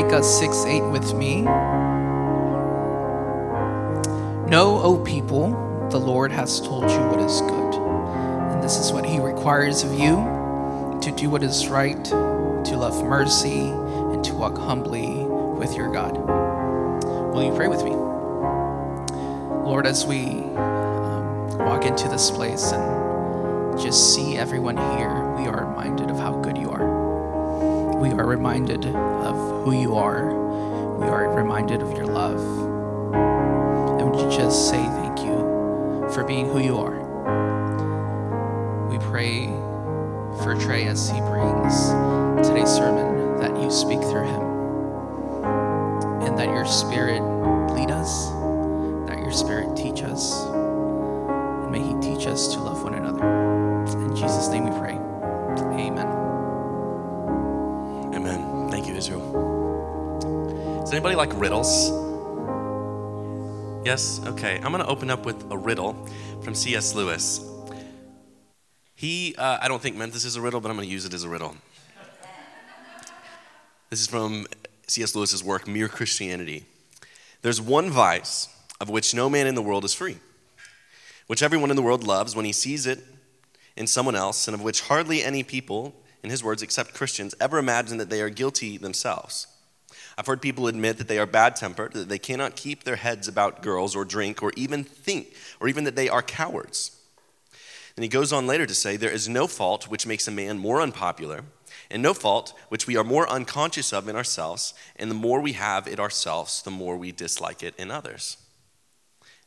Micah 0.00 0.24
6 0.24 0.64
8 0.64 0.80
with 0.92 1.12
me. 1.12 1.42
Know, 4.48 4.80
O 4.82 4.96
people, 5.04 5.50
the 5.90 6.00
Lord 6.00 6.32
has 6.32 6.58
told 6.58 6.90
you 6.90 7.00
what 7.08 7.20
is 7.20 7.42
good. 7.42 7.74
And 7.74 8.62
this 8.62 8.78
is 8.78 8.92
what 8.92 9.04
he 9.04 9.18
requires 9.18 9.82
of 9.82 9.92
you 9.92 10.16
to 11.02 11.12
do 11.14 11.28
what 11.28 11.42
is 11.42 11.68
right, 11.68 12.02
to 12.02 12.76
love 12.78 13.04
mercy, 13.04 13.68
and 13.68 14.24
to 14.24 14.32
walk 14.32 14.56
humbly 14.56 15.22
with 15.58 15.76
your 15.76 15.92
God. 15.92 16.16
Will 17.34 17.44
you 17.44 17.54
pray 17.54 17.68
with 17.68 17.84
me? 17.84 17.90
Lord, 17.90 19.86
as 19.86 20.06
we 20.06 20.24
um, 20.56 21.58
walk 21.58 21.84
into 21.84 22.08
this 22.08 22.30
place 22.30 22.72
and 22.72 23.78
just 23.78 24.14
see 24.14 24.38
everyone 24.38 24.78
here, 24.78 25.34
we 25.36 25.46
are 25.46 25.66
reminded 25.66 26.10
of 26.10 26.16
how 26.16 26.40
good 26.40 26.56
you 26.56 26.70
are. 26.70 27.98
We 28.00 28.08
are 28.12 28.26
reminded 28.26 28.86
of 28.86 29.49
who 29.62 29.72
you 29.72 29.94
are. 29.96 30.98
We 30.98 31.06
are 31.06 31.32
reminded 31.34 31.82
of 31.82 31.92
your 31.92 32.06
love. 32.06 32.40
And 34.00 34.10
would 34.10 34.20
you 34.20 34.30
just 34.36 34.68
say 34.68 34.82
thank 34.82 35.20
you 35.20 36.08
for 36.12 36.24
being 36.24 36.48
who 36.48 36.58
you 36.58 36.76
are? 36.78 36.98
We 38.88 38.98
pray 38.98 39.46
for 40.42 40.54
Trey 40.58 40.86
as 40.86 41.10
he 41.10 41.20
brings 41.20 41.88
today's 42.46 42.70
sermon 42.70 43.38
that 43.40 43.60
you 43.62 43.70
speak 43.70 44.00
through 44.00 44.26
him 44.26 44.42
and 46.22 46.38
that 46.38 46.48
your 46.48 46.66
spirit 46.66 47.20
lead 47.74 47.90
us, 47.90 48.30
that 49.08 49.18
your 49.18 49.32
spirit 49.32 49.76
teach 49.76 50.02
us, 50.02 50.44
and 50.44 51.70
may 51.70 51.82
he 51.82 51.94
teach 52.00 52.26
us 52.26 52.48
to 52.54 52.60
love 52.60 52.82
one 52.82 52.94
another. 52.94 53.24
In 54.06 54.16
Jesus' 54.16 54.48
name 54.48 54.64
we 54.64 54.78
pray. 54.78 54.94
Amen. 55.78 56.09
Does 60.90 60.96
anybody 60.96 61.14
like 61.14 61.30
riddles? 61.40 61.92
Yes? 63.86 64.20
Okay. 64.26 64.56
I'm 64.56 64.72
going 64.72 64.82
to 64.82 64.88
open 64.88 65.08
up 65.08 65.24
with 65.24 65.48
a 65.52 65.56
riddle 65.56 66.08
from 66.42 66.52
C.S. 66.52 66.96
Lewis. 66.96 67.48
He, 68.96 69.36
uh, 69.38 69.58
I 69.62 69.68
don't 69.68 69.80
think 69.80 69.94
meant 69.94 70.12
this 70.12 70.24
as 70.24 70.34
a 70.34 70.40
riddle, 70.40 70.60
but 70.60 70.68
I'm 70.68 70.76
going 70.76 70.88
to 70.88 70.92
use 70.92 71.04
it 71.04 71.14
as 71.14 71.22
a 71.22 71.28
riddle. 71.28 71.54
This 73.90 74.00
is 74.00 74.08
from 74.08 74.48
C.S. 74.88 75.14
Lewis's 75.14 75.44
work, 75.44 75.68
Mere 75.68 75.86
Christianity. 75.86 76.64
There's 77.42 77.60
one 77.60 77.90
vice 77.90 78.48
of 78.80 78.90
which 78.90 79.14
no 79.14 79.30
man 79.30 79.46
in 79.46 79.54
the 79.54 79.62
world 79.62 79.84
is 79.84 79.94
free, 79.94 80.16
which 81.28 81.40
everyone 81.40 81.70
in 81.70 81.76
the 81.76 81.82
world 81.82 82.02
loves 82.02 82.34
when 82.34 82.46
he 82.46 82.52
sees 82.52 82.88
it 82.88 82.98
in 83.76 83.86
someone 83.86 84.16
else, 84.16 84.48
and 84.48 84.56
of 84.56 84.60
which 84.60 84.80
hardly 84.80 85.22
any 85.22 85.44
people, 85.44 85.94
in 86.24 86.30
his 86.30 86.42
words, 86.42 86.64
except 86.64 86.94
Christians, 86.94 87.32
ever 87.40 87.58
imagine 87.58 87.98
that 87.98 88.10
they 88.10 88.20
are 88.20 88.28
guilty 88.28 88.76
themselves. 88.76 89.46
I've 90.20 90.26
heard 90.26 90.42
people 90.42 90.66
admit 90.66 90.98
that 90.98 91.08
they 91.08 91.18
are 91.18 91.24
bad 91.24 91.56
tempered, 91.56 91.94
that 91.94 92.10
they 92.10 92.18
cannot 92.18 92.54
keep 92.54 92.84
their 92.84 92.96
heads 92.96 93.26
about 93.26 93.62
girls 93.62 93.96
or 93.96 94.04
drink, 94.04 94.42
or 94.42 94.52
even 94.54 94.84
think, 94.84 95.34
or 95.60 95.66
even 95.66 95.84
that 95.84 95.96
they 95.96 96.10
are 96.10 96.20
cowards. 96.20 97.00
And 97.96 98.02
he 98.02 98.08
goes 98.10 98.30
on 98.30 98.46
later 98.46 98.66
to 98.66 98.74
say, 98.74 98.98
There 98.98 99.10
is 99.10 99.30
no 99.30 99.46
fault 99.46 99.88
which 99.88 100.06
makes 100.06 100.28
a 100.28 100.30
man 100.30 100.58
more 100.58 100.82
unpopular, 100.82 101.44
and 101.90 102.02
no 102.02 102.12
fault 102.12 102.52
which 102.68 102.86
we 102.86 102.98
are 102.98 103.02
more 103.02 103.26
unconscious 103.30 103.94
of 103.94 104.08
in 104.08 104.14
ourselves, 104.14 104.74
and 104.96 105.10
the 105.10 105.14
more 105.14 105.40
we 105.40 105.54
have 105.54 105.88
it 105.88 105.98
ourselves, 105.98 106.60
the 106.60 106.70
more 106.70 106.98
we 106.98 107.12
dislike 107.12 107.62
it 107.62 107.74
in 107.78 107.90
others. 107.90 108.36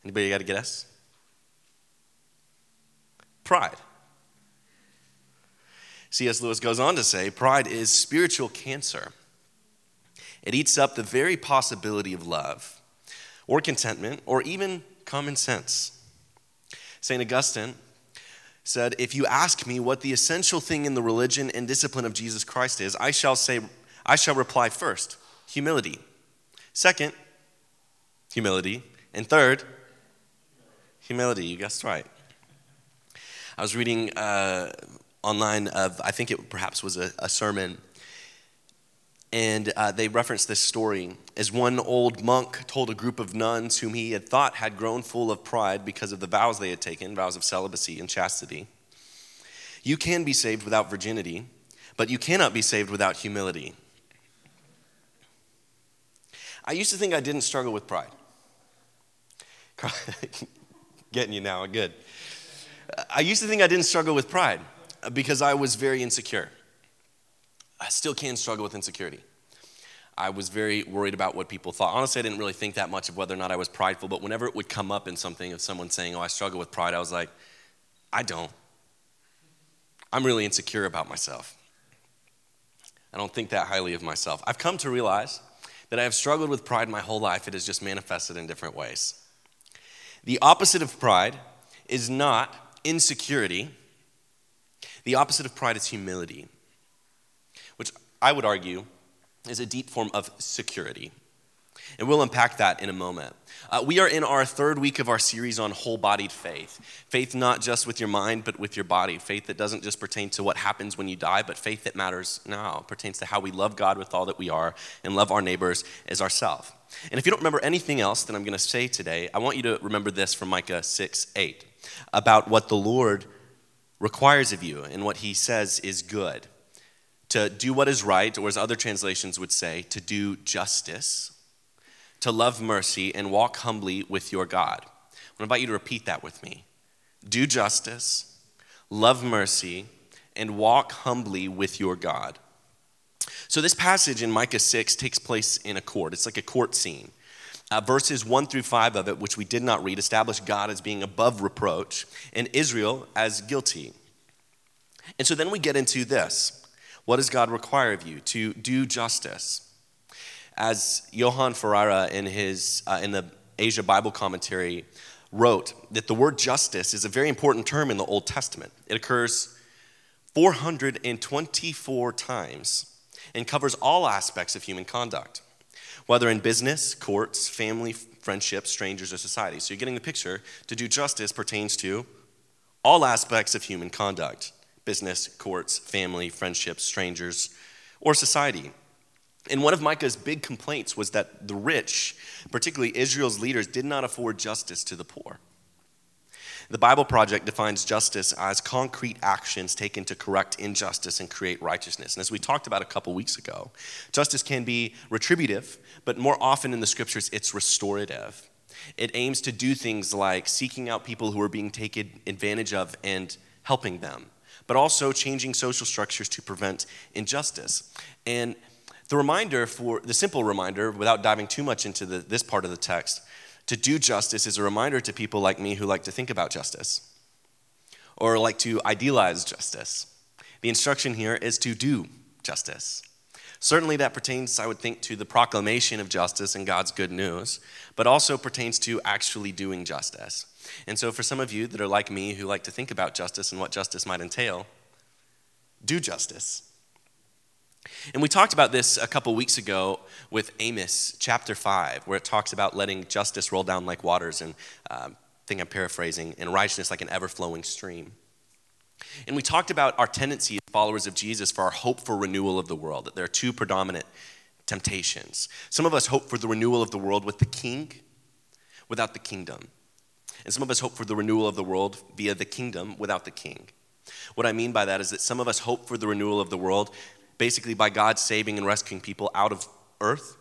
Anybody 0.03 0.31
got 0.31 0.41
a 0.41 0.43
guess? 0.43 0.87
Pride. 3.43 3.77
C.S. 6.09 6.41
Lewis 6.41 6.59
goes 6.59 6.79
on 6.79 6.95
to 6.95 7.03
say, 7.03 7.29
Pride 7.29 7.67
is 7.67 7.91
spiritual 7.91 8.49
cancer. 8.49 9.13
It 10.43 10.53
eats 10.53 10.77
up 10.77 10.95
the 10.95 11.03
very 11.03 11.37
possibility 11.37 12.13
of 12.13 12.27
love, 12.27 12.81
or 13.47 13.61
contentment, 13.61 14.21
or 14.25 14.41
even 14.43 14.83
common 15.05 15.35
sense. 15.35 16.01
St. 17.01 17.21
Augustine 17.21 17.75
said, 18.63 18.95
If 18.99 19.15
you 19.15 19.25
ask 19.25 19.65
me 19.65 19.79
what 19.79 20.01
the 20.01 20.13
essential 20.13 20.59
thing 20.59 20.85
in 20.85 20.93
the 20.93 21.01
religion 21.01 21.49
and 21.51 21.67
discipline 21.67 22.05
of 22.05 22.13
Jesus 22.13 22.43
Christ 22.43 22.81
is, 22.81 22.95
I 22.97 23.11
shall 23.11 23.35
say, 23.35 23.61
I 24.05 24.15
shall 24.15 24.35
reply 24.35 24.69
first, 24.69 25.17
humility. 25.47 25.99
Second, 26.73 27.13
humility. 28.33 28.83
And 29.13 29.27
third, 29.27 29.63
humility. 30.99 31.45
You 31.45 31.57
guessed 31.57 31.83
right. 31.83 32.05
I 33.57 33.61
was 33.61 33.75
reading 33.75 34.11
uh, 34.17 34.71
online 35.21 35.67
of, 35.67 36.01
I 36.03 36.11
think 36.11 36.31
it 36.31 36.49
perhaps 36.49 36.81
was 36.81 36.97
a, 36.97 37.11
a 37.19 37.29
sermon, 37.29 37.77
and 39.33 39.73
uh, 39.75 39.91
they 39.91 40.07
referenced 40.07 40.47
this 40.47 40.59
story 40.59 41.17
as 41.35 41.51
one 41.51 41.79
old 41.79 42.23
monk 42.23 42.67
told 42.67 42.91
a 42.91 42.93
group 42.93 43.19
of 43.19 43.33
nuns 43.33 43.79
whom 43.79 43.95
he 43.95 44.11
had 44.11 44.29
thought 44.29 44.57
had 44.57 44.77
grown 44.77 45.01
full 45.01 45.31
of 45.31 45.43
pride 45.43 45.83
because 45.83 46.11
of 46.11 46.19
the 46.19 46.27
vows 46.27 46.59
they 46.59 46.69
had 46.69 46.79
taken, 46.79 47.15
vows 47.15 47.35
of 47.35 47.43
celibacy 47.43 47.99
and 47.99 48.07
chastity. 48.07 48.67
You 49.81 49.97
can 49.97 50.23
be 50.23 50.33
saved 50.33 50.61
without 50.61 50.87
virginity, 50.87 51.47
but 51.97 52.11
you 52.11 52.19
cannot 52.19 52.53
be 52.53 52.61
saved 52.61 52.91
without 52.91 53.17
humility. 53.17 53.73
I 56.63 56.73
used 56.73 56.91
to 56.91 56.97
think 56.97 57.15
I 57.15 57.19
didn't 57.19 57.41
struggle 57.41 57.73
with 57.73 57.87
pride. 57.87 58.11
Getting 61.11 61.33
you 61.33 61.41
now, 61.41 61.65
good. 61.65 61.91
I 63.09 63.21
used 63.21 63.41
to 63.41 63.47
think 63.47 63.63
I 63.63 63.67
didn't 63.67 63.85
struggle 63.85 64.13
with 64.13 64.29
pride 64.29 64.61
because 65.11 65.41
I 65.41 65.55
was 65.55 65.73
very 65.73 66.03
insecure. 66.03 66.49
I 67.83 67.89
still 67.89 68.15
can 68.15 68.37
struggle 68.37 68.63
with 68.63 68.75
insecurity. 68.75 69.19
I 70.17 70.29
was 70.29 70.47
very 70.47 70.83
worried 70.83 71.13
about 71.13 71.35
what 71.35 71.49
people 71.49 71.73
thought. 71.73 71.93
Honestly, 71.93 72.19
I 72.19 72.21
didn't 72.21 72.37
really 72.37 72.53
think 72.53 72.75
that 72.75 72.89
much 72.89 73.09
of 73.09 73.17
whether 73.17 73.33
or 73.33 73.37
not 73.37 73.51
I 73.51 73.57
was 73.57 73.67
prideful, 73.67 74.07
but 74.07 74.21
whenever 74.21 74.45
it 74.45 74.55
would 74.55 74.69
come 74.69 74.91
up 74.91 75.07
in 75.07 75.17
something 75.17 75.51
of 75.51 75.59
someone 75.59 75.89
saying, 75.89 76.15
Oh, 76.15 76.21
I 76.21 76.27
struggle 76.27 76.59
with 76.59 76.71
pride, 76.71 76.93
I 76.93 76.99
was 76.99 77.11
like, 77.11 77.29
I 78.13 78.23
don't. 78.23 78.51
I'm 80.13 80.23
really 80.25 80.45
insecure 80.45 80.85
about 80.85 81.09
myself. 81.09 81.57
I 83.13 83.17
don't 83.17 83.33
think 83.33 83.49
that 83.49 83.67
highly 83.67 83.95
of 83.95 84.01
myself. 84.01 84.41
I've 84.47 84.57
come 84.57 84.77
to 84.77 84.89
realize 84.89 85.41
that 85.89 85.99
I 85.99 86.03
have 86.03 86.13
struggled 86.13 86.49
with 86.49 86.63
pride 86.63 86.87
my 86.87 87.01
whole 87.01 87.19
life, 87.19 87.47
it 87.47 87.53
has 87.53 87.65
just 87.65 87.81
manifested 87.81 88.37
in 88.37 88.47
different 88.47 88.75
ways. 88.75 89.19
The 90.23 90.39
opposite 90.41 90.81
of 90.81 90.99
pride 90.99 91.35
is 91.89 92.09
not 92.09 92.79
insecurity, 92.83 93.71
the 95.03 95.15
opposite 95.15 95.45
of 95.45 95.53
pride 95.53 95.75
is 95.75 95.87
humility, 95.87 96.47
I 98.23 98.31
would 98.31 98.45
argue 98.45 98.85
is 99.49 99.59
a 99.59 99.65
deep 99.65 99.89
form 99.89 100.09
of 100.13 100.31
security. 100.39 101.11
And 101.99 102.07
we'll 102.07 102.21
unpack 102.21 102.57
that 102.57 102.81
in 102.81 102.87
a 102.87 102.93
moment. 102.93 103.35
Uh, 103.69 103.83
we 103.85 103.99
are 103.99 104.07
in 104.07 104.23
our 104.23 104.45
third 104.45 104.79
week 104.79 104.99
of 104.99 105.09
our 105.09 105.19
series 105.19 105.59
on 105.59 105.71
whole 105.71 105.97
bodied 105.97 106.31
faith. 106.31 106.79
Faith 107.09 107.35
not 107.35 107.59
just 107.59 107.85
with 107.85 107.99
your 107.99 108.07
mind, 108.07 108.45
but 108.45 108.57
with 108.57 108.77
your 108.77 108.85
body. 108.85 109.17
Faith 109.17 109.47
that 109.47 109.57
doesn't 109.57 109.83
just 109.83 109.99
pertain 109.99 110.29
to 110.29 110.43
what 110.43 110.55
happens 110.55 110.97
when 110.97 111.09
you 111.09 111.17
die, 111.17 111.43
but 111.45 111.57
faith 111.57 111.83
that 111.83 111.97
matters 111.97 112.39
now. 112.47 112.85
Pertains 112.87 113.17
to 113.17 113.25
how 113.25 113.41
we 113.41 113.51
love 113.51 113.75
God 113.75 113.97
with 113.97 114.13
all 114.13 114.25
that 114.27 114.39
we 114.39 114.49
are 114.49 114.73
and 115.03 115.17
love 115.17 115.29
our 115.29 115.41
neighbors 115.41 115.83
as 116.07 116.21
ourselves. 116.21 116.71
And 117.11 117.19
if 117.19 117.25
you 117.25 117.31
don't 117.31 117.41
remember 117.41 117.59
anything 117.61 117.99
else 117.99 118.23
that 118.23 118.35
I'm 118.37 118.45
going 118.45 118.53
to 118.53 118.59
say 118.59 118.87
today, 118.87 119.29
I 119.33 119.39
want 119.39 119.57
you 119.57 119.63
to 119.63 119.79
remember 119.81 120.11
this 120.11 120.33
from 120.33 120.47
Micah 120.47 120.81
6 120.81 121.27
8 121.35 121.65
about 122.13 122.47
what 122.47 122.69
the 122.69 122.77
Lord 122.77 123.25
requires 123.99 124.53
of 124.53 124.63
you 124.63 124.83
and 124.83 125.03
what 125.03 125.17
he 125.17 125.33
says 125.33 125.81
is 125.81 126.01
good 126.01 126.47
to 127.33 127.49
do 127.49 127.73
what 127.73 127.87
is 127.87 128.03
right, 128.03 128.37
or 128.37 128.47
as 128.47 128.57
other 128.57 128.75
translations 128.75 129.39
would 129.39 129.51
say, 129.51 129.81
to 129.89 129.99
do 129.99 130.35
justice, 130.35 131.31
to 132.19 132.31
love 132.31 132.61
mercy, 132.61 133.13
and 133.15 133.31
walk 133.31 133.57
humbly 133.57 134.03
with 134.07 134.31
your 134.31 134.45
God. 134.45 134.85
I 135.39 135.43
invite 135.43 135.61
you 135.61 135.65
to 135.65 135.73
repeat 135.73 136.05
that 136.05 136.21
with 136.21 136.43
me. 136.43 136.63
Do 137.27 137.47
justice, 137.47 138.37
love 138.91 139.23
mercy, 139.23 139.87
and 140.35 140.59
walk 140.59 140.91
humbly 140.91 141.47
with 141.47 141.79
your 141.79 141.95
God. 141.95 142.37
So, 143.47 143.61
this 143.61 143.73
passage 143.73 144.21
in 144.21 144.31
Micah 144.31 144.59
6 144.59 144.95
takes 144.95 145.17
place 145.17 145.57
in 145.57 145.75
a 145.75 145.81
court. 145.81 146.13
It's 146.13 146.27
like 146.27 146.37
a 146.37 146.43
court 146.43 146.75
scene. 146.75 147.09
Uh, 147.71 147.81
verses 147.81 148.23
1 148.23 148.45
through 148.45 148.61
5 148.61 148.95
of 148.95 149.07
it, 149.07 149.17
which 149.17 149.37
we 149.37 149.45
did 149.45 149.63
not 149.63 149.83
read, 149.83 149.97
establish 149.97 150.39
God 150.39 150.69
as 150.69 150.81
being 150.81 151.01
above 151.01 151.41
reproach 151.41 152.05
and 152.31 152.47
Israel 152.53 153.07
as 153.15 153.41
guilty. 153.41 153.91
And 155.17 155.27
so 155.27 155.33
then 155.33 155.49
we 155.49 155.57
get 155.57 155.75
into 155.75 156.05
this. 156.05 156.62
What 157.05 157.17
does 157.17 157.29
God 157.29 157.49
require 157.49 157.93
of 157.93 158.07
you? 158.07 158.19
To 158.19 158.53
do 158.53 158.85
justice. 158.85 159.69
As 160.55 161.07
Johann 161.11 161.53
Ferrara 161.53 162.07
in, 162.07 162.25
his, 162.25 162.83
uh, 162.87 162.99
in 163.03 163.11
the 163.11 163.25
Asia 163.59 163.83
Bible 163.83 164.11
commentary 164.11 164.85
wrote, 165.31 165.73
that 165.91 166.07
the 166.07 166.13
word 166.13 166.37
justice 166.37 166.93
is 166.93 167.05
a 167.05 167.09
very 167.09 167.27
important 167.27 167.65
term 167.65 167.91
in 167.91 167.97
the 167.97 168.05
Old 168.05 168.27
Testament. 168.27 168.71
It 168.87 168.95
occurs 168.95 169.57
424 170.35 172.13
times 172.13 172.97
and 173.35 173.47
covers 173.47 173.75
all 173.75 174.07
aspects 174.07 174.55
of 174.55 174.63
human 174.63 174.85
conduct, 174.85 175.41
whether 176.05 176.29
in 176.29 176.39
business, 176.39 176.93
courts, 176.95 177.49
family, 177.49 177.93
friendships, 177.93 178.69
strangers, 178.69 179.11
or 179.11 179.17
society. 179.17 179.59
So 179.59 179.73
you're 179.73 179.79
getting 179.79 179.95
the 179.95 180.01
picture. 180.01 180.41
To 180.67 180.75
do 180.75 180.87
justice 180.87 181.31
pertains 181.31 181.75
to 181.77 182.05
all 182.83 183.05
aspects 183.05 183.55
of 183.55 183.63
human 183.63 183.89
conduct 183.89 184.51
business, 184.85 185.27
courts, 185.27 185.77
family, 185.77 186.29
friendships, 186.29 186.83
strangers, 186.83 187.49
or 188.01 188.13
society. 188.13 188.71
And 189.49 189.61
one 189.61 189.73
of 189.73 189.81
Micah's 189.81 190.15
big 190.15 190.41
complaints 190.41 190.95
was 190.95 191.09
that 191.11 191.47
the 191.47 191.55
rich, 191.55 192.15
particularly 192.51 192.95
Israel's 192.97 193.39
leaders, 193.39 193.67
did 193.67 193.85
not 193.85 194.03
afford 194.03 194.39
justice 194.39 194.83
to 194.85 194.95
the 194.95 195.03
poor. 195.03 195.39
The 196.69 196.77
Bible 196.77 197.03
Project 197.03 197.45
defines 197.45 197.83
justice 197.83 198.31
as 198.33 198.61
concrete 198.61 199.17
actions 199.21 199.75
taken 199.75 200.05
to 200.05 200.15
correct 200.15 200.59
injustice 200.59 201.19
and 201.19 201.29
create 201.29 201.61
righteousness. 201.61 202.15
And 202.15 202.21
as 202.21 202.31
we 202.31 202.39
talked 202.39 202.67
about 202.67 202.81
a 202.81 202.85
couple 202.85 203.13
weeks 203.13 203.37
ago, 203.37 203.71
justice 204.11 204.41
can 204.41 204.63
be 204.63 204.93
retributive, 205.09 205.77
but 206.05 206.17
more 206.17 206.37
often 206.41 206.73
in 206.73 206.79
the 206.79 206.87
scriptures, 206.87 207.29
it's 207.33 207.53
restorative. 207.53 208.49
It 208.97 209.11
aims 209.13 209.41
to 209.41 209.51
do 209.51 209.75
things 209.75 210.13
like 210.13 210.47
seeking 210.47 210.89
out 210.89 211.03
people 211.03 211.31
who 211.33 211.41
are 211.41 211.49
being 211.49 211.69
taken 211.69 212.21
advantage 212.25 212.73
of 212.73 212.95
and 213.03 213.35
helping 213.63 213.99
them, 213.99 214.27
but 214.67 214.77
also 214.77 215.11
changing 215.11 215.53
social 215.53 215.85
structures 215.85 216.29
to 216.29 216.41
prevent 216.41 216.85
injustice. 217.13 217.93
And 218.25 218.55
the 219.09 219.17
reminder 219.17 219.67
for 219.67 219.99
the 219.99 220.13
simple 220.13 220.43
reminder, 220.43 220.91
without 220.91 221.21
diving 221.23 221.47
too 221.47 221.63
much 221.63 221.85
into 221.85 222.05
the, 222.05 222.19
this 222.19 222.43
part 222.43 222.65
of 222.65 222.71
the 222.71 222.77
text, 222.77 223.21
to 223.67 223.77
do 223.77 223.99
justice 223.99 224.45
is 224.47 224.57
a 224.57 224.63
reminder 224.63 224.99
to 224.99 225.13
people 225.13 225.39
like 225.39 225.59
me 225.59 225.75
who 225.75 225.85
like 225.85 226.03
to 226.03 226.11
think 226.11 226.29
about 226.29 226.49
justice 226.49 227.09
or 228.17 228.37
like 228.37 228.57
to 228.59 228.81
idealize 228.85 229.43
justice. 229.43 230.07
The 230.61 230.69
instruction 230.69 231.13
here 231.13 231.35
is 231.35 231.57
to 231.59 231.75
do 231.75 232.07
justice. 232.41 233.03
Certainly, 233.59 233.97
that 233.97 234.13
pertains, 234.13 234.59
I 234.59 234.67
would 234.67 234.79
think, 234.79 235.01
to 235.03 235.15
the 235.15 235.25
proclamation 235.25 236.01
of 236.01 236.09
justice 236.09 236.53
and 236.53 236.67
God's 236.67 236.91
good 236.91 237.11
news, 237.11 237.61
but 237.95 238.07
also 238.07 238.37
pertains 238.37 238.77
to 238.79 238.99
actually 239.05 239.53
doing 239.53 239.85
justice. 239.85 240.45
And 240.87 240.97
so, 240.97 241.11
for 241.11 241.23
some 241.23 241.39
of 241.39 241.51
you 241.51 241.67
that 241.67 241.81
are 241.81 241.87
like 241.87 242.11
me 242.11 242.33
who 242.33 242.45
like 242.45 242.63
to 242.63 242.71
think 242.71 242.91
about 242.91 243.13
justice 243.13 243.51
and 243.51 243.59
what 243.59 243.71
justice 243.71 244.05
might 244.05 244.21
entail, 244.21 244.65
do 245.83 245.99
justice. 245.99 246.69
And 248.13 248.21
we 248.21 248.29
talked 248.29 248.53
about 248.53 248.71
this 248.71 248.97
a 248.97 249.07
couple 249.07 249.35
weeks 249.35 249.57
ago 249.57 249.99
with 250.31 250.51
Amos 250.59 251.15
chapter 251.19 251.53
5, 251.53 252.03
where 252.03 252.17
it 252.17 252.23
talks 252.23 252.53
about 252.53 252.75
letting 252.75 253.05
justice 253.07 253.51
roll 253.51 253.63
down 253.63 253.85
like 253.85 254.03
waters, 254.03 254.41
and 254.41 254.55
um, 254.89 255.17
I 255.17 255.45
think 255.47 255.59
I'm 255.59 255.67
paraphrasing, 255.67 256.35
and 256.37 256.53
righteousness 256.53 256.91
like 256.91 257.01
an 257.01 257.09
ever 257.09 257.27
flowing 257.27 257.63
stream. 257.63 258.13
And 259.27 259.35
we 259.35 259.41
talked 259.41 259.69
about 259.69 259.97
our 259.99 260.07
tendency 260.07 260.55
as 260.55 260.61
followers 260.71 261.07
of 261.07 261.13
Jesus 261.13 261.51
for 261.51 261.63
our 261.63 261.71
hope 261.71 261.99
for 261.99 262.15
renewal 262.15 262.57
of 262.57 262.67
the 262.67 262.75
world, 262.75 263.05
that 263.05 263.15
there 263.15 263.25
are 263.25 263.29
two 263.29 263.51
predominant 263.51 264.05
temptations. 264.65 265.49
Some 265.69 265.85
of 265.85 265.93
us 265.93 266.07
hope 266.07 266.29
for 266.29 266.37
the 266.37 266.47
renewal 266.47 266.81
of 266.81 266.91
the 266.91 266.97
world 266.97 267.25
with 267.25 267.39
the 267.39 267.45
king 267.45 267.91
without 268.87 269.13
the 269.13 269.19
kingdom. 269.19 269.67
And 270.45 270.53
some 270.53 270.63
of 270.63 270.71
us 270.71 270.79
hope 270.79 270.93
for 270.93 271.05
the 271.05 271.15
renewal 271.15 271.47
of 271.47 271.55
the 271.55 271.63
world 271.63 272.01
via 272.15 272.35
the 272.35 272.45
kingdom 272.45 272.95
without 272.97 273.25
the 273.25 273.31
king. 273.31 273.69
What 274.35 274.45
I 274.45 274.51
mean 274.51 274.71
by 274.71 274.85
that 274.85 275.01
is 275.01 275.09
that 275.11 275.21
some 275.21 275.39
of 275.39 275.47
us 275.47 275.59
hope 275.59 275.87
for 275.87 275.97
the 275.97 276.07
renewal 276.07 276.41
of 276.41 276.49
the 276.49 276.57
world 276.57 276.93
basically 277.37 277.73
by 277.73 277.89
God 277.89 278.19
saving 278.19 278.57
and 278.57 278.65
rescuing 278.65 279.01
people 279.01 279.31
out 279.33 279.51
of 279.51 279.67
earth, 280.01 280.37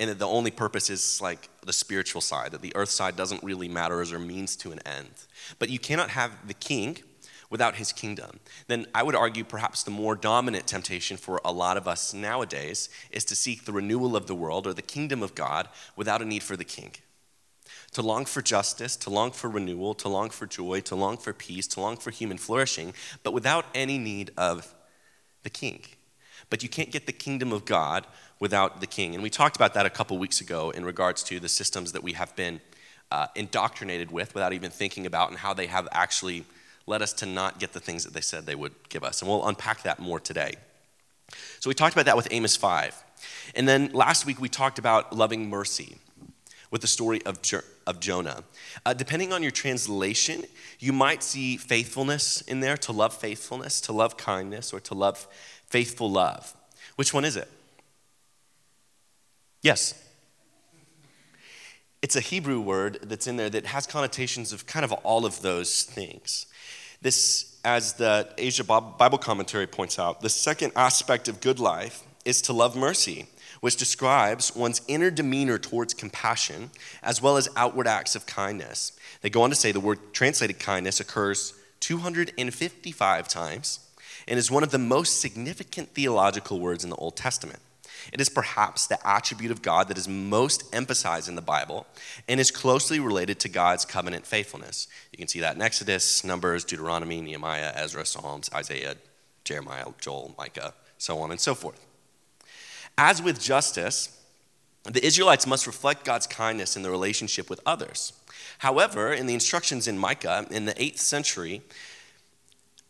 and 0.00 0.10
that 0.10 0.18
the 0.18 0.26
only 0.26 0.50
purpose 0.50 0.90
is 0.90 1.20
like 1.20 1.48
the 1.64 1.72
spiritual 1.72 2.20
side, 2.20 2.50
that 2.52 2.62
the 2.62 2.74
earth 2.74 2.88
side 2.88 3.16
doesn't 3.16 3.42
really 3.42 3.68
matter 3.68 4.00
as 4.00 4.12
a 4.12 4.18
means 4.18 4.56
to 4.56 4.72
an 4.72 4.80
end. 4.86 5.10
But 5.58 5.70
you 5.70 5.78
cannot 5.78 6.10
have 6.10 6.48
the 6.48 6.54
king 6.54 6.98
without 7.50 7.76
his 7.76 7.92
kingdom. 7.92 8.40
Then 8.66 8.86
I 8.94 9.02
would 9.02 9.14
argue 9.14 9.44
perhaps 9.44 9.82
the 9.82 9.90
more 9.90 10.16
dominant 10.16 10.66
temptation 10.66 11.16
for 11.16 11.40
a 11.44 11.52
lot 11.52 11.76
of 11.76 11.86
us 11.86 12.14
nowadays 12.14 12.88
is 13.10 13.24
to 13.26 13.36
seek 13.36 13.64
the 13.64 13.72
renewal 13.72 14.16
of 14.16 14.26
the 14.26 14.34
world 14.34 14.66
or 14.66 14.72
the 14.72 14.82
kingdom 14.82 15.22
of 15.22 15.34
God 15.34 15.68
without 15.94 16.22
a 16.22 16.24
need 16.24 16.42
for 16.42 16.56
the 16.56 16.64
king. 16.64 16.92
To 17.92 18.02
long 18.02 18.24
for 18.24 18.40
justice, 18.40 18.96
to 18.96 19.10
long 19.10 19.32
for 19.32 19.50
renewal, 19.50 19.94
to 19.94 20.08
long 20.08 20.30
for 20.30 20.46
joy, 20.46 20.80
to 20.80 20.96
long 20.96 21.18
for 21.18 21.32
peace, 21.32 21.66
to 21.68 21.80
long 21.80 21.96
for 21.96 22.10
human 22.10 22.38
flourishing, 22.38 22.94
but 23.22 23.32
without 23.32 23.66
any 23.74 23.98
need 23.98 24.30
of 24.36 24.74
the 25.42 25.50
king. 25.50 25.84
But 26.48 26.62
you 26.62 26.68
can't 26.68 26.90
get 26.90 27.06
the 27.06 27.12
kingdom 27.12 27.52
of 27.52 27.64
God 27.64 28.06
without 28.40 28.80
the 28.80 28.86
king. 28.86 29.14
And 29.14 29.22
we 29.22 29.30
talked 29.30 29.56
about 29.56 29.74
that 29.74 29.86
a 29.86 29.90
couple 29.90 30.18
weeks 30.18 30.40
ago 30.40 30.70
in 30.70 30.84
regards 30.84 31.22
to 31.24 31.38
the 31.38 31.48
systems 31.48 31.92
that 31.92 32.02
we 32.02 32.12
have 32.12 32.34
been 32.34 32.60
uh, 33.10 33.26
indoctrinated 33.34 34.10
with 34.10 34.34
without 34.34 34.52
even 34.52 34.70
thinking 34.70 35.06
about 35.06 35.30
and 35.30 35.38
how 35.38 35.52
they 35.52 35.66
have 35.66 35.86
actually 35.92 36.44
led 36.86 37.02
us 37.02 37.12
to 37.12 37.26
not 37.26 37.58
get 37.58 37.72
the 37.72 37.80
things 37.80 38.04
that 38.04 38.14
they 38.14 38.20
said 38.20 38.46
they 38.46 38.54
would 38.54 38.74
give 38.88 39.04
us. 39.04 39.20
And 39.20 39.30
we'll 39.30 39.46
unpack 39.46 39.82
that 39.82 39.98
more 39.98 40.18
today. 40.18 40.54
So 41.60 41.68
we 41.68 41.74
talked 41.74 41.94
about 41.94 42.06
that 42.06 42.16
with 42.16 42.28
Amos 42.30 42.56
5. 42.56 43.04
And 43.54 43.68
then 43.68 43.92
last 43.92 44.26
week 44.26 44.40
we 44.40 44.48
talked 44.48 44.78
about 44.78 45.14
loving 45.14 45.48
mercy 45.48 45.96
with 46.72 46.80
the 46.80 46.88
story 46.88 47.24
of, 47.24 47.40
jo- 47.42 47.60
of 47.86 48.00
Jonah. 48.00 48.42
Uh, 48.84 48.94
depending 48.94 49.32
on 49.32 49.42
your 49.42 49.52
translation, 49.52 50.42
you 50.80 50.92
might 50.92 51.22
see 51.22 51.56
faithfulness 51.56 52.40
in 52.40 52.58
there, 52.58 52.76
to 52.78 52.90
love 52.90 53.14
faithfulness, 53.14 53.80
to 53.82 53.92
love 53.92 54.16
kindness, 54.16 54.72
or 54.72 54.80
to 54.80 54.94
love 54.94 55.28
faithful 55.66 56.10
love. 56.10 56.56
Which 56.96 57.14
one 57.14 57.24
is 57.24 57.36
it? 57.36 57.48
Yes. 59.60 59.94
It's 62.00 62.16
a 62.16 62.20
Hebrew 62.20 62.60
word 62.60 62.98
that's 63.02 63.26
in 63.26 63.36
there 63.36 63.50
that 63.50 63.66
has 63.66 63.86
connotations 63.86 64.52
of 64.52 64.66
kind 64.66 64.84
of 64.84 64.92
all 65.04 65.24
of 65.24 65.42
those 65.42 65.84
things. 65.84 66.46
This, 67.02 67.60
as 67.64 67.92
the 67.94 68.32
Asia 68.38 68.64
Bible 68.64 69.18
commentary 69.18 69.66
points 69.66 69.98
out, 69.98 70.22
the 70.22 70.30
second 70.30 70.72
aspect 70.74 71.28
of 71.28 71.40
good 71.40 71.60
life 71.60 72.02
is 72.24 72.40
to 72.42 72.52
love 72.52 72.76
mercy, 72.76 73.26
which 73.62 73.76
describes 73.76 74.56
one's 74.56 74.82
inner 74.88 75.08
demeanor 75.08 75.56
towards 75.56 75.94
compassion 75.94 76.68
as 77.00 77.22
well 77.22 77.36
as 77.36 77.48
outward 77.56 77.86
acts 77.86 78.16
of 78.16 78.26
kindness. 78.26 78.90
They 79.20 79.30
go 79.30 79.42
on 79.42 79.50
to 79.50 79.56
say 79.56 79.70
the 79.70 79.78
word 79.78 80.00
translated 80.12 80.58
kindness 80.58 80.98
occurs 80.98 81.54
255 81.78 83.28
times 83.28 83.78
and 84.26 84.36
is 84.36 84.50
one 84.50 84.64
of 84.64 84.72
the 84.72 84.78
most 84.78 85.20
significant 85.20 85.94
theological 85.94 86.58
words 86.58 86.82
in 86.82 86.90
the 86.90 86.96
Old 86.96 87.16
Testament. 87.16 87.60
It 88.12 88.20
is 88.20 88.28
perhaps 88.28 88.88
the 88.88 88.98
attribute 89.06 89.52
of 89.52 89.62
God 89.62 89.86
that 89.86 89.96
is 89.96 90.08
most 90.08 90.64
emphasized 90.74 91.28
in 91.28 91.36
the 91.36 91.40
Bible 91.40 91.86
and 92.28 92.40
is 92.40 92.50
closely 92.50 92.98
related 92.98 93.38
to 93.40 93.48
God's 93.48 93.84
covenant 93.84 94.26
faithfulness. 94.26 94.88
You 95.12 95.18
can 95.18 95.28
see 95.28 95.38
that 95.38 95.54
in 95.54 95.62
Exodus, 95.62 96.24
Numbers, 96.24 96.64
Deuteronomy, 96.64 97.20
Nehemiah, 97.20 97.70
Ezra, 97.76 98.04
Psalms, 98.04 98.50
Isaiah, 98.52 98.96
Jeremiah, 99.44 99.86
Joel, 100.00 100.34
Micah, 100.36 100.74
so 100.98 101.20
on 101.20 101.30
and 101.30 101.38
so 101.38 101.54
forth. 101.54 101.86
As 102.98 103.22
with 103.22 103.40
justice, 103.40 104.18
the 104.84 105.04
Israelites 105.04 105.46
must 105.46 105.66
reflect 105.66 106.04
God's 106.04 106.26
kindness 106.26 106.76
in 106.76 106.82
their 106.82 106.92
relationship 106.92 107.48
with 107.48 107.60
others. 107.64 108.12
However, 108.58 109.12
in 109.12 109.26
the 109.26 109.34
instructions 109.34 109.86
in 109.88 109.98
Micah 109.98 110.46
in 110.50 110.64
the 110.64 110.74
8th 110.74 110.98
century, 110.98 111.62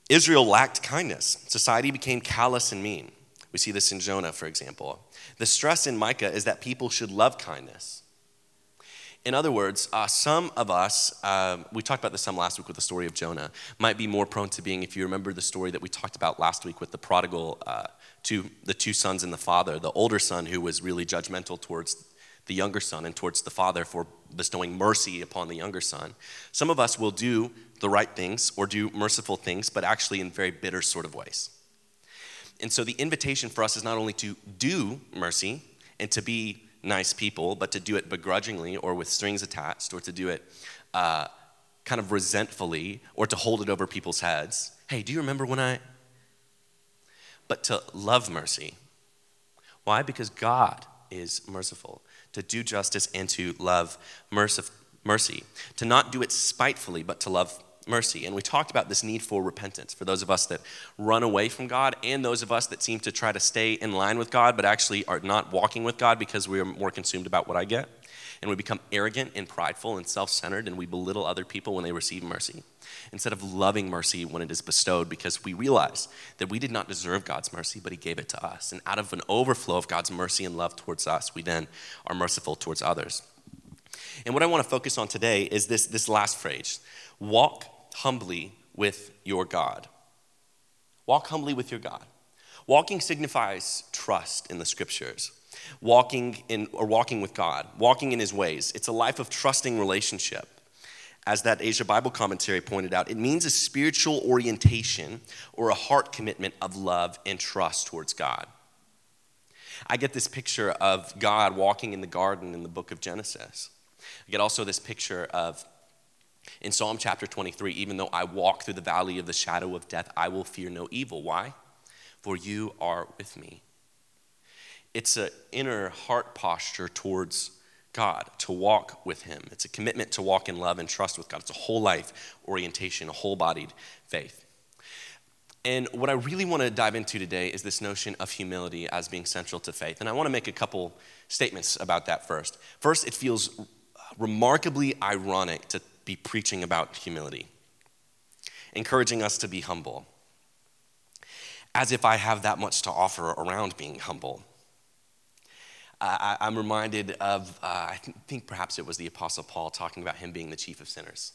Israel 0.09 0.47
lacked 0.47 0.83
kindness. 0.83 1.45
Society 1.49 1.91
became 1.91 2.21
callous 2.21 2.73
and 2.73 2.83
mean. 2.83 3.13
We 3.53 3.59
see 3.59 3.71
this 3.71 3.93
in 3.93 4.01
Jonah, 4.01 4.33
for 4.33 4.47
example. 4.47 5.01
The 5.39 5.47
stress 5.47 5.87
in 5.87 5.97
Micah 5.97 6.33
is 6.33 6.45
that 6.45 6.61
people 6.61 6.89
should 6.89 7.11
love 7.11 7.39
kindness. 7.39 8.02
In 9.25 9.35
other 9.35 9.53
words, 9.53 9.89
uh, 9.93 10.09
some 10.09 10.51
of 10.57 10.69
us, 10.69 11.15
uh, 11.23 11.59
we 11.73 11.81
talked 11.81 12.03
about 12.03 12.11
this 12.11 12.23
some 12.23 12.37
last 12.37 12.59
week 12.59 12.67
with 12.67 12.75
the 12.75 12.83
story 12.83 13.07
of 13.07 13.15
Jonah, 13.15 13.53
might 13.79 13.97
be 13.97 14.09
more 14.09 14.27
prone 14.27 14.49
to 14.51 14.63
being, 14.63 14.83
if 14.83 14.97
you 14.97 15.05
remember 15.05 15.33
the 15.33 15.41
story 15.41 15.71
that 15.71 15.81
we 15.81 15.89
talked 15.89 16.17
about 16.17 16.41
last 16.41 16.65
week 16.65 16.81
with 16.81 16.91
the 16.91 16.99
prodigal, 16.99 17.59
uh, 17.65 17.85
two, 18.25 18.51
the 18.65 18.75
two 18.75 18.93
sons 18.93 19.23
and 19.23 19.33
the 19.33 19.39
father, 19.39 19.79
the 19.79 19.93
older 19.93 20.19
son 20.19 20.47
who 20.47 20.61
was 20.61 20.83
really 20.83 21.07
judgmental 21.07 21.61
towards 21.61 22.05
the 22.47 22.55
younger 22.55 22.81
son 22.81 23.07
and 23.07 23.15
towards 23.15 23.43
the 23.43 23.51
father 23.51 23.85
for 23.85 24.09
bestowing 24.35 24.77
mercy 24.77 25.23
upon 25.23 25.47
the 25.47 25.55
younger 25.55 25.81
son. 25.81 26.15
Some 26.51 26.69
of 26.69 26.81
us 26.81 26.99
will 26.99 27.13
do 27.13 27.53
the 27.79 27.89
right 27.89 28.11
things 28.17 28.51
or 28.57 28.67
do 28.67 28.91
merciful 28.91 29.37
things, 29.37 29.71
but 29.71 29.85
actually 29.85 30.21
in 30.21 30.31
very 30.31 30.51
bitter 30.51 30.83
sort 30.83 31.05
of 31.05 31.15
ways. 31.15 31.51
And 32.61 32.73
so 32.73 32.83
the 32.83 32.93
invitation 32.93 33.51
for 33.51 33.63
us 33.63 33.77
is 33.77 33.85
not 33.85 33.99
only 33.99 34.13
to 34.15 34.37
do 34.59 35.01
mercy 35.15 35.63
and 36.01 36.11
to 36.11 36.23
be 36.23 36.62
nice 36.83 37.13
people, 37.13 37.55
but 37.55 37.71
to 37.73 37.81
do 37.81 37.97
it 37.97 38.09
begrudgingly 38.09 38.77
or 38.77 38.95
with 38.95 39.09
strings 39.09 39.43
attached, 39.43 39.93
or 39.95 40.01
to 40.01 40.13
do 40.13 40.29
it 40.29 40.43
uh, 40.95 41.27
kind 41.85 41.99
of 41.99 42.13
resentfully, 42.13 43.01
or 43.15 43.27
to 43.27 43.37
hold 43.37 43.63
it 43.63 43.69
over 43.69 43.87
people's 43.87 44.21
heads. 44.21 44.73
Hey, 44.89 45.03
do 45.03 45.13
you 45.13 45.21
remember 45.21 45.47
when 45.47 45.59
I? 45.59 45.79
But 47.49 47.65
to 47.65 47.83
love 47.93 48.31
mercy. 48.31 48.75
Why? 49.85 50.03
Because 50.03 50.31
God 50.31 50.87
is 51.11 51.47
merciful 51.49 52.03
to 52.33 52.43
do 52.43 52.63
justice 52.63 53.09
and 53.15 53.29
to 53.29 53.55
love 53.59 53.99
mercy, 54.31 55.45
to 55.77 55.85
not 55.85 56.13
do 56.13 56.23
it 56.23 56.33
spitefully, 56.33 57.03
but 57.03 57.21
to 57.21 57.31
love 57.31 57.63
mercy. 57.89 58.27
And 58.27 58.35
we 58.35 58.43
talked 58.43 58.71
about 58.71 58.89
this 58.89 59.03
need 59.03 59.23
for 59.23 59.43
repentance 59.43 59.95
for 59.95 60.05
those 60.05 60.23
of 60.23 60.31
us 60.31 60.47
that 60.47 60.61
run 60.99 61.23
away 61.23 61.49
from 61.49 61.67
God 61.67 61.97
and 62.03 62.25
those 62.25 62.43
of 62.43 62.53
us 62.53 62.67
that 62.69 62.83
seem 62.83 63.01
to 63.01 63.13
try 63.13 63.33
to 63.33 63.41
stay 63.41 63.75
in 63.75 63.93
line 63.93 64.19
with 64.19 64.31
God, 64.31 64.57
but 64.57 64.65
actually 64.65 65.05
are 65.07 65.21
not 65.21 65.53
walking 65.53 65.85
with 65.85 65.99
God 65.99 66.19
because 66.19 66.49
we 66.49 66.61
are 66.61 66.65
more 66.65 66.91
consumed 66.91 67.27
about 67.27 67.49
what 67.49 67.57
I 67.57 67.65
get. 67.65 67.89
And 68.41 68.49
we 68.49 68.57
become 68.57 68.81
arrogant 68.91 69.33
and 69.37 69.49
prideful 69.49 69.99
and 69.99 70.07
self 70.07 70.29
centered, 70.29 70.67
and 70.67 70.77
we 70.77 70.85
belittle 70.85 71.25
other 71.25 71.45
people 71.45 71.75
when 71.75 71.85
they 71.85 71.93
receive 71.93 72.25
mercy 72.25 72.65
instead 73.13 73.33
of 73.33 73.43
loving 73.55 73.89
mercy 73.89 74.25
when 74.25 74.43
it 74.43 74.51
is 74.51 74.61
bestowed 74.61 75.09
because 75.09 75.45
we 75.45 75.53
realize 75.53 76.09
that 76.39 76.49
we 76.51 76.59
did 76.59 76.73
not 76.73 76.89
deserve 76.89 77.25
God's 77.25 77.53
mercy, 77.53 77.81
but 77.81 77.93
He 77.93 77.97
gave 77.97 78.19
it 78.19 78.29
to 78.31 78.45
us. 78.45 78.73
And 78.73 78.81
out 78.87 78.99
of 78.99 79.13
an 79.13 79.21
overflow 79.29 79.77
of 79.77 79.87
God's 79.89 80.11
mercy 80.11 80.45
and 80.45 80.57
love 80.57 80.77
towards 80.77 81.07
us, 81.07 81.35
we 81.35 81.43
then 81.43 81.69
are 82.07 82.15
merciful 82.15 82.57
towards 82.57 82.83
others. 82.83 83.23
And 84.25 84.35
what 84.35 84.43
I 84.43 84.47
want 84.47 84.63
to 84.63 84.69
focus 84.69 84.99
on 84.99 85.09
today 85.09 85.45
is 85.45 85.67
this, 85.67 85.87
this 85.87 86.09
last 86.09 86.37
phrase 86.37 86.81
walk 87.19 87.65
humbly 87.95 88.53
with 88.75 89.11
your 89.25 89.45
God. 89.45 89.89
Walk 91.07 91.27
humbly 91.29 91.55
with 91.55 91.71
your 91.71 91.81
God. 91.81 92.05
Walking 92.67 93.01
signifies 93.01 93.85
trust 93.93 94.51
in 94.51 94.59
the 94.59 94.65
scriptures. 94.65 95.33
walking 95.81 96.43
in 96.49 96.69
or 96.73 96.87
walking 96.87 97.21
with 97.21 97.35
God, 97.35 97.67
walking 97.79 98.13
in 98.13 98.21
his 98.21 98.33
ways. 98.33 98.73
It's 98.75 98.89
a 98.89 98.93
life 98.93 99.19
of 99.19 99.31
trusting 99.31 99.79
relationship. 99.79 100.49
As 101.25 101.43
that 101.43 101.63
Asia 101.63 101.85
Bible 101.85 102.11
commentary 102.11 102.61
pointed 102.61 102.93
out, 102.93 103.09
it 103.11 103.17
means 103.17 103.45
a 103.45 103.51
spiritual 103.51 104.21
orientation 104.27 105.21
or 105.53 105.71
a 105.71 105.75
heart 105.75 106.13
commitment 106.13 106.55
of 106.61 106.75
love 106.75 107.19
and 107.25 107.39
trust 107.39 107.87
towards 107.87 108.13
God. 108.13 108.47
I 109.87 109.97
get 109.97 110.13
this 110.13 110.27
picture 110.27 110.71
of 110.73 111.17
God 111.19 111.57
walking 111.57 111.93
in 111.93 112.01
the 112.01 112.07
garden 112.09 112.55
in 112.55 112.63
the 112.63 112.69
book 112.69 112.91
of 112.91 113.01
Genesis. 113.01 113.71
I 114.29 114.31
get 114.31 114.41
also 114.41 114.65
this 114.65 114.79
picture 114.79 115.25
of 115.33 115.65
in 116.61 116.73
Psalm 116.73 116.99
chapter 116.99 117.27
23, 117.27 117.73
even 117.73 117.97
though 117.97 118.11
I 118.13 118.25
walk 118.25 118.65
through 118.65 118.75
the 118.75 118.81
valley 118.81 119.19
of 119.19 119.27
the 119.27 119.33
shadow 119.33 119.77
of 119.77 119.89
death, 119.89 120.11
I 120.17 120.29
will 120.29 120.45
fear 120.45 120.71
no 120.71 120.89
evil. 120.91 121.23
Why? 121.23 121.55
For 122.21 122.37
you 122.37 122.75
are 122.81 123.09
with 123.19 123.37
me. 123.37 123.63
It's 124.95 125.17
an 125.17 125.31
inner 125.53 125.89
heart 125.91 126.35
posture 126.35 126.89
towards 126.89 127.53
God, 127.93 128.31
to 128.39 128.53
walk 128.53 129.05
with 129.05 129.23
Him. 129.23 129.43
It's 129.51 129.65
a 129.65 129.69
commitment 129.69 130.13
to 130.13 130.23
walk 130.23 130.49
in 130.49 130.57
love 130.57 130.79
and 130.79 130.89
trust 130.89 131.19
with 131.19 131.29
God. 131.29 131.41
It's 131.41 131.51
a 131.51 131.55
whole 131.55 131.83
life 131.83 132.37
orientation, 132.49 133.09
a 133.09 133.13
whole 133.13 133.37
bodied 133.37 133.73
faith. 134.07 134.47
And 135.65 135.89
what 135.93 136.11
I 136.11 136.15
really 136.15 136.45
want 136.45 136.63
to 136.63 136.71
dive 136.71 136.95
into 136.95 137.19
today 137.19 137.49
is 137.49 137.63
this 137.63 137.81
notion 137.81 138.17
of 138.19 138.31
humility 138.31 138.89
as 138.89 139.09
being 139.09 139.27
central 139.27 139.61
to 139.61 139.73
faith. 139.73 139.99
And 140.01 140.09
I 140.09 140.13
want 140.13 140.27
to 140.27 140.31
make 140.31 140.49
a 140.49 140.53
couple 140.53 140.97
statements 141.29 141.77
about 141.81 142.07
that 142.07 142.27
first. 142.27 142.59
First, 142.81 143.07
it 143.07 143.15
feels 143.15 143.61
remarkably 144.19 144.95
ironic 145.03 145.69
to 145.69 145.81
be 146.05 146.17
preaching 146.17 146.63
about 146.63 146.97
humility, 146.97 147.47
encouraging 148.73 149.23
us 149.23 149.39
to 149.39 149.49
be 149.49 149.61
humble, 149.61 150.07
as 151.75 151.93
if 151.93 152.05
I 152.05 152.17
have 152.17 152.43
that 152.43 152.59
much 152.59 152.83
to 152.83 152.91
offer 152.91 153.31
around 153.31 153.77
being 153.77 153.99
humble. 153.99 154.43
I, 156.05 156.37
am 156.41 156.57
reminded 156.57 157.13
of, 157.21 157.57
uh, 157.63 157.67
I 157.91 158.01
think 158.27 158.49
perhaps 158.49 158.81
it 158.81 158.87
was 158.87 158.97
the 158.97 159.07
Apostle 159.07 159.45
Paul 159.45 159.71
talking 159.71 160.03
about 160.03 160.17
him 160.17 160.33
being 160.33 160.51
the 160.51 160.57
chief 160.57 160.81
of 160.81 160.89
sinners. 160.89 161.33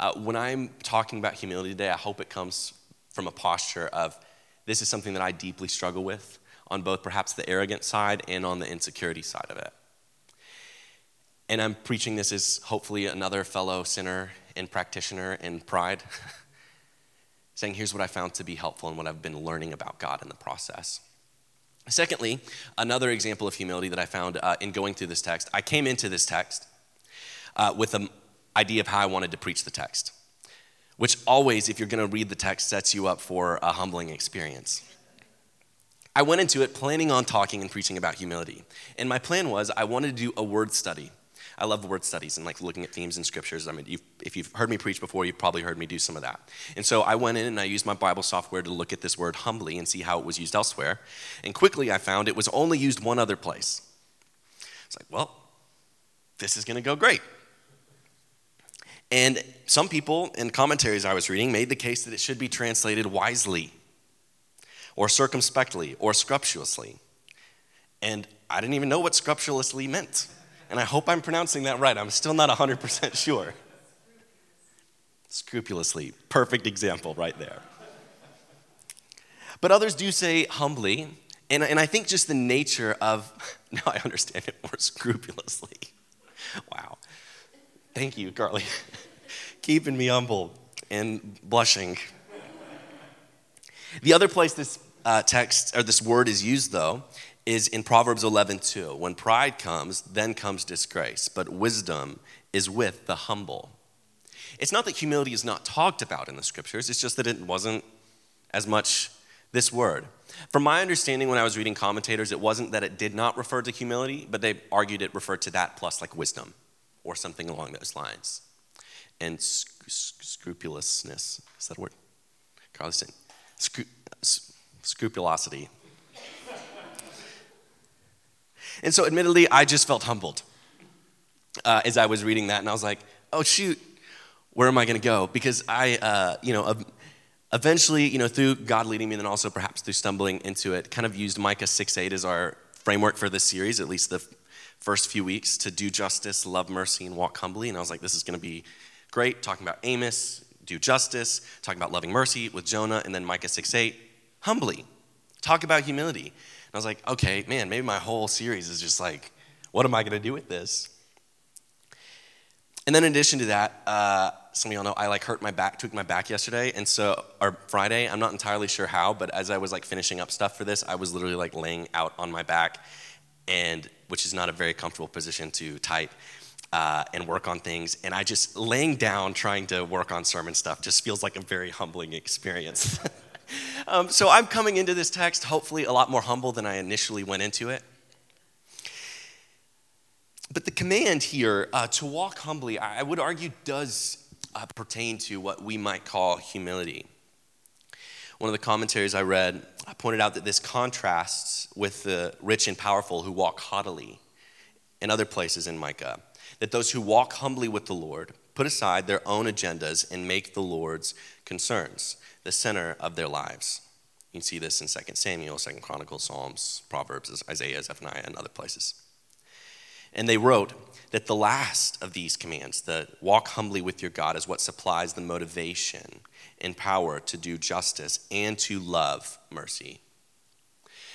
Uh, 0.00 0.12
when 0.14 0.36
I'm 0.36 0.70
talking 0.82 1.18
about 1.18 1.34
humility 1.34 1.70
today, 1.70 1.90
I 1.90 1.96
hope 1.96 2.18
it 2.20 2.30
comes 2.30 2.72
from 3.10 3.26
a 3.26 3.30
posture 3.30 3.88
of 3.88 4.18
this 4.64 4.80
is 4.80 4.88
something 4.88 5.12
that 5.12 5.22
I 5.22 5.32
deeply 5.32 5.68
struggle 5.68 6.02
with 6.02 6.38
on 6.70 6.82
both 6.82 7.02
perhaps 7.02 7.34
the 7.34 7.48
arrogant 7.48 7.84
side 7.84 8.22
and 8.26 8.46
on 8.46 8.58
the 8.58 8.70
insecurity 8.70 9.22
side 9.22 9.46
of 9.50 9.58
it. 9.58 9.72
And 11.48 11.62
I'm 11.62 11.74
preaching 11.74 12.16
this 12.16 12.30
as 12.32 12.60
hopefully 12.64 13.06
another 13.06 13.42
fellow 13.42 13.82
sinner 13.82 14.30
and 14.54 14.70
practitioner 14.70 15.38
in 15.40 15.60
pride, 15.60 16.02
saying, 17.54 17.74
here's 17.74 17.94
what 17.94 18.02
I 18.02 18.06
found 18.06 18.34
to 18.34 18.44
be 18.44 18.54
helpful 18.54 18.88
and 18.88 18.98
what 18.98 19.06
I've 19.06 19.22
been 19.22 19.38
learning 19.38 19.72
about 19.72 19.98
God 19.98 20.20
in 20.20 20.28
the 20.28 20.34
process. 20.34 21.00
Secondly, 21.88 22.40
another 22.76 23.10
example 23.10 23.48
of 23.48 23.54
humility 23.54 23.88
that 23.88 23.98
I 23.98 24.04
found 24.04 24.38
uh, 24.42 24.56
in 24.60 24.72
going 24.72 24.92
through 24.92 25.06
this 25.06 25.22
text, 25.22 25.48
I 25.54 25.62
came 25.62 25.86
into 25.86 26.10
this 26.10 26.26
text 26.26 26.66
uh, 27.56 27.72
with 27.74 27.94
an 27.94 28.10
idea 28.54 28.80
of 28.82 28.88
how 28.88 28.98
I 28.98 29.06
wanted 29.06 29.30
to 29.30 29.38
preach 29.38 29.64
the 29.64 29.70
text, 29.70 30.12
which 30.98 31.16
always, 31.26 31.70
if 31.70 31.78
you're 31.78 31.88
going 31.88 32.06
to 32.06 32.12
read 32.12 32.28
the 32.28 32.34
text, 32.34 32.68
sets 32.68 32.94
you 32.94 33.06
up 33.06 33.20
for 33.20 33.58
a 33.62 33.72
humbling 33.72 34.10
experience. 34.10 34.82
I 36.14 36.22
went 36.22 36.42
into 36.42 36.62
it 36.62 36.74
planning 36.74 37.10
on 37.10 37.24
talking 37.24 37.62
and 37.62 37.70
preaching 37.70 37.96
about 37.96 38.16
humility. 38.16 38.64
And 38.98 39.08
my 39.08 39.18
plan 39.18 39.50
was 39.50 39.70
I 39.76 39.84
wanted 39.84 40.16
to 40.16 40.22
do 40.24 40.32
a 40.36 40.42
word 40.42 40.72
study 40.72 41.10
I 41.60 41.64
love 41.64 41.84
word 41.84 42.04
studies 42.04 42.36
and 42.36 42.46
like 42.46 42.60
looking 42.60 42.84
at 42.84 42.92
themes 42.92 43.18
in 43.18 43.24
scriptures. 43.24 43.66
I 43.66 43.72
mean, 43.72 43.84
you've, 43.88 44.02
if 44.22 44.36
you've 44.36 44.52
heard 44.52 44.70
me 44.70 44.78
preach 44.78 45.00
before, 45.00 45.24
you've 45.24 45.38
probably 45.38 45.62
heard 45.62 45.76
me 45.76 45.86
do 45.86 45.98
some 45.98 46.16
of 46.16 46.22
that. 46.22 46.40
And 46.76 46.86
so 46.86 47.02
I 47.02 47.16
went 47.16 47.38
in 47.38 47.46
and 47.46 47.58
I 47.58 47.64
used 47.64 47.84
my 47.84 47.94
Bible 47.94 48.22
software 48.22 48.62
to 48.62 48.70
look 48.70 48.92
at 48.92 49.00
this 49.00 49.18
word 49.18 49.36
humbly 49.36 49.76
and 49.78 49.86
see 49.86 50.00
how 50.00 50.18
it 50.18 50.24
was 50.24 50.38
used 50.38 50.54
elsewhere. 50.54 51.00
And 51.42 51.54
quickly 51.54 51.90
I 51.90 51.98
found 51.98 52.28
it 52.28 52.36
was 52.36 52.48
only 52.48 52.78
used 52.78 53.02
one 53.02 53.18
other 53.18 53.36
place. 53.36 53.82
It's 54.86 54.96
like, 54.98 55.06
well, 55.10 55.34
this 56.38 56.56
is 56.56 56.64
going 56.64 56.76
to 56.76 56.82
go 56.82 56.96
great. 56.96 57.20
And 59.10 59.42
some 59.66 59.88
people 59.88 60.30
in 60.36 60.50
commentaries 60.50 61.04
I 61.04 61.14
was 61.14 61.28
reading 61.28 61.50
made 61.50 61.68
the 61.68 61.76
case 61.76 62.04
that 62.04 62.14
it 62.14 62.20
should 62.20 62.38
be 62.38 62.48
translated 62.48 63.06
wisely 63.06 63.72
or 64.96 65.08
circumspectly 65.08 65.96
or 65.98 66.14
scrupulously. 66.14 66.96
And 68.00 68.28
I 68.48 68.60
didn't 68.60 68.74
even 68.74 68.88
know 68.88 69.00
what 69.00 69.14
scrupulously 69.14 69.88
meant 69.88 70.28
and 70.70 70.78
I 70.78 70.84
hope 70.84 71.08
I'm 71.08 71.20
pronouncing 71.20 71.64
that 71.64 71.78
right. 71.78 71.96
I'm 71.96 72.10
still 72.10 72.34
not 72.34 72.50
100% 72.50 73.16
sure. 73.16 73.54
Scrupulously. 75.28 76.12
Perfect 76.28 76.66
example 76.66 77.14
right 77.14 77.38
there. 77.38 77.60
But 79.60 79.72
others 79.72 79.94
do 79.94 80.12
say 80.12 80.44
humbly, 80.44 81.08
and, 81.50 81.62
and 81.62 81.80
I 81.80 81.86
think 81.86 82.06
just 82.06 82.28
the 82.28 82.34
nature 82.34 82.96
of, 83.00 83.32
now 83.72 83.82
I 83.86 84.00
understand 84.04 84.46
it 84.46 84.56
more 84.62 84.78
scrupulously. 84.78 85.78
Wow. 86.70 86.98
Thank 87.94 88.16
you, 88.16 88.30
Carly. 88.30 88.64
Keeping 89.62 89.96
me 89.96 90.06
humble 90.06 90.54
and 90.90 91.38
blushing. 91.42 91.98
The 94.02 94.12
other 94.12 94.28
place 94.28 94.52
this 94.54 94.78
uh, 95.04 95.22
text 95.22 95.76
or 95.76 95.82
this 95.82 96.00
word 96.02 96.28
is 96.28 96.44
used, 96.44 96.72
though, 96.72 97.02
is 97.48 97.66
in 97.66 97.82
Proverbs 97.82 98.24
11, 98.24 98.58
2. 98.58 98.94
When 98.94 99.14
pride 99.14 99.58
comes, 99.58 100.02
then 100.02 100.34
comes 100.34 100.66
disgrace, 100.66 101.30
but 101.30 101.48
wisdom 101.48 102.20
is 102.52 102.68
with 102.68 103.06
the 103.06 103.14
humble. 103.14 103.70
It's 104.58 104.70
not 104.70 104.84
that 104.84 104.98
humility 104.98 105.32
is 105.32 105.46
not 105.46 105.64
talked 105.64 106.02
about 106.02 106.28
in 106.28 106.36
the 106.36 106.42
scriptures, 106.42 106.90
it's 106.90 107.00
just 107.00 107.16
that 107.16 107.26
it 107.26 107.40
wasn't 107.40 107.84
as 108.50 108.66
much 108.66 109.10
this 109.52 109.72
word. 109.72 110.04
From 110.50 110.62
my 110.62 110.82
understanding, 110.82 111.30
when 111.30 111.38
I 111.38 111.42
was 111.42 111.56
reading 111.56 111.72
commentators, 111.72 112.32
it 112.32 112.40
wasn't 112.40 112.72
that 112.72 112.84
it 112.84 112.98
did 112.98 113.14
not 113.14 113.38
refer 113.38 113.62
to 113.62 113.70
humility, 113.70 114.28
but 114.30 114.42
they 114.42 114.60
argued 114.70 115.00
it 115.00 115.14
referred 115.14 115.40
to 115.42 115.50
that 115.52 115.78
plus 115.78 116.02
like 116.02 116.14
wisdom 116.14 116.52
or 117.02 117.14
something 117.14 117.48
along 117.48 117.72
those 117.72 117.96
lines. 117.96 118.42
And 119.22 119.40
sc- 119.40 119.88
scrupulousness, 119.88 121.40
is 121.58 121.68
that 121.68 121.78
a 121.78 121.80
word? 121.80 121.92
Carlson. 122.74 123.08
Scru- 123.58 123.86
scrupulosity. 124.82 125.70
And 128.82 128.94
so, 128.94 129.06
admittedly, 129.06 129.48
I 129.50 129.64
just 129.64 129.86
felt 129.86 130.04
humbled 130.04 130.42
uh, 131.64 131.82
as 131.84 131.96
I 131.96 132.06
was 132.06 132.24
reading 132.24 132.48
that, 132.48 132.60
and 132.60 132.68
I 132.68 132.72
was 132.72 132.82
like, 132.82 133.00
oh, 133.32 133.42
shoot, 133.42 133.78
where 134.52 134.68
am 134.68 134.78
I 134.78 134.84
going 134.84 135.00
to 135.00 135.04
go? 135.04 135.26
Because 135.26 135.64
I, 135.68 135.98
uh, 136.00 136.36
you 136.42 136.52
know, 136.52 136.74
eventually, 137.52 138.08
you 138.08 138.18
know, 138.18 138.28
through 138.28 138.56
God 138.56 138.86
leading 138.86 139.08
me, 139.08 139.14
and 139.14 139.20
then 139.20 139.26
also 139.26 139.50
perhaps 139.50 139.82
through 139.82 139.94
stumbling 139.94 140.40
into 140.44 140.74
it, 140.74 140.90
kind 140.90 141.06
of 141.06 141.16
used 141.16 141.38
Micah 141.38 141.66
6 141.66 141.96
8 141.96 142.12
as 142.12 142.24
our 142.24 142.56
framework 142.72 143.16
for 143.16 143.28
this 143.28 143.44
series, 143.44 143.80
at 143.80 143.88
least 143.88 144.10
the 144.10 144.24
first 144.78 145.08
few 145.10 145.24
weeks, 145.24 145.56
to 145.58 145.70
do 145.70 145.90
justice, 145.90 146.46
love 146.46 146.70
mercy, 146.70 147.06
and 147.06 147.16
walk 147.16 147.36
humbly. 147.38 147.68
And 147.68 147.76
I 147.76 147.80
was 147.80 147.90
like, 147.90 148.00
this 148.00 148.14
is 148.14 148.22
going 148.22 148.38
to 148.38 148.40
be 148.40 148.64
great, 149.10 149.42
talking 149.42 149.66
about 149.66 149.78
Amos, 149.82 150.44
do 150.64 150.78
justice, 150.78 151.40
talking 151.62 151.80
about 151.80 151.92
loving 151.92 152.10
mercy 152.10 152.48
with 152.48 152.64
Jonah, 152.64 153.02
and 153.04 153.14
then 153.14 153.24
Micah 153.24 153.48
6 153.48 153.74
8, 153.74 153.96
humbly. 154.40 154.84
Talk 155.40 155.64
about 155.64 155.84
humility. 155.84 156.32
I 156.72 156.76
was 156.76 156.84
like, 156.84 157.06
okay, 157.08 157.44
man, 157.48 157.68
maybe 157.68 157.86
my 157.86 157.98
whole 157.98 158.28
series 158.28 158.68
is 158.68 158.80
just 158.80 159.00
like, 159.00 159.32
what 159.72 159.86
am 159.86 159.94
I 159.94 160.02
going 160.02 160.12
to 160.12 160.18
do 160.18 160.32
with 160.32 160.48
this? 160.48 160.90
And 162.86 162.94
then 162.94 163.04
in 163.04 163.12
addition 163.12 163.38
to 163.40 163.44
that, 163.46 163.82
uh, 163.86 164.30
some 164.52 164.70
of 164.70 164.74
y'all 164.74 164.84
know 164.84 164.94
I 164.96 165.06
like 165.08 165.24
hurt 165.24 165.40
my 165.42 165.50
back, 165.50 165.78
tweaked 165.78 165.94
my 165.94 166.02
back 166.02 166.30
yesterday, 166.30 166.72
and 166.74 166.86
so 166.86 167.22
or 167.40 167.58
Friday. 167.68 168.08
I'm 168.08 168.18
not 168.18 168.32
entirely 168.32 168.66
sure 168.66 168.86
how, 168.86 169.14
but 169.14 169.30
as 169.34 169.50
I 169.50 169.58
was 169.58 169.72
like 169.72 169.84
finishing 169.84 170.20
up 170.20 170.30
stuff 170.30 170.56
for 170.56 170.64
this, 170.64 170.82
I 170.86 170.94
was 170.94 171.12
literally 171.12 171.34
like 171.34 171.54
laying 171.54 171.88
out 171.94 172.14
on 172.18 172.30
my 172.30 172.42
back, 172.42 172.78
and 173.46 173.88
which 174.08 174.24
is 174.24 174.34
not 174.34 174.48
a 174.48 174.52
very 174.52 174.74
comfortable 174.74 175.08
position 175.08 175.50
to 175.52 175.78
type. 175.78 176.12
Uh, 176.70 177.02
and 177.14 177.26
work 177.26 177.48
on 177.48 177.58
things. 177.60 177.96
And 178.04 178.12
I 178.12 178.24
just 178.24 178.54
laying 178.54 178.96
down 178.96 179.32
trying 179.32 179.66
to 179.68 179.86
work 179.86 180.12
on 180.12 180.22
sermon 180.22 180.52
stuff 180.52 180.82
just 180.82 181.02
feels 181.02 181.22
like 181.22 181.36
a 181.36 181.40
very 181.40 181.70
humbling 181.70 182.12
experience. 182.12 183.00
um, 183.86 184.08
so 184.08 184.28
I'm 184.28 184.46
coming 184.46 184.76
into 184.76 184.94
this 184.94 185.10
text 185.10 185.44
hopefully 185.44 185.84
a 185.84 185.92
lot 185.92 186.10
more 186.10 186.20
humble 186.20 186.52
than 186.52 186.66
I 186.66 186.76
initially 186.76 187.22
went 187.22 187.42
into 187.42 187.70
it. 187.70 187.82
But 190.52 190.64
the 190.64 190.70
command 190.70 191.22
here 191.22 191.68
uh, 191.72 191.86
to 191.88 192.06
walk 192.06 192.38
humbly, 192.38 192.78
I 192.78 193.02
would 193.02 193.20
argue, 193.20 193.50
does 193.64 194.18
uh, 194.54 194.66
pertain 194.74 195.18
to 195.18 195.40
what 195.40 195.62
we 195.62 195.76
might 195.76 196.04
call 196.04 196.38
humility. 196.38 197.06
One 198.38 198.48
of 198.48 198.52
the 198.52 198.64
commentaries 198.64 199.14
I 199.14 199.22
read 199.22 199.62
I 199.88 199.94
pointed 199.94 200.20
out 200.20 200.34
that 200.34 200.44
this 200.44 200.60
contrasts 200.60 201.66
with 201.74 202.02
the 202.02 202.34
rich 202.42 202.68
and 202.68 202.76
powerful 202.76 203.22
who 203.22 203.32
walk 203.32 203.58
haughtily 203.58 204.20
in 205.00 205.10
other 205.10 205.24
places 205.24 205.66
in 205.66 205.78
Micah. 205.78 206.20
That 206.60 206.72
those 206.72 206.90
who 206.90 207.00
walk 207.00 207.32
humbly 207.34 207.68
with 207.68 207.86
the 207.86 207.94
Lord 207.94 208.32
put 208.54 208.66
aside 208.66 209.06
their 209.06 209.26
own 209.26 209.46
agendas 209.46 210.10
and 210.10 210.28
make 210.28 210.52
the 210.52 210.60
Lord's 210.60 211.14
concerns 211.46 212.18
the 212.48 212.52
center 212.52 212.96
of 212.98 213.14
their 213.14 213.28
lives. 213.28 213.82
You 214.32 214.40
see 214.40 214.58
this 214.58 214.80
in 214.80 214.86
2 214.88 215.14
Samuel, 215.14 215.58
2 215.58 215.80
Chronicles, 215.82 216.24
Psalms, 216.24 216.80
Proverbs, 216.88 217.42
Isaiah, 217.46 217.82
Zephaniah, 217.82 218.22
and 218.24 218.34
other 218.36 218.48
places. 218.48 218.94
And 220.14 220.26
they 220.26 220.38
wrote 220.38 220.72
that 221.10 221.26
the 221.26 221.34
last 221.34 222.02
of 222.02 222.14
these 222.14 222.38
commands, 222.38 222.80
the 222.80 223.06
walk 223.20 223.48
humbly 223.48 223.82
with 223.82 224.00
your 224.00 224.10
God, 224.10 224.34
is 224.34 224.48
what 224.48 224.62
supplies 224.62 225.12
the 225.12 225.20
motivation 225.20 226.20
and 226.58 226.74
power 226.74 227.20
to 227.20 227.36
do 227.36 227.58
justice 227.58 228.26
and 228.30 228.58
to 228.60 228.78
love 228.78 229.38
mercy. 229.50 230.00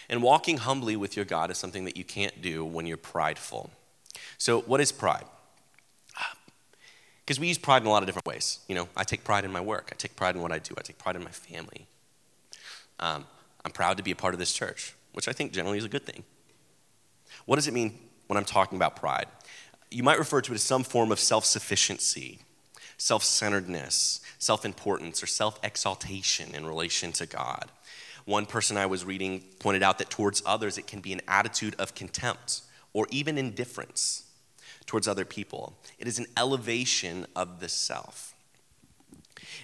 And 0.08 0.22
walking 0.22 0.58
humbly 0.58 0.96
with 0.96 1.16
your 1.16 1.26
God 1.26 1.50
is 1.50 1.58
something 1.58 1.86
that 1.86 1.98
you 1.98 2.04
can't 2.04 2.44
do 2.44 2.64
when 2.64 2.86
you're 2.86 2.96
prideful. 2.96 3.72
So, 4.38 4.62
what 4.62 4.82
is 4.82 4.92
pride? 4.92 5.26
Because 7.26 7.40
we 7.40 7.48
use 7.48 7.58
pride 7.58 7.82
in 7.82 7.88
a 7.88 7.92
lot 7.92 8.04
of 8.04 8.08
different 8.08 8.26
ways. 8.26 8.60
You 8.68 8.76
know, 8.76 8.90
I 8.98 9.04
take 9.04 9.24
pride 9.24 9.46
in 9.46 9.52
my 9.52 9.62
work, 9.62 9.90
I 9.92 9.96
take 9.96 10.16
pride 10.16 10.36
in 10.36 10.42
what 10.42 10.52
I 10.52 10.60
do, 10.60 10.74
I 10.78 10.82
take 10.82 10.98
pride 10.98 11.16
in 11.16 11.24
my 11.24 11.32
family. 11.32 11.88
Um, 13.00 13.26
I'm 13.64 13.72
proud 13.72 13.98
to 13.98 14.04
be 14.04 14.12
a 14.12 14.16
part 14.16 14.34
of 14.34 14.40
this 14.40 14.52
church, 14.52 14.94
which 15.14 15.28
I 15.28 15.32
think 15.32 15.54
generally 15.54 15.78
is 15.78 15.86
a 15.86 15.90
good 15.90 16.06
thing. 16.06 16.24
What 17.46 17.56
does 17.56 17.68
it 17.68 17.74
mean 17.74 17.98
when 18.28 18.38
I'm 18.38 18.46
talking 18.46 18.78
about 18.78 18.98
pride? 18.98 19.28
You 19.90 20.04
might 20.04 20.20
refer 20.20 20.42
to 20.42 20.52
it 20.52 20.56
as 20.56 20.64
some 20.64 20.84
form 20.84 21.12
of 21.12 21.20
self 21.20 21.46
sufficiency, 21.46 22.40
self 22.98 23.24
centeredness, 23.24 24.20
self 24.38 24.66
importance, 24.66 25.24
or 25.24 25.28
self 25.28 25.60
exaltation 25.64 26.54
in 26.54 26.66
relation 26.66 27.14
to 27.14 27.26
God. 27.26 27.72
One 28.26 28.46
person 28.46 28.78
I 28.78 28.86
was 28.86 29.06
reading 29.06 29.44
pointed 29.60 29.84
out 29.84 29.98
that 29.98 30.10
towards 30.10 30.42
others 30.46 30.78
it 30.78 30.88
can 30.88 31.00
be 31.00 31.14
an 31.14 31.22
attitude 31.28 31.76
of 31.80 31.96
contempt 31.96 32.62
or 32.94 33.08
even 33.12 33.38
indifference 33.38 34.24
towards 34.86 35.08
other 35.08 35.26
people. 35.26 35.74
It 35.98 36.08
is 36.08 36.20
an 36.20 36.26
elevation 36.38 37.26
of 37.36 37.60
the 37.60 37.70
self. 37.70 38.34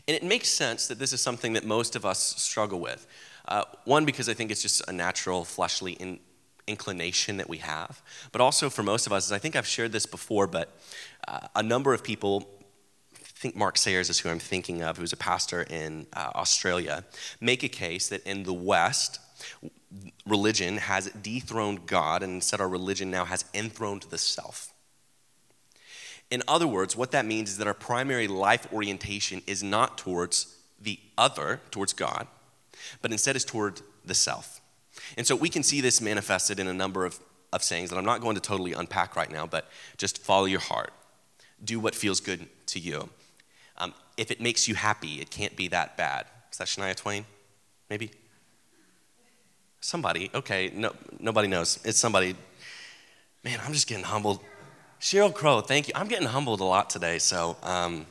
And 0.07 0.15
it 0.15 0.23
makes 0.23 0.49
sense 0.49 0.88
that 0.88 0.99
this 0.99 1.13
is 1.13 1.21
something 1.21 1.53
that 1.53 1.65
most 1.65 1.95
of 1.95 2.05
us 2.05 2.19
struggle 2.19 2.79
with. 2.79 3.07
Uh, 3.47 3.63
one, 3.85 4.05
because 4.05 4.29
I 4.29 4.33
think 4.33 4.51
it's 4.51 4.61
just 4.61 4.88
a 4.88 4.91
natural 4.91 5.43
fleshly 5.43 5.93
in, 5.93 6.19
inclination 6.67 7.38
that 7.38 7.49
we 7.49 7.57
have, 7.57 8.01
but 8.31 8.41
also 8.41 8.69
for 8.69 8.83
most 8.83 9.07
of 9.07 9.13
us, 9.13 9.31
I 9.31 9.39
think 9.39 9.55
I've 9.55 9.67
shared 9.67 9.91
this 9.91 10.05
before, 10.05 10.47
but 10.47 10.77
uh, 11.27 11.47
a 11.55 11.63
number 11.63 11.93
of 11.93 12.03
people, 12.03 12.47
I 13.15 13.23
think 13.23 13.55
Mark 13.55 13.77
Sayers 13.77 14.09
is 14.09 14.19
who 14.19 14.29
I'm 14.29 14.39
thinking 14.39 14.83
of, 14.83 14.97
who's 14.97 15.13
a 15.13 15.17
pastor 15.17 15.63
in 15.63 16.05
uh, 16.13 16.31
Australia, 16.35 17.05
make 17.41 17.63
a 17.63 17.69
case 17.69 18.09
that 18.09 18.23
in 18.23 18.43
the 18.43 18.53
West, 18.53 19.19
religion 20.27 20.77
has 20.77 21.09
dethroned 21.09 21.88
God, 21.88 22.21
and 22.21 22.33
instead 22.33 22.61
our 22.61 22.69
religion 22.69 23.09
now 23.09 23.25
has 23.25 23.45
enthroned 23.53 24.03
the 24.03 24.17
self. 24.17 24.71
In 26.31 26.43
other 26.48 26.67
words, 26.67 26.95
what 26.95 27.12
that 27.12 27.25
means 27.25 27.50
is 27.50 27.57
that 27.57 27.67
our 27.67 27.74
primary 27.74 28.27
life 28.27 28.71
orientation 28.71 29.41
is 29.48 29.63
not 29.63 29.98
towards 29.98 30.55
the 30.79 31.00
other, 31.17 31.59
towards 31.71 31.93
God, 31.93 32.27
but 33.01 33.12
instead 33.12 33.36
is 33.36 33.43
toward 33.43 33.81
the 34.05 34.13
self. 34.13 34.62
And 35.17 35.25
so 35.25 35.36
we 35.36 35.50
can 35.50 35.63
see 35.63 35.81
this 35.81 36.01
manifested 36.01 36.59
in 36.59 36.67
a 36.67 36.74
number 36.74 37.05
of, 37.05 37.19
of 37.51 37.63
sayings 37.63 37.89
that 37.89 37.98
I'm 37.98 38.05
not 38.05 38.21
going 38.21 38.36
to 38.36 38.41
totally 38.41 38.74
unpack 38.74 39.15
right 39.15 39.31
now, 39.31 39.48
but 39.48 39.69
just 39.98 40.19
follow 40.19 40.45
your 40.45 40.59
heart. 40.59 40.93
Do 41.63 41.79
what 41.79 41.95
feels 41.95 42.19
good 42.19 42.48
to 42.67 42.79
you. 42.79 43.09
Um, 43.77 43.93
if 44.17 44.29
it 44.29 44.39
makes 44.39 44.67
you 44.67 44.75
happy, 44.75 45.21
it 45.21 45.31
can't 45.31 45.55
be 45.55 45.67
that 45.69 45.98
bad. 45.98 46.25
Is 46.51 46.57
that 46.57 46.67
Shania 46.67 46.95
Twain? 46.95 47.25
Maybe? 47.89 48.12
Somebody. 49.81 50.29
Okay, 50.33 50.71
no, 50.75 50.93
nobody 51.19 51.48
knows. 51.48 51.79
It's 51.83 51.98
somebody. 51.98 52.36
Man, 53.43 53.59
I'm 53.65 53.74
just 53.74 53.88
getting 53.88 54.03
humbled. 54.03 54.41
Sheryl 55.00 55.34
Crow, 55.34 55.62
thank 55.62 55.88
you. 55.88 55.94
I'm 55.96 56.10
getting 56.10 56.27
humbled 56.27 56.60
a 56.60 56.65
lot 56.65 56.89
today, 56.89 57.20
so 57.20 57.56
um, 57.63 58.06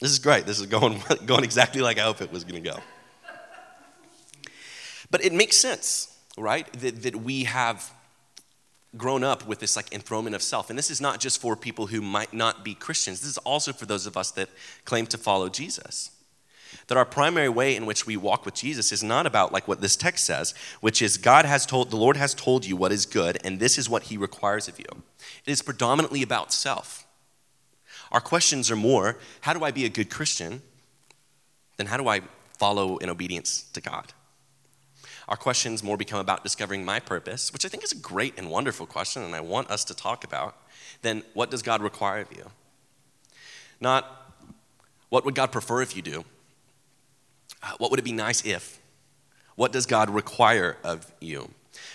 this 0.00 0.10
is 0.10 0.18
great. 0.18 0.46
This 0.46 0.58
is 0.58 0.66
going, 0.66 1.02
going 1.26 1.44
exactly 1.44 1.82
like 1.82 1.98
I 1.98 2.02
hope 2.02 2.22
it 2.22 2.32
was 2.32 2.44
going 2.44 2.62
to 2.62 2.70
go. 2.70 2.78
But 5.10 5.22
it 5.22 5.34
makes 5.34 5.56
sense, 5.56 6.18
right? 6.38 6.70
That, 6.80 7.02
that 7.02 7.16
we 7.16 7.44
have 7.44 7.92
grown 8.96 9.22
up 9.22 9.46
with 9.46 9.58
this 9.58 9.76
like 9.76 9.92
enthronement 9.92 10.34
of 10.34 10.42
self. 10.42 10.70
And 10.70 10.78
this 10.78 10.90
is 10.90 11.00
not 11.00 11.20
just 11.20 11.40
for 11.40 11.56
people 11.56 11.88
who 11.88 12.00
might 12.00 12.32
not 12.32 12.64
be 12.64 12.74
Christians, 12.74 13.20
this 13.20 13.30
is 13.30 13.38
also 13.38 13.72
for 13.72 13.84
those 13.84 14.06
of 14.06 14.16
us 14.16 14.30
that 14.32 14.48
claim 14.86 15.06
to 15.08 15.18
follow 15.18 15.50
Jesus. 15.50 16.10
That 16.86 16.98
our 16.98 17.04
primary 17.04 17.48
way 17.48 17.76
in 17.76 17.86
which 17.86 18.06
we 18.06 18.16
walk 18.16 18.44
with 18.44 18.54
Jesus 18.54 18.92
is 18.92 19.02
not 19.02 19.26
about 19.26 19.52
like 19.52 19.66
what 19.66 19.80
this 19.80 19.96
text 19.96 20.24
says, 20.24 20.54
which 20.80 21.00
is 21.00 21.16
God 21.16 21.44
has 21.44 21.66
told, 21.66 21.90
the 21.90 21.96
Lord 21.96 22.16
has 22.16 22.34
told 22.34 22.66
you 22.66 22.76
what 22.76 22.92
is 22.92 23.06
good, 23.06 23.38
and 23.44 23.58
this 23.58 23.78
is 23.78 23.88
what 23.88 24.04
he 24.04 24.16
requires 24.16 24.68
of 24.68 24.78
you. 24.78 24.86
It 25.46 25.50
is 25.50 25.62
predominantly 25.62 26.22
about 26.22 26.52
self. 26.52 27.06
Our 28.12 28.20
questions 28.20 28.70
are 28.70 28.76
more 28.76 29.18
how 29.40 29.52
do 29.54 29.64
I 29.64 29.70
be 29.70 29.84
a 29.84 29.88
good 29.88 30.10
Christian 30.10 30.62
than 31.76 31.86
how 31.86 31.96
do 31.96 32.08
I 32.08 32.20
follow 32.58 32.98
in 32.98 33.10
obedience 33.10 33.64
to 33.72 33.80
God? 33.80 34.12
Our 35.26 35.36
questions 35.36 35.82
more 35.82 35.96
become 35.96 36.20
about 36.20 36.42
discovering 36.42 36.84
my 36.84 37.00
purpose, 37.00 37.52
which 37.52 37.64
I 37.64 37.68
think 37.68 37.82
is 37.82 37.92
a 37.92 37.96
great 37.96 38.38
and 38.38 38.50
wonderful 38.50 38.86
question, 38.86 39.22
and 39.22 39.34
I 39.34 39.40
want 39.40 39.70
us 39.70 39.84
to 39.84 39.94
talk 39.94 40.22
about, 40.22 40.56
than 41.02 41.22
what 41.32 41.50
does 41.50 41.62
God 41.62 41.82
require 41.82 42.20
of 42.20 42.32
you? 42.32 42.50
Not 43.80 44.32
what 45.08 45.24
would 45.24 45.34
God 45.34 45.50
prefer 45.50 45.82
if 45.82 45.96
you 45.96 46.02
do? 46.02 46.24
Uh, 47.64 47.72
what 47.78 47.90
would 47.90 47.98
it 47.98 48.04
be 48.04 48.12
nice 48.12 48.44
if? 48.44 48.78
What 49.56 49.72
does 49.72 49.86
God 49.86 50.10
require 50.10 50.76
of 50.84 51.10
you? 51.20 51.50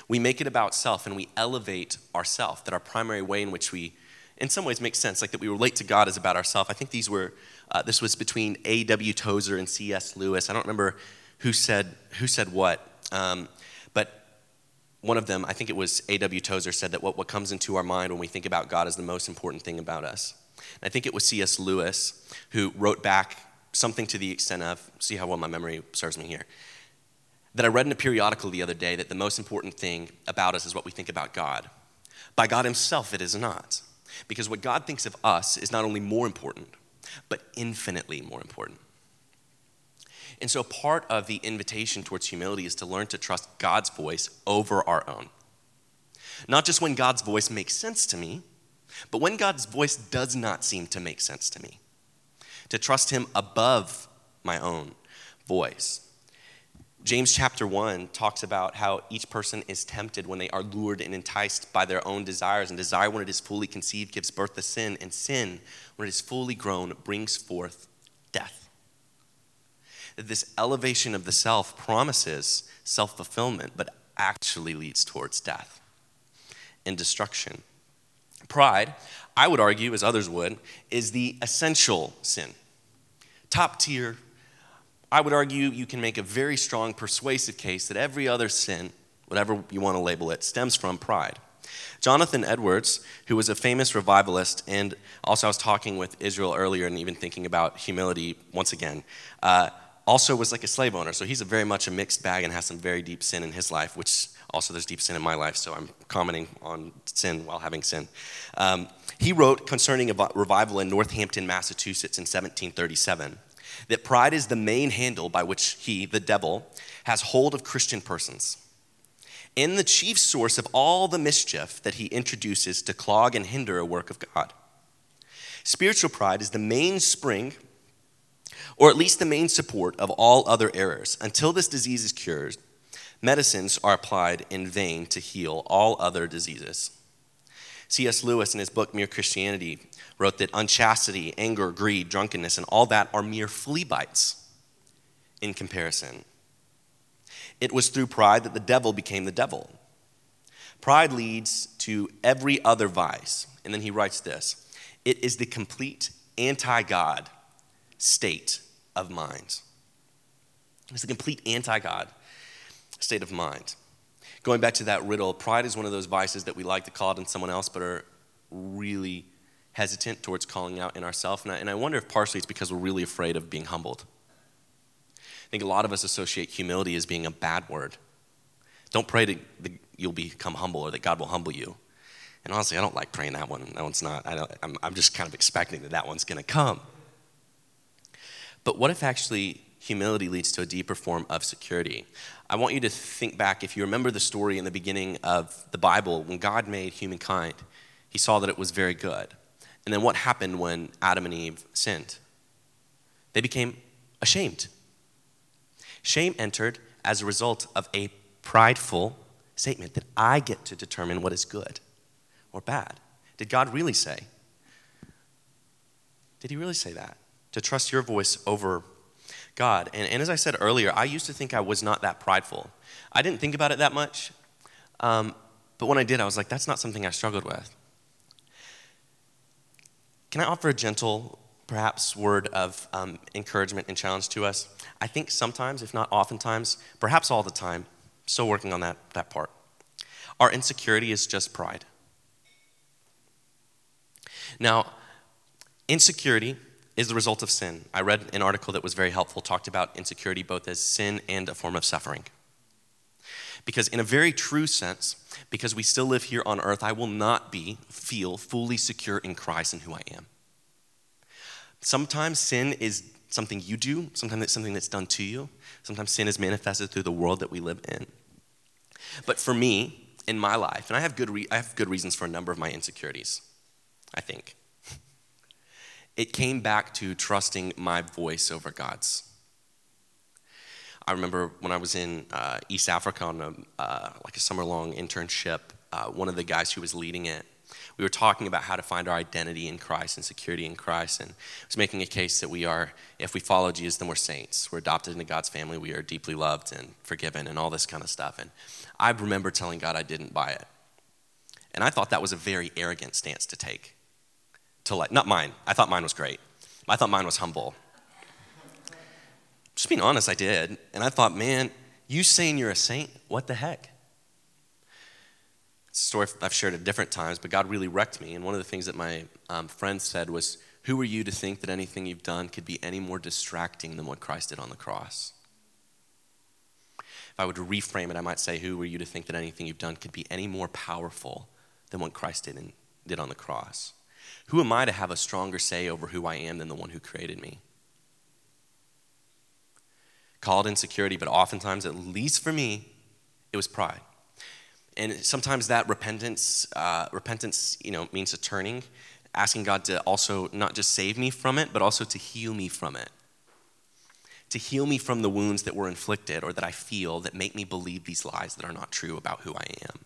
We 0.08 0.18
make 0.18 0.42
it 0.42 0.48
about 0.48 0.74
self 0.74 1.06
and 1.06 1.16
we 1.16 1.30
elevate 1.38 1.98
ourself, 2.16 2.66
that 2.66 2.74
our 2.74 2.80
primary 2.80 3.22
way 3.22 3.42
in 3.42 3.52
which 3.52 3.72
we, 3.72 3.94
in 4.38 4.50
some 4.50 4.66
ways, 4.66 4.82
makes 4.82 4.98
sense, 4.98 5.22
like 5.22 5.32
that 5.32 5.42
we 5.42 5.48
relate 5.48 5.76
to 5.78 5.84
God 5.84 6.08
is 6.08 6.18
about 6.18 6.36
ourself. 6.36 6.68
I 6.70 6.74
think 6.74 6.90
these 6.90 7.10
were, 7.10 7.34
uh, 7.72 7.82
this 7.84 8.02
was 8.02 8.16
between 8.16 8.58
A.W. 8.66 9.14
Tozer 9.14 9.58
and 9.58 9.70
C.S. 9.70 10.18
Lewis. 10.18 10.50
I 10.50 10.54
don't 10.54 10.66
remember 10.66 10.96
who 11.40 11.54
said, 11.54 11.96
who 12.20 12.28
said 12.28 12.52
what, 12.52 12.86
um, 13.12 13.48
but 13.94 14.26
one 15.02 15.18
of 15.18 15.28
them, 15.28 15.46
I 15.48 15.54
think 15.54 15.70
it 15.70 15.76
was 15.76 16.02
A.W. 16.10 16.42
Tozer, 16.42 16.72
said 16.72 16.92
that 16.92 17.04
what, 17.04 17.18
what 17.18 17.28
comes 17.28 17.52
into 17.52 17.76
our 17.76 17.84
mind 17.84 18.12
when 18.12 18.20
we 18.20 18.28
think 18.28 18.46
about 18.46 18.70
God 18.70 18.88
is 18.88 18.96
the 18.96 19.04
most 19.04 19.30
important 19.30 19.64
thing 19.64 19.80
about 19.80 20.04
us. 20.04 20.34
And 20.82 20.90
I 20.90 20.90
think 20.90 21.06
it 21.06 21.14
was 21.14 21.26
C.S. 21.26 21.60
Lewis 21.60 22.28
who 22.50 22.74
wrote 22.76 23.02
back 23.02 23.38
something 23.72 24.08
to 24.08 24.18
the 24.18 24.32
extent 24.32 24.64
of, 24.64 24.92
see 25.00 25.16
how 25.16 25.28
well 25.28 25.38
my 25.38 25.48
memory 25.48 25.82
serves 25.94 26.18
me 26.18 26.26
here, 26.26 26.46
that 27.56 27.66
I 27.66 27.70
read 27.70 27.86
in 27.86 27.92
a 27.92 27.96
periodical 27.96 28.50
the 28.50 28.62
other 28.62 28.74
day 28.74 28.96
that 28.96 29.10
the 29.10 29.16
most 29.16 29.40
important 29.40 29.74
thing 29.74 30.10
about 30.28 30.56
us 30.56 30.66
is 30.66 30.76
what 30.76 30.86
we 30.86 30.92
think 30.92 31.10
about 31.10 31.34
God. 31.34 31.70
By 32.36 32.48
God 32.48 32.66
Himself, 32.66 33.14
it 33.14 33.22
is 33.22 33.36
not. 33.36 33.82
Because 34.28 34.50
what 34.50 34.62
God 34.62 34.86
thinks 34.86 35.06
of 35.06 35.16
us 35.24 35.58
is 35.58 35.72
not 35.72 35.86
only 35.86 36.00
more 36.00 36.26
important, 36.26 36.68
but 37.28 37.44
infinitely 37.56 38.22
more 38.22 38.42
important. 38.42 38.80
And 40.42 40.50
so, 40.50 40.64
part 40.64 41.06
of 41.10 41.28
the 41.28 41.38
invitation 41.38 42.04
towards 42.04 42.28
humility 42.28 42.66
is 42.66 42.76
to 42.76 42.86
learn 42.86 43.08
to 43.08 43.18
trust 43.18 43.50
God's 43.58 43.90
voice 43.90 44.30
over 44.48 44.88
our 44.88 45.08
own. 45.10 45.30
Not 46.48 46.66
just 46.66 46.82
when 46.82 46.96
God's 46.96 47.22
voice 47.22 47.50
makes 47.50 47.76
sense 47.76 48.06
to 48.08 48.18
me, 48.18 48.42
but 49.12 49.22
when 49.22 49.38
God's 49.38 49.66
voice 49.66 49.96
does 49.96 50.36
not 50.36 50.64
seem 50.64 50.88
to 50.88 51.00
make 51.00 51.20
sense 51.20 51.50
to 51.52 51.62
me. 51.62 51.80
To 52.70 52.78
trust 52.78 53.10
Him 53.10 53.28
above 53.36 54.08
my 54.44 54.60
own 54.60 54.94
voice. 55.48 56.02
James 57.04 57.34
chapter 57.34 57.66
1 57.66 58.10
talks 58.10 58.44
about 58.44 58.76
how 58.76 59.02
each 59.10 59.30
person 59.30 59.64
is 59.68 59.86
tempted 59.86 60.28
when 60.28 60.38
they 60.38 60.50
are 60.50 60.62
lured 60.62 61.02
and 61.02 61.16
enticed 61.16 61.72
by 61.72 61.86
their 61.86 62.06
own 62.08 62.24
desires. 62.24 62.70
And 62.70 62.78
desire, 62.78 63.10
when 63.10 63.24
it 63.24 63.30
is 63.30 63.40
fully 63.40 63.68
conceived, 63.68 64.12
gives 64.12 64.32
birth 64.32 64.56
to 64.56 64.62
sin. 64.62 64.98
And 65.00 65.14
sin, 65.14 65.62
when 65.96 66.08
it 66.08 66.10
is 66.10 66.22
fully 66.22 66.56
grown, 66.56 66.94
brings 67.04 67.38
forth 67.38 67.88
death. 68.32 68.70
This 70.18 70.54
elevation 70.58 71.16
of 71.16 71.24
the 71.24 71.32
self 71.32 71.78
promises 71.78 72.64
self 72.84 73.16
fulfillment, 73.16 73.74
but 73.76 73.96
actually 74.18 74.74
leads 74.74 75.06
towards 75.06 75.40
death 75.40 75.80
and 76.86 76.98
destruction. 76.98 77.64
Pride, 78.50 78.94
I 79.38 79.48
would 79.48 79.60
argue, 79.60 79.94
as 79.94 80.04
others 80.04 80.30
would, 80.30 80.58
is 80.92 81.12
the 81.12 81.38
essential 81.42 82.14
sin. 82.22 82.50
Top 83.50 83.80
tier. 83.80 84.18
I 85.12 85.22
would 85.22 85.34
argue 85.34 85.70
you 85.70 85.86
can 85.86 86.02
make 86.02 86.18
a 86.18 86.24
very 86.24 86.56
strong 86.56 86.94
persuasive 86.94 87.58
case 87.58 87.88
that 87.88 87.98
every 87.98 88.28
other 88.28 88.48
sin, 88.48 88.92
whatever 89.28 89.64
you 89.72 89.82
want 89.82 89.96
to 89.96 90.02
label 90.02 90.30
it, 90.32 90.44
stems 90.44 90.76
from 90.76 90.98
pride. 90.98 91.40
Jonathan 92.02 92.44
Edwards, 92.44 93.02
who 93.28 93.36
was 93.36 93.50
a 93.50 93.56
famous 93.56 93.96
revivalist, 93.96 94.64
and 94.68 94.94
also 95.24 95.48
I 95.48 95.50
was 95.50 95.58
talking 95.58 95.98
with 95.98 96.16
Israel 96.22 96.54
earlier 96.56 96.88
and 96.88 96.98
even 96.98 97.16
thinking 97.16 97.46
about 97.46 97.78
humility 97.78 98.38
once 98.54 98.74
again, 98.74 99.04
uh, 99.44 99.70
also 100.08 100.36
was 100.36 100.52
like 100.52 100.64
a 100.64 100.68
slave 100.68 100.96
owner. 100.96 101.14
So 101.14 101.26
he's 101.26 101.42
a 101.42 101.46
very 101.46 101.64
much 101.64 101.88
a 101.88 101.92
mixed 101.92 102.24
bag 102.24 102.44
and 102.44 102.52
has 102.54 102.66
some 102.66 102.78
very 102.78 103.02
deep 103.02 103.22
sin 103.22 103.44
in 103.44 103.52
his 103.52 103.72
life, 103.72 103.96
which 103.96 104.28
also 104.52 104.74
there's 104.74 104.86
deep 104.86 105.02
sin 105.02 105.16
in 105.16 105.22
my 105.22 105.36
life, 105.36 105.56
so 105.56 105.74
I'm 105.74 105.90
commenting 106.08 106.48
on 106.62 106.92
sin 107.06 107.46
while 107.46 107.60
having 107.60 107.84
sin. 107.84 108.08
Um, 108.58 108.88
he 109.20 109.32
wrote 109.32 109.68
concerning 109.68 110.10
a 110.10 110.30
revival 110.34 110.80
in 110.80 110.90
Northampton, 110.90 111.46
Massachusetts 111.46 112.18
in 112.18 112.24
1737 112.24 113.38
that 113.88 114.04
pride 114.04 114.34
is 114.34 114.48
the 114.48 114.56
main 114.56 114.90
handle 114.90 115.30
by 115.30 115.44
which 115.44 115.78
he, 115.80 116.06
the 116.06 116.20
devil, 116.20 116.66
has 117.04 117.22
hold 117.22 117.54
of 117.54 117.64
Christian 117.64 118.02
persons 118.02 118.58
and 119.58 119.78
the 119.78 119.84
chief 119.84 120.18
source 120.18 120.58
of 120.58 120.68
all 120.72 121.08
the 121.08 121.18
mischief 121.18 121.82
that 121.84 121.96
he 121.96 122.06
introduces 122.08 122.82
to 122.84 122.94
clog 122.94 123.36
and 123.36 123.48
hinder 123.48 123.78
a 123.78 123.86
work 123.86 124.10
of 124.10 124.20
God. 124.34 124.54
Spiritual 125.64 126.10
pride 126.10 126.42
is 126.42 126.52
the 126.52 126.60
main 126.60 127.00
spring 127.00 127.54
or 128.78 128.90
at 128.90 128.96
least 128.96 129.20
the 129.20 129.26
main 129.26 129.50
support 129.50 130.00
of 130.00 130.10
all 130.12 130.48
other 130.48 130.72
errors. 130.74 131.18
Until 131.20 131.52
this 131.52 131.68
disease 131.68 132.06
is 132.06 132.12
cured, 132.14 132.58
medicines 133.22 133.78
are 133.84 133.94
applied 133.94 134.46
in 134.50 134.66
vain 134.66 135.06
to 135.08 135.20
heal 135.20 135.64
all 135.66 135.98
other 136.00 136.28
diseases. 136.28 136.92
C.S. 137.90 138.24
Lewis, 138.24 138.54
in 138.54 138.60
his 138.60 138.70
book 138.70 138.94
Mere 138.94 139.08
Christianity, 139.08 139.80
wrote 140.18 140.38
that 140.38 140.52
unchastity, 140.54 141.34
anger, 141.38 141.72
greed, 141.72 142.08
drunkenness, 142.08 142.58
and 142.58 142.66
all 142.70 142.86
that 142.86 143.10
are 143.14 143.24
mere 143.24 143.48
flea 143.48 143.84
bites 143.84 144.48
in 145.42 145.54
comparison. 145.54 146.24
It 147.60 147.74
was 147.74 147.90
through 147.90 148.08
pride 148.08 148.44
that 148.44 148.54
the 148.54 148.60
devil 148.60 148.94
became 148.94 149.26
the 149.26 149.32
devil. 149.32 149.70
Pride 150.82 151.12
leads 151.12 151.66
to 151.80 152.10
every 152.24 152.64
other 152.64 152.88
vice. 152.88 153.48
And 153.66 153.74
then 153.74 153.82
he 153.82 153.92
writes 153.92 154.22
this 154.22 154.68
it 155.04 155.24
is 155.24 155.38
the 155.38 155.46
complete 155.46 156.12
anti 156.38 156.84
God 156.84 157.30
state 157.98 158.62
of 158.96 159.10
mind. 159.10 159.62
It's 160.92 161.02
the 161.02 161.08
complete 161.08 161.42
anti 161.46 161.80
God 161.80 162.08
state 163.00 163.24
of 163.24 163.32
mind. 163.32 163.76
Going 164.44 164.62
back 164.62 164.76
to 164.76 164.86
that 164.86 165.06
riddle, 165.06 165.34
pride 165.34 165.66
is 165.66 165.76
one 165.76 165.86
of 165.86 165.92
those 165.92 166.06
vices 166.06 166.46
that 166.46 166.56
we 166.56 166.64
like 166.64 166.86
to 166.86 166.92
call 166.92 167.12
it 167.12 167.18
in 167.18 167.26
someone 167.26 167.50
else, 167.50 167.68
but 167.70 167.82
are 167.82 168.06
really 168.52 169.26
hesitant 169.74 170.24
towards 170.24 170.46
calling 170.46 170.80
out 170.80 170.96
in 170.96 171.04
ourselves. 171.04 171.46
And, 171.46 171.54
and 171.54 171.70
I 171.70 171.76
wonder 171.76 171.98
if 171.98 172.08
partially 172.08 172.40
it's 172.40 172.46
because 172.46 172.72
we're 172.72 172.80
really 172.80 173.04
afraid 173.04 173.36
of 173.36 173.50
being 173.50 173.66
humbled. 173.66 174.06
I 175.18 175.50
think 175.52 175.64
a 175.64 175.68
lot 175.68 175.86
of 175.86 175.92
us 175.92 176.04
associate 176.04 176.50
humility 176.50 176.96
as 176.96 177.06
being 177.06 177.26
a 177.26 177.32
bad 177.32 177.68
word. 177.70 177.98
Don't 178.92 179.08
pray 179.08 179.26
that 179.26 179.40
you'll 179.98 180.12
become 180.12 180.56
humble 180.56 180.82
or 180.82 180.92
that 180.92 181.02
God 181.02 181.20
will 181.20 181.28
humble 181.28 181.52
you. 181.52 181.76
And 182.46 182.54
honestly, 182.54 182.78
I 182.78 182.82
don't 182.82 182.96
like 182.96 183.12
praying 183.12 183.34
that 183.34 183.50
one. 183.50 183.66
That 183.76 183.84
one's 183.84 184.02
not. 184.02 184.26
I 184.26 184.46
am 184.64 184.76
I'm 184.82 184.94
just 184.94 185.14
kind 185.14 185.28
of 185.28 185.34
expecting 185.34 185.82
that 185.82 185.92
that 185.92 186.08
one's 186.08 186.24
going 186.24 186.38
to 186.38 186.44
come. 186.44 186.80
But 188.64 188.78
what 188.78 188.92
if 188.92 189.04
actually 189.04 189.62
humility 189.80 190.30
leads 190.30 190.52
to 190.54 190.62
a 190.62 190.66
deeper 190.66 190.96
form 190.96 191.26
of 191.30 191.44
security? 191.44 192.06
I 192.50 192.56
want 192.56 192.74
you 192.74 192.80
to 192.80 192.90
think 192.90 193.38
back, 193.38 193.64
if 193.64 193.78
you 193.78 193.84
remember 193.84 194.10
the 194.10 194.20
story 194.20 194.58
in 194.58 194.66
the 194.66 194.72
beginning 194.72 195.18
of 195.24 195.66
the 195.72 195.78
Bible, 195.78 196.24
when 196.24 196.40
God 196.40 196.68
made 196.68 196.94
humankind, 196.94 197.54
he 198.10 198.18
saw 198.18 198.40
that 198.40 198.50
it 198.50 198.58
was 198.58 198.72
very 198.72 198.96
good. 198.96 199.28
And 199.86 199.94
then 199.94 200.02
what 200.02 200.16
happened 200.16 200.60
when 200.60 200.90
Adam 201.02 201.26
and 201.26 201.34
Eve 201.34 201.64
sinned? 201.74 202.18
They 203.34 203.42
became 203.42 203.78
ashamed. 204.22 204.68
Shame 206.02 206.34
entered 206.40 206.80
as 207.06 207.22
a 207.22 207.26
result 207.26 207.68
of 207.76 207.88
a 207.94 208.10
prideful 208.42 209.18
statement 209.56 209.94
that 209.94 210.06
I 210.18 210.40
get 210.40 210.66
to 210.66 210.76
determine 210.76 211.22
what 211.22 211.34
is 211.34 211.46
good 211.46 211.80
or 212.52 212.62
bad. 212.62 213.00
Did 213.38 213.50
God 213.50 213.74
really 213.74 213.94
say? 213.94 214.22
Did 216.40 216.50
He 216.50 216.58
really 216.58 216.74
say 216.74 216.94
that? 216.94 217.18
To 217.52 217.62
trust 217.62 217.92
your 217.92 218.02
voice 218.02 218.38
over 218.48 218.84
God. 219.60 219.90
And, 219.94 220.10
and 220.10 220.22
as 220.22 220.30
I 220.30 220.36
said 220.36 220.56
earlier, 220.60 220.92
I 220.96 221.04
used 221.04 221.26
to 221.26 221.34
think 221.34 221.54
I 221.54 221.60
was 221.60 221.84
not 221.84 222.02
that 222.02 222.22
prideful. 222.22 222.72
I 223.12 223.22
didn't 223.22 223.42
think 223.42 223.54
about 223.54 223.72
it 223.74 223.78
that 223.80 223.94
much, 223.94 224.32
um, 225.02 225.36
but 225.78 225.88
when 225.88 225.98
I 225.98 226.04
did, 226.04 226.22
I 226.22 226.26
was 226.26 226.38
like, 226.38 226.48
that's 226.48 226.68
not 226.68 226.80
something 226.80 227.06
I 227.06 227.10
struggled 227.10 227.44
with. 227.44 227.76
Can 230.32 230.42
I 230.42 230.46
offer 230.46 230.70
a 230.70 230.74
gentle, 230.74 231.40
perhaps, 231.68 232.16
word 232.16 232.48
of 232.48 232.88
um, 232.94 233.20
encouragement 233.36 233.88
and 233.90 233.98
challenge 233.98 234.30
to 234.30 234.46
us? 234.46 234.70
I 235.02 235.08
think 235.08 235.30
sometimes, 235.30 235.84
if 235.84 235.94
not 235.94 236.08
oftentimes, 236.10 236.78
perhaps 237.00 237.30
all 237.30 237.44
the 237.44 237.52
time, 237.52 237.86
still 238.28 238.48
working 238.48 238.72
on 238.72 238.80
that, 238.80 238.98
that 239.14 239.30
part. 239.30 239.50
Our 240.40 240.52
insecurity 240.52 241.12
is 241.12 241.28
just 241.28 241.52
pride. 241.54 241.84
Now, 244.58 244.94
insecurity 245.90 246.56
is 247.00 247.08
the 247.08 247.16
result 247.16 247.42
of 247.42 247.50
sin. 247.50 247.86
I 247.94 248.02
read 248.02 248.26
an 248.34 248.42
article 248.42 248.74
that 248.74 248.84
was 248.84 248.94
very 248.94 249.12
helpful, 249.12 249.42
talked 249.42 249.70
about 249.70 249.96
insecurity 249.96 250.44
both 250.44 250.68
as 250.68 250.82
sin 250.82 251.22
and 251.30 251.48
a 251.48 251.56
form 251.56 251.78
of 251.78 251.86
suffering. 251.86 252.26
Because, 253.64 253.88
in 253.88 254.02
a 254.02 254.04
very 254.04 254.34
true 254.34 254.68
sense, 254.68 255.16
because 255.50 255.74
we 255.74 255.82
still 255.82 256.08
live 256.08 256.24
here 256.24 256.44
on 256.46 256.60
earth, 256.60 256.84
I 256.84 256.92
will 256.92 257.08
not 257.08 257.54
be, 257.54 257.78
feel 257.88 258.36
fully 258.36 258.76
secure 258.76 259.20
in 259.20 259.34
Christ 259.34 259.72
and 259.72 259.82
who 259.84 259.94
I 259.94 260.02
am. 260.14 260.26
Sometimes 261.80 262.38
sin 262.38 262.74
is 262.82 263.10
something 263.30 263.62
you 263.64 263.78
do, 263.78 264.10
sometimes 264.14 264.44
it's 264.44 264.54
something 264.54 264.74
that's 264.74 264.90
done 264.90 265.08
to 265.08 265.24
you, 265.24 265.48
sometimes 265.84 266.12
sin 266.12 266.28
is 266.28 266.38
manifested 266.38 266.90
through 266.90 267.04
the 267.04 267.14
world 267.14 267.40
that 267.40 267.50
we 267.50 267.62
live 267.62 267.80
in. 267.88 268.08
But 269.26 269.40
for 269.40 269.54
me, 269.54 270.18
in 270.28 270.38
my 270.38 270.58
life, 270.58 270.90
and 270.90 270.98
I 270.98 271.00
have 271.00 271.16
good, 271.16 271.30
re- 271.30 271.48
I 271.50 271.56
have 271.56 271.78
good 271.78 271.88
reasons 271.88 272.14
for 272.14 272.26
a 272.26 272.30
number 272.30 272.52
of 272.52 272.58
my 272.58 272.70
insecurities, 272.70 273.42
I 274.14 274.20
think. 274.20 274.58
It 276.20 276.34
came 276.34 276.60
back 276.60 276.94
to 276.96 277.16
trusting 277.16 277.72
my 277.78 278.02
voice 278.02 278.52
over 278.52 278.72
God's. 278.72 279.24
I 281.08 281.14
remember 281.14 281.54
when 281.62 281.72
I 281.72 281.78
was 281.78 281.96
in 281.96 282.26
uh, 282.34 282.60
East 282.68 282.90
Africa 282.90 283.24
on 283.24 283.40
a, 283.40 283.54
uh, 283.82 284.10
like 284.26 284.36
a 284.36 284.42
summer 284.42 284.66
long 284.66 284.92
internship, 284.92 285.62
uh, 285.94 286.08
one 286.08 286.28
of 286.28 286.36
the 286.36 286.44
guys 286.44 286.74
who 286.74 286.82
was 286.82 286.94
leading 286.94 287.26
it, 287.26 287.46
we 287.96 288.04
were 288.04 288.10
talking 288.10 288.48
about 288.48 288.64
how 288.64 288.76
to 288.76 288.82
find 288.82 289.08
our 289.08 289.16
identity 289.16 289.70
in 289.70 289.78
Christ 289.78 290.18
and 290.18 290.26
security 290.26 290.66
in 290.66 290.76
Christ. 290.76 291.22
And 291.22 291.34
was 291.66 291.78
making 291.78 292.02
a 292.02 292.06
case 292.06 292.42
that 292.42 292.50
we 292.50 292.66
are, 292.66 292.92
if 293.18 293.34
we 293.34 293.40
follow 293.40 293.72
Jesus, 293.72 293.96
then 293.96 294.10
we're 294.10 294.16
saints. 294.16 294.74
We're 294.74 294.80
adopted 294.80 295.14
into 295.14 295.24
God's 295.24 295.48
family. 295.48 295.78
We 295.78 295.94
are 295.94 296.02
deeply 296.02 296.36
loved 296.36 296.74
and 296.78 296.96
forgiven 297.02 297.48
and 297.48 297.58
all 297.58 297.70
this 297.70 297.86
kind 297.86 298.04
of 298.04 298.10
stuff. 298.10 298.40
And 298.40 298.52
I 299.00 299.12
remember 299.12 299.52
telling 299.52 299.80
God 299.80 299.96
I 299.96 300.04
didn't 300.04 300.34
buy 300.34 300.50
it. 300.50 300.66
And 301.74 301.82
I 301.82 301.90
thought 301.90 302.10
that 302.10 302.22
was 302.22 302.34
a 302.34 302.36
very 302.36 302.74
arrogant 302.76 303.16
stance 303.16 303.46
to 303.46 303.56
take. 303.56 303.96
To 304.86 304.96
like, 304.96 305.12
not 305.12 305.28
mine. 305.28 305.52
I 305.68 305.74
thought 305.74 305.90
mine 305.90 306.04
was 306.04 306.14
great. 306.14 306.40
I 306.88 306.96
thought 306.96 307.10
mine 307.10 307.26
was 307.26 307.38
humble 307.38 307.76
just 309.80 309.88
being 309.88 310.02
honest, 310.02 310.28
I 310.28 310.34
did. 310.34 310.78
And 310.94 311.02
I 311.02 311.10
thought, 311.10 311.34
man, 311.34 311.72
you 312.10 312.22
saying 312.22 312.58
you're 312.58 312.70
a 312.70 312.76
saint, 312.76 313.10
what 313.30 313.48
the 313.48 313.54
heck? 313.54 313.90
It's 315.88 316.02
a 316.02 316.04
story 316.04 316.28
I've 316.42 316.52
shared 316.52 316.74
at 316.74 316.84
different 316.84 317.12
times, 317.12 317.40
but 317.40 317.50
God 317.50 317.70
really 317.70 317.88
wrecked 317.88 318.20
me. 318.20 318.36
And 318.36 318.44
one 318.44 318.54
of 318.54 318.58
the 318.58 318.66
things 318.66 318.88
that 318.88 318.96
my 318.96 319.24
um, 319.50 319.70
friend 319.70 320.02
said 320.02 320.30
was, 320.30 320.58
Who 320.84 321.00
are 321.00 321.06
you 321.06 321.24
to 321.24 321.32
think 321.32 321.62
that 321.62 321.70
anything 321.70 322.06
you've 322.06 322.24
done 322.24 322.50
could 322.50 322.66
be 322.66 322.78
any 322.84 323.00
more 323.00 323.20
distracting 323.20 323.96
than 323.96 324.06
what 324.06 324.20
Christ 324.20 324.50
did 324.50 324.60
on 324.60 324.70
the 324.70 324.76
cross? 324.76 325.32
If 327.00 327.36
I 327.38 327.46
would 327.46 327.56
reframe 327.56 328.10
it, 328.10 328.18
I 328.18 328.22
might 328.22 328.42
say, 328.42 328.60
Who 328.60 328.82
are 328.82 328.86
you 328.86 328.98
to 328.98 329.06
think 329.06 329.28
that 329.28 329.36
anything 329.38 329.66
you've 329.66 329.78
done 329.78 329.96
could 329.96 330.12
be 330.12 330.26
any 330.30 330.46
more 330.46 330.68
powerful 330.68 331.48
than 331.90 332.02
what 332.02 332.12
Christ 332.12 332.44
did, 332.44 332.58
in, 332.58 332.74
did 333.08 333.18
on 333.18 333.30
the 333.30 333.36
cross? 333.36 333.94
Who 334.50 334.60
am 334.60 334.72
I 334.72 334.86
to 334.86 334.92
have 334.92 335.12
a 335.12 335.16
stronger 335.16 335.60
say 335.60 335.90
over 335.90 336.08
who 336.08 336.26
I 336.26 336.36
am 336.36 336.58
than 336.60 336.68
the 336.68 336.76
one 336.76 336.92
who 336.92 337.00
created 337.00 337.42
me? 337.42 337.60
called 340.42 340.68
insecurity, 340.68 341.18
but 341.18 341.28
oftentimes, 341.28 341.86
at 341.86 341.96
least 341.96 342.42
for 342.42 342.54
me, 342.54 342.88
it 343.52 343.58
was 343.58 343.68
pride. 343.68 344.02
And 344.98 345.14
sometimes 345.14 345.68
that 345.68 345.88
repentance, 345.88 346.68
uh, 346.76 347.08
repentance, 347.12 347.78
you 347.84 347.92
know, 347.92 348.10
means 348.12 348.34
a 348.34 348.38
turning, 348.38 348.84
asking 349.36 349.64
God 349.64 349.86
to 349.86 350.00
also 350.02 350.50
not 350.52 350.74
just 350.74 350.92
save 350.92 351.18
me 351.18 351.30
from 351.30 351.58
it, 351.58 351.70
but 351.72 351.82
also 351.82 352.04
to 352.04 352.18
heal 352.18 352.54
me 352.54 352.68
from 352.68 352.96
it. 352.96 353.10
To 354.50 354.58
heal 354.58 354.86
me 354.86 354.98
from 354.98 355.22
the 355.22 355.30
wounds 355.30 355.64
that 355.64 355.76
were 355.76 355.88
inflicted 355.88 356.44
or 356.44 356.52
that 356.54 356.64
I 356.64 356.72
feel 356.72 357.20
that 357.20 357.36
make 357.36 357.56
me 357.56 357.64
believe 357.64 358.06
these 358.06 358.26
lies 358.26 358.56
that 358.56 358.66
are 358.66 358.74
not 358.74 358.92
true 358.92 359.16
about 359.16 359.42
who 359.42 359.54
I 359.54 359.66
am. 359.84 360.06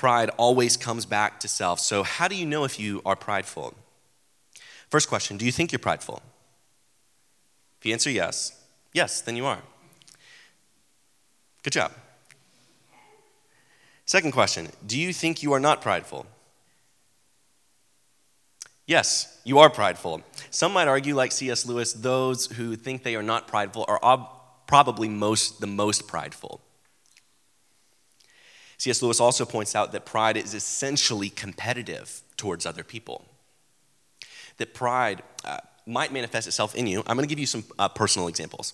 Pride 0.00 0.30
always 0.38 0.78
comes 0.78 1.04
back 1.04 1.40
to 1.40 1.46
self. 1.46 1.78
So, 1.78 2.02
how 2.02 2.26
do 2.26 2.34
you 2.34 2.46
know 2.46 2.64
if 2.64 2.80
you 2.80 3.02
are 3.04 3.14
prideful? 3.14 3.74
First 4.88 5.10
question 5.10 5.36
Do 5.36 5.44
you 5.44 5.52
think 5.52 5.72
you're 5.72 5.78
prideful? 5.78 6.22
If 7.78 7.84
you 7.84 7.92
answer 7.92 8.08
yes, 8.08 8.58
yes, 8.94 9.20
then 9.20 9.36
you 9.36 9.44
are. 9.44 9.58
Good 11.62 11.74
job. 11.74 11.92
Second 14.06 14.32
question 14.32 14.70
Do 14.86 14.98
you 14.98 15.12
think 15.12 15.42
you 15.42 15.52
are 15.52 15.60
not 15.60 15.82
prideful? 15.82 16.24
Yes, 18.86 19.38
you 19.44 19.58
are 19.58 19.68
prideful. 19.68 20.22
Some 20.50 20.72
might 20.72 20.88
argue, 20.88 21.14
like 21.14 21.30
C.S. 21.30 21.66
Lewis, 21.66 21.92
those 21.92 22.46
who 22.46 22.74
think 22.74 23.02
they 23.02 23.16
are 23.16 23.22
not 23.22 23.48
prideful 23.48 23.84
are 23.86 24.02
ob- 24.02 24.30
probably 24.66 25.10
most, 25.10 25.60
the 25.60 25.66
most 25.66 26.08
prideful. 26.08 26.62
C.S. 28.80 29.02
Lewis 29.02 29.20
also 29.20 29.44
points 29.44 29.74
out 29.74 29.92
that 29.92 30.06
pride 30.06 30.38
is 30.38 30.54
essentially 30.54 31.28
competitive 31.28 32.22
towards 32.38 32.64
other 32.64 32.82
people. 32.82 33.26
That 34.56 34.72
pride, 34.72 35.22
uh, 35.44 35.58
might 35.86 36.14
manifest 36.14 36.46
itself 36.46 36.74
in 36.74 36.86
you. 36.86 37.00
I'm 37.00 37.14
going 37.14 37.28
to 37.28 37.28
give 37.28 37.38
you 37.38 37.44
some 37.44 37.62
uh, 37.78 37.90
personal 37.90 38.26
examples. 38.26 38.72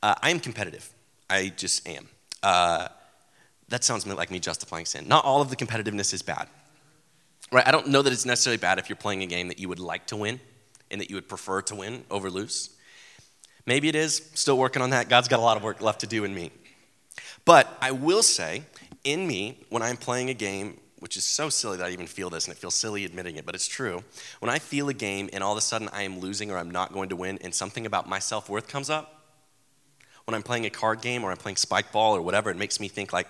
Uh, 0.00 0.14
I 0.22 0.30
am 0.30 0.38
competitive. 0.38 0.88
I 1.28 1.48
just 1.56 1.88
am. 1.88 2.06
Uh, 2.40 2.86
that 3.68 3.82
sounds 3.82 4.06
like 4.06 4.30
me 4.30 4.38
justifying 4.38 4.84
sin. 4.84 5.08
Not 5.08 5.24
all 5.24 5.42
of 5.42 5.50
the 5.50 5.56
competitiveness 5.56 6.14
is 6.14 6.22
bad. 6.22 6.46
Right? 7.50 7.66
I 7.66 7.72
don't 7.72 7.88
know 7.88 8.00
that 8.00 8.12
it's 8.12 8.24
necessarily 8.24 8.58
bad 8.58 8.78
if 8.78 8.88
you're 8.88 8.94
playing 8.94 9.24
a 9.24 9.26
game 9.26 9.48
that 9.48 9.58
you 9.58 9.68
would 9.68 9.80
like 9.80 10.06
to 10.06 10.16
win 10.16 10.38
and 10.88 11.00
that 11.00 11.10
you 11.10 11.16
would 11.16 11.28
prefer 11.28 11.62
to 11.62 11.74
win 11.74 12.04
over 12.12 12.30
lose. 12.30 12.70
Maybe 13.66 13.88
it 13.88 13.96
is. 13.96 14.30
Still 14.34 14.56
working 14.56 14.82
on 14.82 14.90
that. 14.90 15.08
God's 15.08 15.26
got 15.26 15.40
a 15.40 15.42
lot 15.42 15.56
of 15.56 15.64
work 15.64 15.80
left 15.80 16.02
to 16.02 16.06
do 16.06 16.22
in 16.22 16.32
me. 16.32 16.52
But 17.44 17.76
I 17.80 17.90
will 17.90 18.22
say, 18.22 18.62
in 19.04 19.26
me, 19.26 19.64
when 19.68 19.82
I'm 19.82 19.96
playing 19.96 20.30
a 20.30 20.34
game 20.34 20.78
which 21.00 21.16
is 21.16 21.24
so 21.24 21.48
silly 21.48 21.76
that 21.76 21.86
I 21.86 21.90
even 21.90 22.06
feel 22.06 22.30
this, 22.30 22.46
and 22.46 22.54
it 22.54 22.58
feels 22.58 22.74
silly 22.74 23.04
admitting 23.04 23.36
it, 23.36 23.46
but 23.46 23.54
it's 23.54 23.68
true. 23.68 24.02
When 24.40 24.50
I 24.50 24.58
feel 24.58 24.88
a 24.88 24.94
game 24.94 25.30
and 25.32 25.44
all 25.44 25.52
of 25.52 25.58
a 25.58 25.62
sudden 25.62 25.88
I 25.92 26.02
am 26.02 26.18
losing 26.18 26.50
or 26.50 26.58
I'm 26.58 26.70
not 26.70 26.92
going 26.92 27.10
to 27.10 27.16
win, 27.16 27.38
and 27.42 27.54
something 27.54 27.86
about 27.86 28.08
my 28.08 28.18
self 28.18 28.48
worth 28.48 28.68
comes 28.68 28.90
up, 28.90 29.14
when 30.24 30.34
I'm 30.34 30.42
playing 30.42 30.66
a 30.66 30.70
card 30.70 31.00
game 31.00 31.24
or 31.24 31.30
I'm 31.30 31.36
playing 31.36 31.56
spike 31.56 31.92
ball 31.92 32.16
or 32.16 32.22
whatever, 32.22 32.50
it 32.50 32.56
makes 32.56 32.80
me 32.80 32.88
think 32.88 33.12
like, 33.12 33.28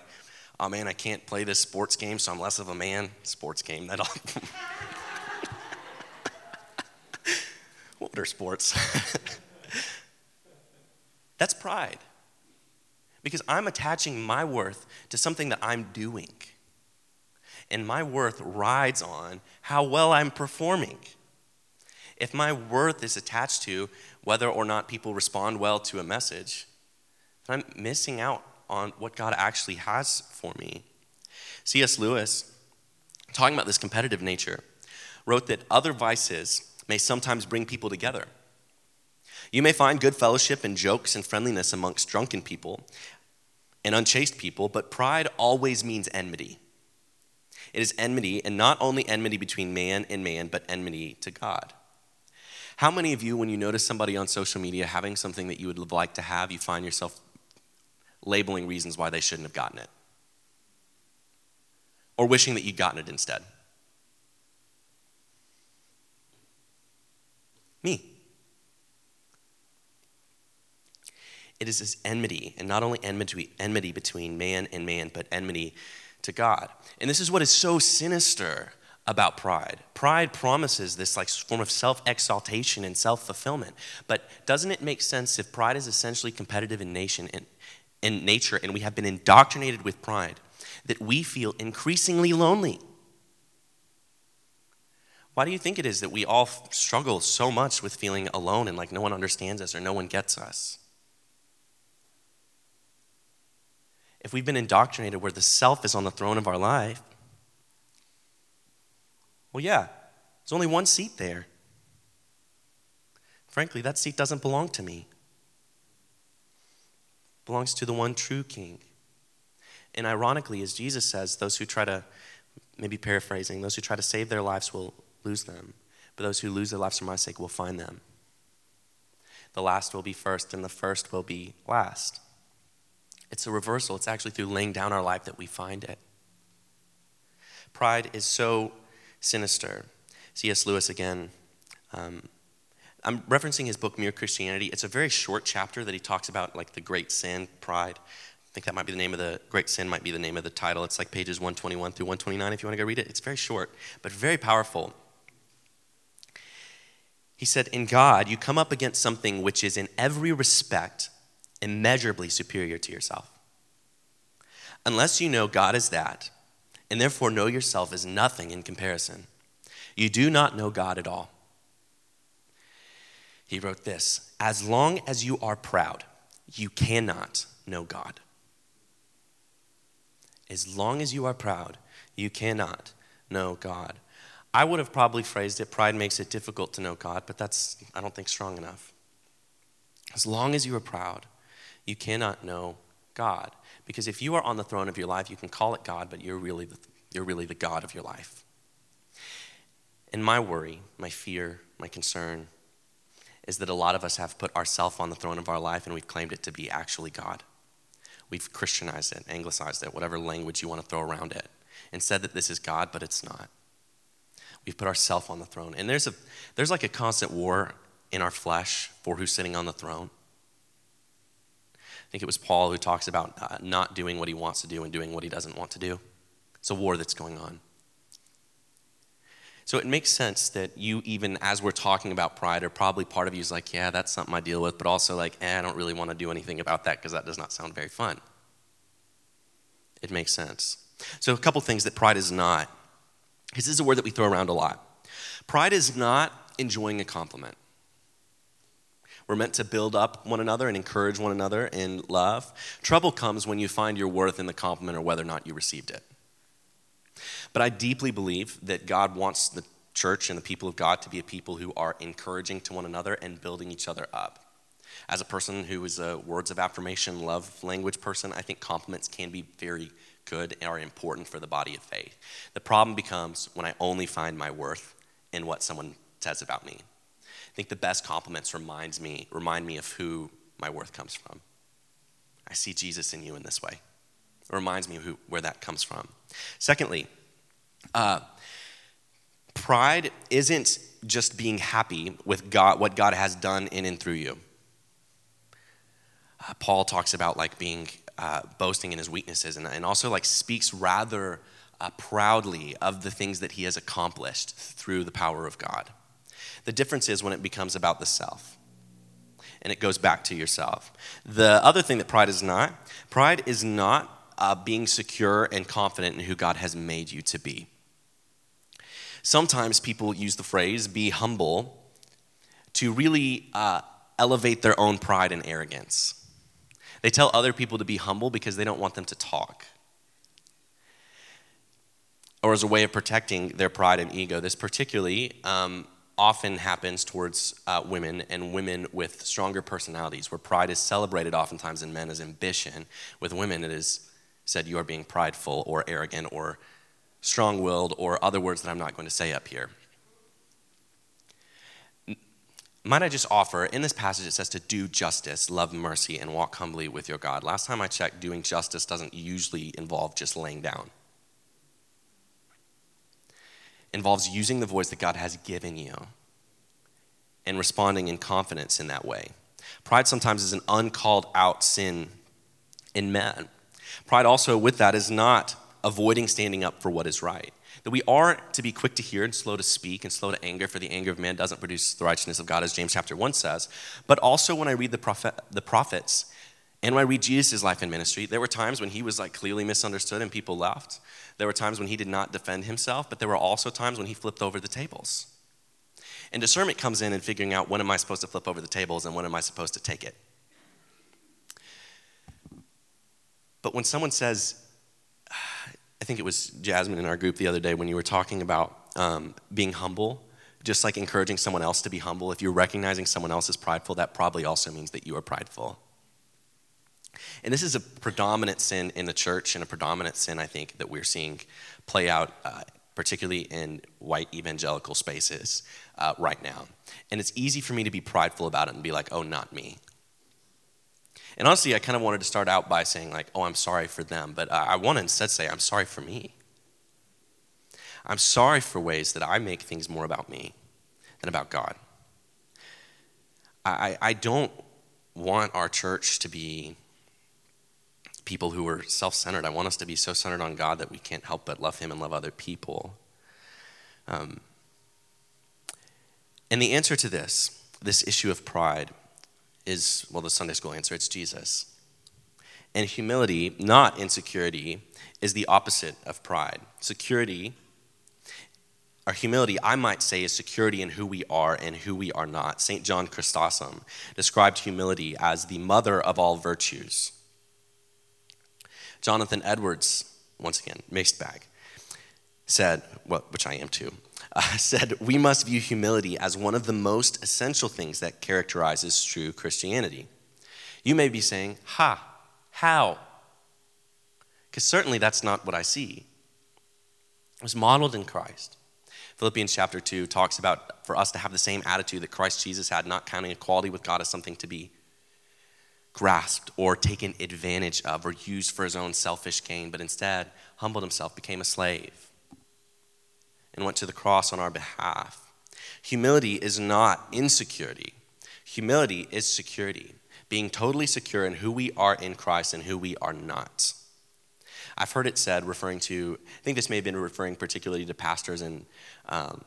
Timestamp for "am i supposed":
397.80-398.20, 399.24-399.74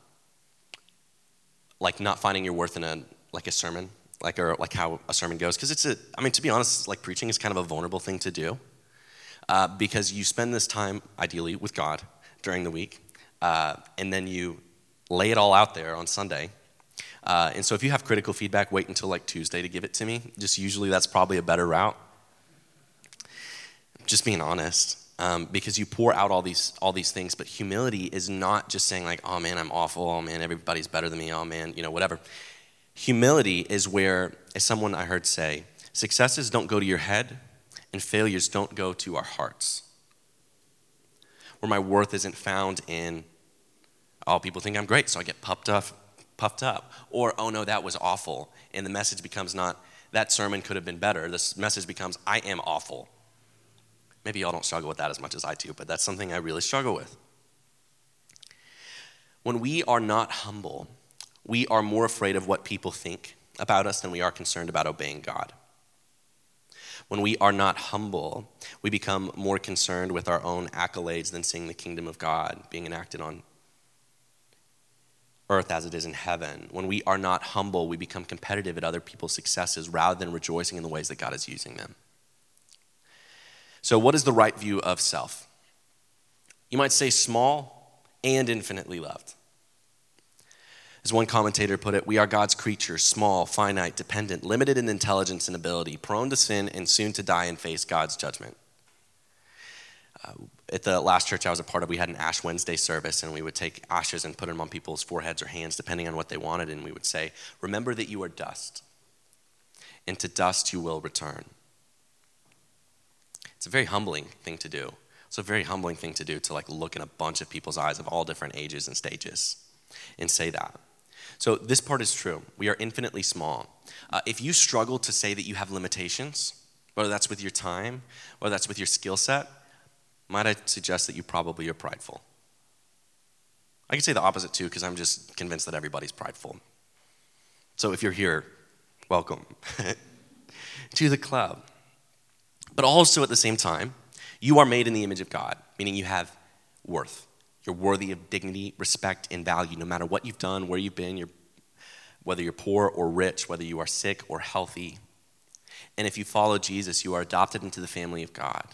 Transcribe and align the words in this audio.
like 1.80 2.02
not 2.02 2.20
finding 2.20 2.44
your 2.44 2.54
worth 2.54 2.76
in 2.76 2.84
a 2.84 3.04
like 3.32 3.48
a 3.48 3.52
sermon, 3.52 3.90
like 4.22 4.40
or 4.40 4.56
like 4.60 4.74
how 4.74 5.00
a 5.10 5.14
sermon 5.14 5.38
goes, 5.38 5.56
because 5.56 5.72
it's 5.72 5.86
a, 5.86 5.96
I 6.18 6.22
mean, 6.22 6.32
to 6.34 6.42
be 6.42 6.50
honest, 6.50 6.88
like 6.88 7.02
preaching 7.02 7.30
is 7.30 7.38
kind 7.38 7.52
of 7.52 7.58
a 7.58 7.68
vulnerable 7.68 8.00
thing 8.00 8.20
to 8.20 8.32
do, 8.32 8.60
uh, 9.50 9.68
because 9.68 10.14
you 10.14 10.24
spend 10.24 10.54
this 10.54 10.68
time 10.68 11.02
ideally 11.20 11.56
with 11.56 11.74
God 11.74 12.02
during 12.42 12.64
the 12.64 12.72
week, 12.72 13.00
uh, 13.42 13.76
and 13.98 14.12
then 14.12 14.28
you 14.28 14.60
lay 15.10 15.32
it 15.32 15.38
all 15.38 15.54
out 15.54 15.76
there 15.76 15.96
on 15.96 16.08
Sunday. 16.08 16.50
Uh, 17.24 17.52
and 17.54 17.64
so 17.66 17.76
if 17.76 17.84
you 17.84 17.92
have 17.92 18.04
critical 18.04 18.34
feedback, 18.34 18.72
wait 18.72 18.88
until 18.88 19.10
like 19.10 19.26
Tuesday 19.26 19.62
to 19.62 19.70
give 19.70 19.84
it 19.84 19.94
to 19.96 20.06
me. 20.06 20.22
Just 20.40 20.58
usually 20.58 20.90
that's 20.90 21.08
probably 21.08 21.38
a 21.38 21.44
better 21.44 21.68
route. 21.68 21.96
Just 24.06 24.26
being 24.26 24.42
honest. 24.42 24.98
Um, 25.20 25.46
because 25.46 25.78
you 25.78 25.86
pour 25.86 26.14
out 26.16 26.32
all 26.32 26.42
these 26.42 26.74
all 26.82 26.94
these 26.94 27.12
things, 27.12 27.36
but 27.36 27.46
humility 27.46 28.06
is 28.06 28.28
not 28.28 28.70
just 28.70 28.88
saying 28.88 29.04
like, 29.04 29.22
"Oh 29.24 29.40
man, 29.40 29.60
I'm 29.60 29.72
awful. 29.72 30.10
Oh 30.10 30.20
man, 30.20 30.42
everybody's 30.42 30.88
better 30.88 31.10
than 31.10 31.20
me. 31.20 31.32
Oh 31.32 31.46
man, 31.46 31.74
you 31.76 31.84
know, 31.84 31.92
whatever." 31.92 32.20
Humility 32.94 33.62
is 33.70 33.88
where, 33.88 34.34
as 34.56 34.64
someone 34.64 34.94
I 34.94 35.06
heard 35.06 35.26
say, 35.26 35.64
successes 35.94 36.50
don't 36.50 36.68
go 36.68 36.80
to 36.80 36.86
your 36.86 37.00
head, 37.00 37.40
and 37.94 38.02
failures 38.02 38.48
don't 38.48 38.76
go 38.76 38.94
to 38.94 39.16
our 39.16 39.24
hearts. 39.24 39.84
Where 41.60 41.70
my 41.70 41.80
worth 41.80 42.14
isn't 42.14 42.36
found 42.36 42.82
in 42.88 43.24
Oh, 44.28 44.40
people 44.40 44.62
think 44.62 44.78
I'm 44.78 44.86
great, 44.86 45.10
so 45.10 45.20
I 45.20 45.24
get 45.24 45.42
puffed 45.42 45.70
up, 45.70 45.86
puffed 46.38 46.64
up. 46.64 46.92
Or, 47.10 47.34
oh 47.38 47.50
no, 47.50 47.66
that 47.66 47.84
was 47.84 47.98
awful. 48.00 48.52
And 48.74 48.86
the 48.86 48.90
message 48.90 49.24
becomes 49.24 49.56
not, 49.56 49.84
that 50.12 50.32
sermon 50.32 50.62
could 50.62 50.76
have 50.76 50.86
been 50.86 50.98
better. 50.98 51.30
This 51.30 51.58
message 51.58 51.88
becomes, 51.88 52.18
I 52.28 52.40
am 52.40 52.60
awful. 52.62 53.10
Maybe 54.24 54.40
y'all 54.40 54.52
don't 54.52 54.66
struggle 54.66 54.88
with 54.88 55.00
that 55.00 55.10
as 55.10 55.20
much 55.20 55.34
as 55.34 55.44
I 55.44 55.56
do, 55.56 55.74
but 55.74 55.88
that's 55.88 56.04
something 56.04 56.32
I 56.32 56.38
really 56.38 56.62
struggle 56.62 56.94
with. 56.94 57.18
When 59.44 59.60
we 59.60 59.82
are 59.84 60.00
not 60.00 60.32
humble, 60.32 60.88
we 61.52 61.68
are 61.68 61.84
more 61.84 62.06
afraid 62.06 62.38
of 62.38 62.48
what 62.48 62.64
people 62.64 62.92
think 62.92 63.36
about 63.60 63.86
us 63.86 64.00
than 64.00 64.10
we 64.10 64.22
are 64.22 64.32
concerned 64.32 64.70
about 64.70 64.88
obeying 64.88 65.20
God. 65.20 65.52
When 67.10 67.20
we 67.20 67.36
are 67.40 67.52
not 67.52 67.78
humble, 67.78 68.50
we 68.82 68.90
become 68.90 69.32
more 69.36 69.60
concerned 69.60 70.14
with 70.14 70.30
our 70.30 70.42
own 70.46 70.70
accolades 70.70 71.30
than 71.30 71.44
seeing 71.44 71.68
the 71.68 71.74
kingdom 71.74 72.08
of 72.08 72.18
God 72.18 72.64
being 72.70 72.86
enacted 72.86 73.20
on 73.20 73.44
earth 75.50 75.70
as 75.72 75.86
it 75.86 75.94
is 75.94 76.06
in 76.06 76.14
heaven. 76.14 76.70
When 76.72 76.88
we 76.88 77.04
are 77.04 77.18
not 77.18 77.44
humble, 77.44 77.90
we 77.90 77.98
become 77.98 78.24
competitive 78.24 78.78
at 78.78 78.86
other 78.86 79.02
people's 79.02 79.36
successes 79.36 79.90
rather 79.90 80.18
than 80.18 80.32
rejoicing 80.32 80.78
in 80.78 80.84
the 80.84 80.90
ways 80.90 81.10
that 81.10 81.18
God 81.18 81.34
is 81.34 81.50
using 81.50 81.76
them. 81.76 81.96
So, 83.82 84.00
what 84.00 84.16
is 84.16 84.24
the 84.24 84.32
right 84.32 84.58
view 84.58 84.80
of 84.80 85.02
self? 85.02 85.50
You 86.70 86.78
might 86.78 86.94
say 86.94 87.10
small 87.10 88.06
and 88.24 88.50
infinitely 88.50 89.02
loved. 89.02 89.34
As 91.04 91.12
one 91.12 91.26
commentator 91.26 91.78
put 91.78 91.96
it, 91.96 92.06
we 92.06 92.20
are 92.20 92.28
God's 92.28 92.54
creatures, 92.54 93.04
small, 93.04 93.48
finite, 93.48 93.96
dependent, 93.96 94.44
limited 94.44 94.78
in 94.78 94.88
intelligence 94.88 95.48
and 95.48 95.56
ability, 95.56 95.98
prone 95.98 96.30
to 96.30 96.36
sin, 96.36 96.70
and 96.70 96.88
soon 96.88 97.12
to 97.14 97.24
die 97.24 97.46
and 97.46 97.58
face 97.58 97.86
God's 97.86 98.16
judgment. 98.16 98.56
Uh, 100.24 100.34
at 100.72 100.84
the 100.84 101.02
last 101.02 101.28
church 101.28 101.48
I 101.48 101.50
was 101.50 101.60
a 101.60 101.64
part 101.64 101.82
of, 101.82 101.90
we 101.90 101.98
had 101.98 102.10
an 102.10 102.16
Ash 102.18 102.44
Wednesday 102.44 102.76
service, 102.76 103.24
and 103.24 103.34
we 103.34 103.42
would 103.42 103.56
take 103.56 103.84
ashes 103.90 104.24
and 104.24 104.38
put 104.38 104.48
them 104.48 104.62
on 104.62 104.70
people's 104.70 105.02
foreheads 105.02 105.42
or 105.42 105.48
hands, 105.48 105.76
depending 105.76 106.08
on 106.08 106.16
what 106.16 106.30
they 106.30 106.38
wanted, 106.38 106.70
and 106.70 106.84
we 106.84 106.92
would 106.92 107.06
say, 107.06 107.32
Remember 107.62 107.96
that 107.96 108.10
you 108.10 108.22
are 108.22 108.30
dust, 108.30 108.84
and 110.08 110.20
to 110.20 110.28
dust 110.28 110.72
you 110.72 110.80
will 110.80 111.02
return. 111.02 111.46
It's 113.56 113.66
a 113.66 113.72
very 113.72 113.86
humbling 113.86 114.26
thing 114.44 114.60
to 114.60 114.70
do. 114.70 114.94
It's 115.28 115.40
a 115.40 115.44
very 115.44 115.64
humbling 115.64 115.96
thing 115.96 116.14
to 116.16 116.24
do 116.24 116.40
to 116.42 116.54
like 116.54 116.70
look 116.70 116.96
in 116.96 117.02
a 117.02 117.08
bunch 117.08 117.42
of 117.42 117.50
people's 117.50 117.78
eyes 117.78 118.00
of 118.00 118.08
all 118.08 118.24
different 118.24 118.56
ages 118.56 118.88
and 118.88 118.96
stages 118.96 119.56
and 120.20 120.30
say 120.30 120.50
that. 120.52 120.80
So 121.42 121.56
this 121.56 121.82
part 121.82 122.04
is 122.04 122.14
true. 122.14 122.44
We 122.60 122.70
are 122.70 122.76
infinitely 122.78 123.24
small. 123.24 123.66
Uh, 124.12 124.22
if 124.28 124.40
you 124.40 124.54
struggle 124.54 125.00
to 125.00 125.12
say 125.12 125.34
that 125.34 125.42
you 125.42 125.56
have 125.56 125.72
limitations, 125.72 126.54
whether 126.94 127.10
that's 127.10 127.32
with 127.32 127.42
your 127.42 127.50
time, 127.50 128.04
whether 128.38 128.54
that's 128.54 128.68
with 128.68 128.78
your 128.78 128.86
skill 128.86 129.18
set, 129.18 129.48
might 130.30 130.46
I 130.46 130.56
suggest 130.66 131.08
that 131.08 131.16
you 131.16 131.24
probably 131.24 131.68
are 131.68 131.74
prideful? 131.74 132.22
I 133.90 133.96
could 133.96 134.04
say 134.04 134.14
the 134.14 134.22
opposite 134.22 134.54
too, 134.54 134.66
because 134.66 134.84
I'm 134.84 134.96
just 134.96 135.36
convinced 135.36 135.66
that 135.66 135.74
everybody's 135.74 136.12
prideful. 136.12 136.58
So 137.76 137.92
if 137.92 138.04
you're 138.04 138.12
here, 138.12 138.46
welcome 139.10 139.48
to 140.94 141.10
the 141.10 141.18
club. 141.18 141.64
But 142.76 142.86
also 142.86 143.24
at 143.24 143.30
the 143.30 143.36
same 143.36 143.58
time, 143.58 143.96
you 144.42 144.60
are 144.60 144.66
made 144.68 144.86
in 144.86 144.94
the 144.94 145.04
image 145.04 145.22
of 145.22 145.32
God, 145.32 145.58
meaning 145.80 145.96
you 145.96 146.06
have 146.06 146.38
worth. 146.86 147.26
You're 147.66 147.76
worthy 147.76 148.12
of 148.12 148.30
dignity, 148.30 148.74
respect, 148.78 149.28
and 149.32 149.46
value, 149.46 149.78
no 149.78 149.86
matter 149.86 150.06
what 150.06 150.26
you've 150.26 150.38
done, 150.38 150.68
where 150.68 150.80
you've 150.80 150.96
been, 150.96 151.18
you're, 151.18 151.30
whether 152.24 152.42
you're 152.42 152.54
poor 152.54 152.88
or 152.88 153.10
rich, 153.10 153.48
whether 153.48 153.64
you 153.64 153.80
are 153.80 153.88
sick 153.88 154.24
or 154.28 154.40
healthy. 154.40 154.98
And 155.98 156.08
if 156.08 156.18
you 156.18 156.24
follow 156.24 156.58
Jesus, 156.58 157.04
you 157.04 157.14
are 157.14 157.22
adopted 157.22 157.64
into 157.64 157.80
the 157.80 157.88
family 157.88 158.24
of 158.24 158.34
God 158.34 158.66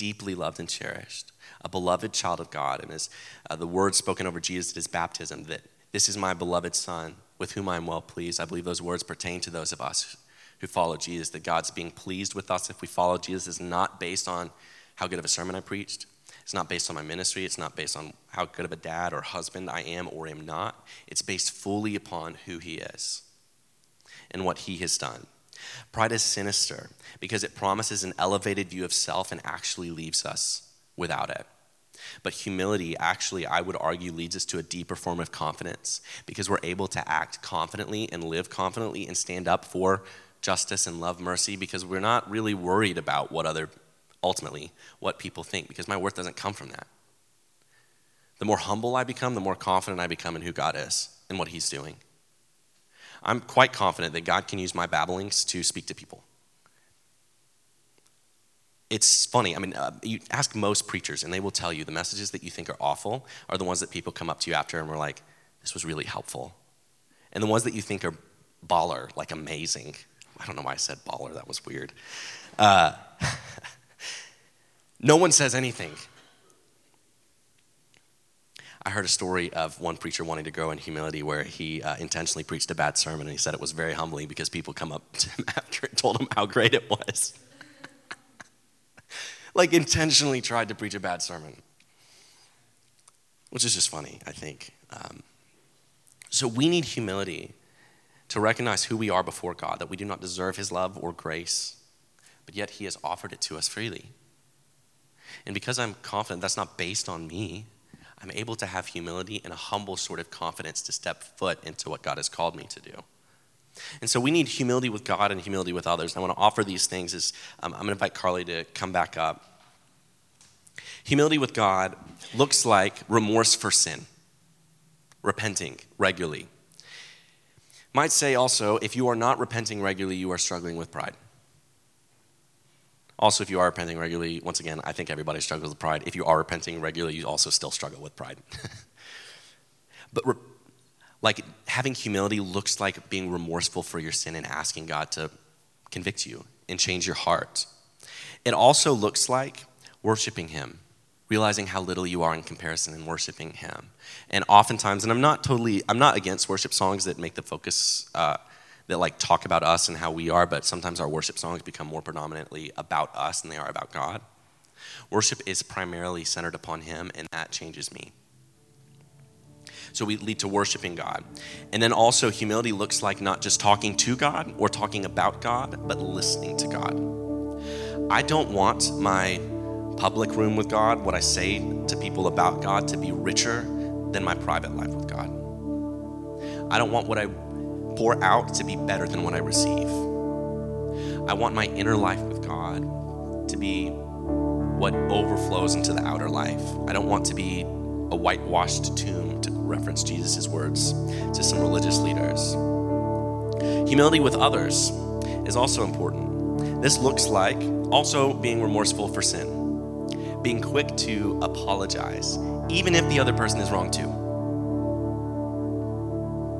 deeply 0.00 0.34
loved 0.34 0.58
and 0.58 0.66
cherished, 0.66 1.30
a 1.62 1.68
beloved 1.68 2.10
child 2.14 2.40
of 2.40 2.50
God. 2.50 2.82
And 2.82 2.90
as 2.90 3.10
uh, 3.50 3.56
the 3.56 3.66
words 3.66 3.98
spoken 3.98 4.26
over 4.26 4.40
Jesus 4.40 4.72
at 4.72 4.76
his 4.76 4.86
baptism, 4.86 5.44
that 5.44 5.60
this 5.92 6.08
is 6.08 6.16
my 6.16 6.32
beloved 6.32 6.74
Son 6.74 7.16
with 7.36 7.52
whom 7.52 7.68
I 7.68 7.76
am 7.76 7.86
well 7.86 8.00
pleased, 8.00 8.40
I 8.40 8.46
believe 8.46 8.64
those 8.64 8.80
words 8.80 9.02
pertain 9.02 9.42
to 9.42 9.50
those 9.50 9.72
of 9.72 9.80
us 9.82 10.16
who 10.60 10.66
follow 10.66 10.96
Jesus, 10.96 11.28
that 11.30 11.44
God's 11.44 11.70
being 11.70 11.90
pleased 11.90 12.34
with 12.34 12.50
us 12.50 12.70
if 12.70 12.80
we 12.80 12.88
follow 12.88 13.18
Jesus 13.18 13.46
is 13.46 13.60
not 13.60 14.00
based 14.00 14.26
on 14.26 14.50
how 14.94 15.06
good 15.06 15.18
of 15.18 15.24
a 15.26 15.28
sermon 15.28 15.54
I 15.54 15.60
preached. 15.60 16.06
It's 16.42 16.54
not 16.54 16.68
based 16.68 16.90
on 16.90 16.96
my 16.96 17.02
ministry. 17.02 17.44
It's 17.44 17.58
not 17.58 17.76
based 17.76 17.96
on 17.96 18.12
how 18.28 18.46
good 18.46 18.64
of 18.64 18.72
a 18.72 18.76
dad 18.76 19.12
or 19.12 19.20
husband 19.20 19.70
I 19.70 19.80
am 19.82 20.08
or 20.10 20.26
am 20.26 20.44
not. 20.44 20.86
It's 21.06 21.22
based 21.22 21.52
fully 21.52 21.94
upon 21.94 22.36
who 22.46 22.58
he 22.58 22.74
is 22.74 23.22
and 24.30 24.44
what 24.44 24.58
he 24.58 24.76
has 24.78 24.98
done. 24.98 25.26
Pride 25.92 26.12
is 26.12 26.22
sinister 26.22 26.90
because 27.20 27.44
it 27.44 27.54
promises 27.54 28.02
an 28.04 28.14
elevated 28.18 28.68
view 28.68 28.84
of 28.84 28.92
self 28.92 29.30
and 29.30 29.40
actually 29.44 29.90
leaves 29.90 30.24
us 30.24 30.68
without 30.96 31.30
it. 31.30 31.46
But 32.22 32.32
humility 32.32 32.96
actually, 32.98 33.46
I 33.46 33.60
would 33.60 33.76
argue, 33.78 34.12
leads 34.12 34.36
us 34.36 34.44
to 34.46 34.58
a 34.58 34.62
deeper 34.62 34.96
form 34.96 35.20
of 35.20 35.32
confidence 35.32 36.00
because 36.26 36.48
we're 36.48 36.58
able 36.62 36.86
to 36.88 37.08
act 37.08 37.42
confidently 37.42 38.10
and 38.10 38.24
live 38.24 38.50
confidently 38.50 39.06
and 39.06 39.16
stand 39.16 39.46
up 39.46 39.64
for 39.64 40.02
justice 40.40 40.86
and 40.86 41.00
love 41.00 41.20
mercy 41.20 41.56
because 41.56 41.84
we're 41.84 42.00
not 42.00 42.30
really 42.30 42.54
worried 42.54 42.96
about 42.96 43.30
what 43.30 43.46
other, 43.46 43.68
ultimately, 44.22 44.72
what 44.98 45.18
people 45.18 45.44
think 45.44 45.68
because 45.68 45.88
my 45.88 45.96
worth 45.96 46.14
doesn't 46.14 46.36
come 46.36 46.52
from 46.52 46.68
that. 46.70 46.86
The 48.38 48.44
more 48.44 48.58
humble 48.58 48.96
I 48.96 49.04
become, 49.04 49.34
the 49.34 49.40
more 49.40 49.54
confident 49.54 50.00
I 50.00 50.06
become 50.06 50.34
in 50.34 50.42
who 50.42 50.52
God 50.52 50.74
is 50.76 51.10
and 51.28 51.38
what 51.38 51.48
He's 51.48 51.68
doing. 51.68 51.96
I'm 53.22 53.40
quite 53.40 53.72
confident 53.72 54.14
that 54.14 54.22
God 54.22 54.48
can 54.48 54.58
use 54.58 54.74
my 54.74 54.86
babblings 54.86 55.44
to 55.46 55.62
speak 55.62 55.86
to 55.86 55.94
people. 55.94 56.24
It's 58.88 59.26
funny. 59.26 59.54
I 59.54 59.58
mean, 59.58 59.74
uh, 59.74 59.92
you 60.02 60.18
ask 60.30 60.56
most 60.56 60.88
preachers, 60.88 61.22
and 61.22 61.32
they 61.32 61.38
will 61.38 61.50
tell 61.50 61.72
you 61.72 61.84
the 61.84 61.92
messages 61.92 62.32
that 62.32 62.42
you 62.42 62.50
think 62.50 62.68
are 62.68 62.76
awful 62.80 63.26
are 63.48 63.56
the 63.56 63.64
ones 63.64 63.80
that 63.80 63.90
people 63.90 64.10
come 64.10 64.28
up 64.28 64.40
to 64.40 64.50
you 64.50 64.56
after 64.56 64.78
and 64.78 64.88
were 64.88 64.96
like, 64.96 65.22
this 65.60 65.74
was 65.74 65.84
really 65.84 66.04
helpful. 66.04 66.54
And 67.32 67.42
the 67.42 67.46
ones 67.46 67.64
that 67.64 67.74
you 67.74 67.82
think 67.82 68.04
are 68.04 68.14
baller, 68.66 69.14
like 69.16 69.30
amazing. 69.30 69.94
I 70.38 70.46
don't 70.46 70.56
know 70.56 70.62
why 70.62 70.72
I 70.72 70.76
said 70.76 70.98
baller, 71.06 71.34
that 71.34 71.46
was 71.46 71.64
weird. 71.64 71.92
Uh, 72.58 72.94
no 75.00 75.16
one 75.16 75.32
says 75.32 75.54
anything. 75.54 75.92
I 78.82 78.90
heard 78.90 79.04
a 79.04 79.08
story 79.08 79.52
of 79.52 79.78
one 79.80 79.96
preacher 79.96 80.24
wanting 80.24 80.44
to 80.44 80.50
grow 80.50 80.70
in 80.70 80.78
humility 80.78 81.22
where 81.22 81.42
he 81.42 81.82
uh, 81.82 81.96
intentionally 81.96 82.44
preached 82.44 82.70
a 82.70 82.74
bad 82.74 82.96
sermon 82.96 83.22
and 83.22 83.30
he 83.30 83.36
said 83.36 83.52
it 83.52 83.60
was 83.60 83.72
very 83.72 83.92
humbling 83.92 84.26
because 84.26 84.48
people 84.48 84.72
come 84.72 84.90
up 84.90 85.02
to 85.18 85.30
him 85.30 85.44
after 85.56 85.86
and 85.86 85.96
told 85.96 86.20
him 86.20 86.28
how 86.34 86.46
great 86.46 86.72
it 86.72 86.88
was. 86.88 87.34
like 89.54 89.72
intentionally 89.72 90.40
tried 90.40 90.68
to 90.68 90.74
preach 90.74 90.94
a 90.94 91.00
bad 91.00 91.20
sermon, 91.20 91.60
which 93.50 93.64
is 93.64 93.74
just 93.74 93.90
funny, 93.90 94.20
I 94.26 94.32
think. 94.32 94.72
Um, 94.90 95.22
so 96.30 96.48
we 96.48 96.68
need 96.68 96.86
humility 96.86 97.52
to 98.28 98.40
recognize 98.40 98.84
who 98.84 98.96
we 98.96 99.10
are 99.10 99.22
before 99.22 99.54
God, 99.54 99.78
that 99.78 99.90
we 99.90 99.96
do 99.96 100.04
not 100.04 100.20
deserve 100.20 100.56
his 100.56 100.72
love 100.72 100.96
or 100.96 101.12
grace, 101.12 101.76
but 102.46 102.54
yet 102.54 102.70
he 102.70 102.84
has 102.84 102.96
offered 103.04 103.32
it 103.32 103.40
to 103.42 103.58
us 103.58 103.68
freely. 103.68 104.10
And 105.46 105.54
because 105.54 105.78
I'm 105.78 105.94
confident 106.02 106.42
that's 106.42 106.56
not 106.56 106.76
based 106.76 107.08
on 107.08 107.26
me, 107.26 107.66
I'm 108.22 108.30
able 108.32 108.54
to 108.56 108.66
have 108.66 108.86
humility 108.86 109.40
and 109.44 109.52
a 109.52 109.56
humble 109.56 109.96
sort 109.96 110.20
of 110.20 110.30
confidence 110.30 110.82
to 110.82 110.92
step 110.92 111.22
foot 111.22 111.62
into 111.64 111.88
what 111.88 112.02
God 112.02 112.18
has 112.18 112.28
called 112.28 112.54
me 112.54 112.64
to 112.64 112.80
do. 112.80 112.92
And 114.00 114.10
so 114.10 114.20
we 114.20 114.30
need 114.30 114.48
humility 114.48 114.88
with 114.88 115.04
God 115.04 115.32
and 115.32 115.40
humility 115.40 115.72
with 115.72 115.86
others. 115.86 116.14
And 116.14 116.22
I 116.22 116.26
want 116.26 116.36
to 116.36 116.42
offer 116.42 116.64
these 116.64 116.86
things 116.86 117.14
as 117.14 117.32
um, 117.62 117.72
I'm 117.72 117.80
going 117.80 117.86
to 117.86 117.92
invite 117.92 118.14
Carly 118.14 118.44
to 118.44 118.64
come 118.74 118.92
back 118.92 119.16
up. 119.16 119.62
Humility 121.04 121.38
with 121.38 121.54
God 121.54 121.96
looks 122.34 122.66
like 122.66 123.02
remorse 123.08 123.54
for 123.54 123.70
sin, 123.70 124.06
repenting 125.22 125.78
regularly. 125.98 126.48
Might 127.94 128.12
say 128.12 128.34
also, 128.34 128.76
if 128.78 128.94
you 128.94 129.08
are 129.08 129.16
not 129.16 129.38
repenting 129.38 129.80
regularly, 129.82 130.16
you 130.16 130.30
are 130.30 130.38
struggling 130.38 130.76
with 130.76 130.90
pride. 130.90 131.14
Also, 133.20 133.42
if 133.44 133.50
you 133.50 133.60
are 133.60 133.66
repenting 133.66 133.98
regularly, 133.98 134.40
once 134.42 134.60
again, 134.60 134.80
I 134.82 134.92
think 134.92 135.10
everybody 135.10 135.40
struggles 135.40 135.68
with 135.68 135.78
pride. 135.78 136.04
If 136.06 136.16
you 136.16 136.24
are 136.24 136.38
repenting 136.38 136.80
regularly, 136.80 137.16
you 137.16 137.26
also 137.26 137.50
still 137.50 137.70
struggle 137.70 138.00
with 138.00 138.16
pride. 138.16 138.38
but 140.12 140.26
re- 140.26 140.34
like 141.20 141.42
having 141.68 141.94
humility 141.94 142.40
looks 142.40 142.80
like 142.80 143.10
being 143.10 143.30
remorseful 143.30 143.82
for 143.82 143.98
your 143.98 144.10
sin 144.10 144.34
and 144.36 144.46
asking 144.46 144.86
God 144.86 145.10
to 145.12 145.30
convict 145.90 146.24
you 146.24 146.46
and 146.66 146.80
change 146.80 147.06
your 147.06 147.14
heart. 147.14 147.66
It 148.42 148.54
also 148.54 148.94
looks 148.94 149.28
like 149.28 149.64
worshiping 150.02 150.48
Him, 150.48 150.78
realizing 151.28 151.66
how 151.66 151.82
little 151.82 152.06
you 152.06 152.22
are 152.22 152.34
in 152.34 152.42
comparison 152.42 152.94
and 152.94 153.06
worshiping 153.06 153.52
Him. 153.52 153.90
And 154.30 154.46
oftentimes, 154.48 155.04
and 155.04 155.12
I'm 155.12 155.20
not 155.20 155.44
totally, 155.44 155.82
I'm 155.90 155.98
not 155.98 156.16
against 156.16 156.48
worship 156.48 156.72
songs 156.72 157.04
that 157.04 157.18
make 157.18 157.34
the 157.34 157.42
focus. 157.42 158.08
Uh, 158.14 158.38
that 158.86 158.98
like 158.98 159.18
talk 159.18 159.44
about 159.44 159.62
us 159.62 159.88
and 159.88 159.98
how 159.98 160.10
we 160.10 160.30
are, 160.30 160.46
but 160.46 160.64
sometimes 160.64 161.00
our 161.00 161.08
worship 161.08 161.38
songs 161.38 161.62
become 161.62 161.86
more 161.86 162.02
predominantly 162.02 162.72
about 162.76 163.14
us 163.14 163.40
than 163.40 163.50
they 163.50 163.56
are 163.56 163.68
about 163.68 163.92
God. 163.92 164.20
Worship 165.10 165.40
is 165.46 165.62
primarily 165.62 166.24
centered 166.24 166.54
upon 166.54 166.82
Him, 166.82 167.10
and 167.14 167.28
that 167.32 167.50
changes 167.50 167.92
me. 167.92 168.12
So 169.92 170.04
we 170.04 170.16
lead 170.16 170.38
to 170.40 170.48
worshiping 170.48 170.94
God. 170.94 171.24
And 171.72 171.82
then 171.82 171.92
also, 171.92 172.30
humility 172.30 172.72
looks 172.72 173.02
like 173.02 173.20
not 173.20 173.40
just 173.40 173.60
talking 173.60 173.96
to 173.98 174.16
God 174.16 174.54
or 174.56 174.68
talking 174.68 175.04
about 175.04 175.40
God, 175.40 175.88
but 175.88 175.98
listening 175.98 176.56
to 176.58 176.68
God. 176.68 178.10
I 178.10 178.22
don't 178.22 178.50
want 178.50 178.96
my 178.98 179.40
public 179.96 180.30
room 180.34 180.56
with 180.56 180.68
God, 180.68 181.00
what 181.00 181.14
I 181.14 181.20
say 181.20 181.58
to 181.88 181.96
people 181.96 182.26
about 182.26 182.62
God, 182.62 182.88
to 182.88 182.96
be 182.96 183.12
richer 183.12 183.62
than 184.12 184.24
my 184.24 184.34
private 184.34 184.74
life 184.74 184.88
with 184.88 185.08
God. 185.08 185.28
I 186.72 186.78
don't 186.78 186.90
want 186.90 187.06
what 187.06 187.18
I 187.18 187.26
pour 187.96 188.22
out 188.22 188.54
to 188.54 188.64
be 188.64 188.76
better 188.76 189.06
than 189.06 189.22
what 189.22 189.34
I 189.34 189.38
receive. 189.38 189.88
I 191.28 191.34
want 191.34 191.54
my 191.54 191.66
inner 191.66 191.96
life 191.96 192.20
with 192.20 192.46
God 192.46 193.48
to 193.48 193.56
be 193.56 193.88
what 193.88 194.94
overflows 194.94 195.74
into 195.74 195.92
the 195.92 196.02
outer 196.02 196.28
life. 196.28 196.62
I 196.88 196.92
don't 196.92 197.06
want 197.06 197.26
to 197.26 197.34
be 197.34 197.62
a 197.62 198.16
whitewashed 198.16 198.96
tomb, 198.96 199.40
to 199.42 199.50
reference 199.50 200.02
Jesus' 200.02 200.48
words 200.48 200.92
to 201.36 201.42
some 201.42 201.60
religious 201.60 201.98
leaders. 201.98 202.52
Humility 203.88 204.20
with 204.20 204.34
others 204.34 204.90
is 205.46 205.56
also 205.56 205.84
important. 205.84 206.82
This 206.82 206.98
looks 206.98 207.26
like 207.26 207.60
also 207.90 208.32
being 208.32 208.62
remorseful 208.62 209.08
for 209.08 209.22
sin, 209.22 210.40
being 210.42 210.60
quick 210.60 210.96
to 210.96 211.38
apologize, 211.42 212.38
even 212.68 212.94
if 212.94 213.08
the 213.08 213.20
other 213.20 213.32
person 213.32 213.60
is 213.60 213.70
wrong 213.70 213.90
too. 213.90 214.08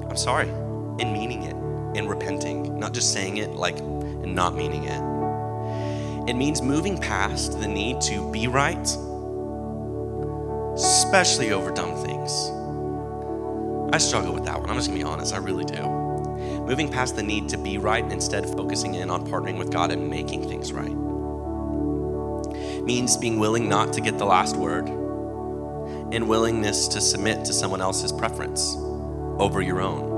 I'm 0.08 0.16
sorry, 0.16 0.48
and 1.00 1.12
meaning 1.12 1.42
it, 1.44 1.56
and 1.96 2.08
repenting, 2.08 2.78
not 2.78 2.92
just 2.92 3.12
saying 3.12 3.38
it 3.38 3.50
like 3.50 3.78
and 3.78 4.34
not 4.34 4.54
meaning 4.54 4.84
it. 4.84 5.00
It 6.28 6.34
means 6.34 6.62
moving 6.62 6.98
past 6.98 7.58
the 7.58 7.66
need 7.66 8.00
to 8.02 8.30
be 8.30 8.46
right, 8.46 8.86
especially 10.74 11.52
over 11.52 11.70
dumb 11.72 11.96
things. 12.04 12.50
I 13.92 13.98
struggle 13.98 14.32
with 14.32 14.44
that 14.44 14.60
one. 14.60 14.70
I'm 14.70 14.76
just 14.76 14.88
gonna 14.88 15.00
be 15.00 15.04
honest, 15.04 15.34
I 15.34 15.38
really 15.38 15.64
do. 15.64 15.82
Moving 16.66 16.88
past 16.88 17.16
the 17.16 17.22
need 17.22 17.48
to 17.48 17.58
be 17.58 17.78
right 17.78 18.04
instead 18.12 18.46
focusing 18.46 18.94
in 18.94 19.10
on 19.10 19.26
partnering 19.26 19.58
with 19.58 19.72
God 19.72 19.90
and 19.90 20.08
making 20.08 20.48
things 20.48 20.72
right. 20.72 20.94
Means 22.84 23.16
being 23.16 23.38
willing 23.40 23.68
not 23.68 23.92
to 23.94 24.00
get 24.00 24.18
the 24.18 24.24
last 24.24 24.56
word 24.56 24.88
and 26.12 26.28
willingness 26.28 26.86
to 26.88 27.00
submit 27.00 27.44
to 27.46 27.52
someone 27.52 27.80
else's 27.80 28.12
preference 28.12 28.76
over 29.38 29.60
your 29.60 29.80
own. 29.80 30.09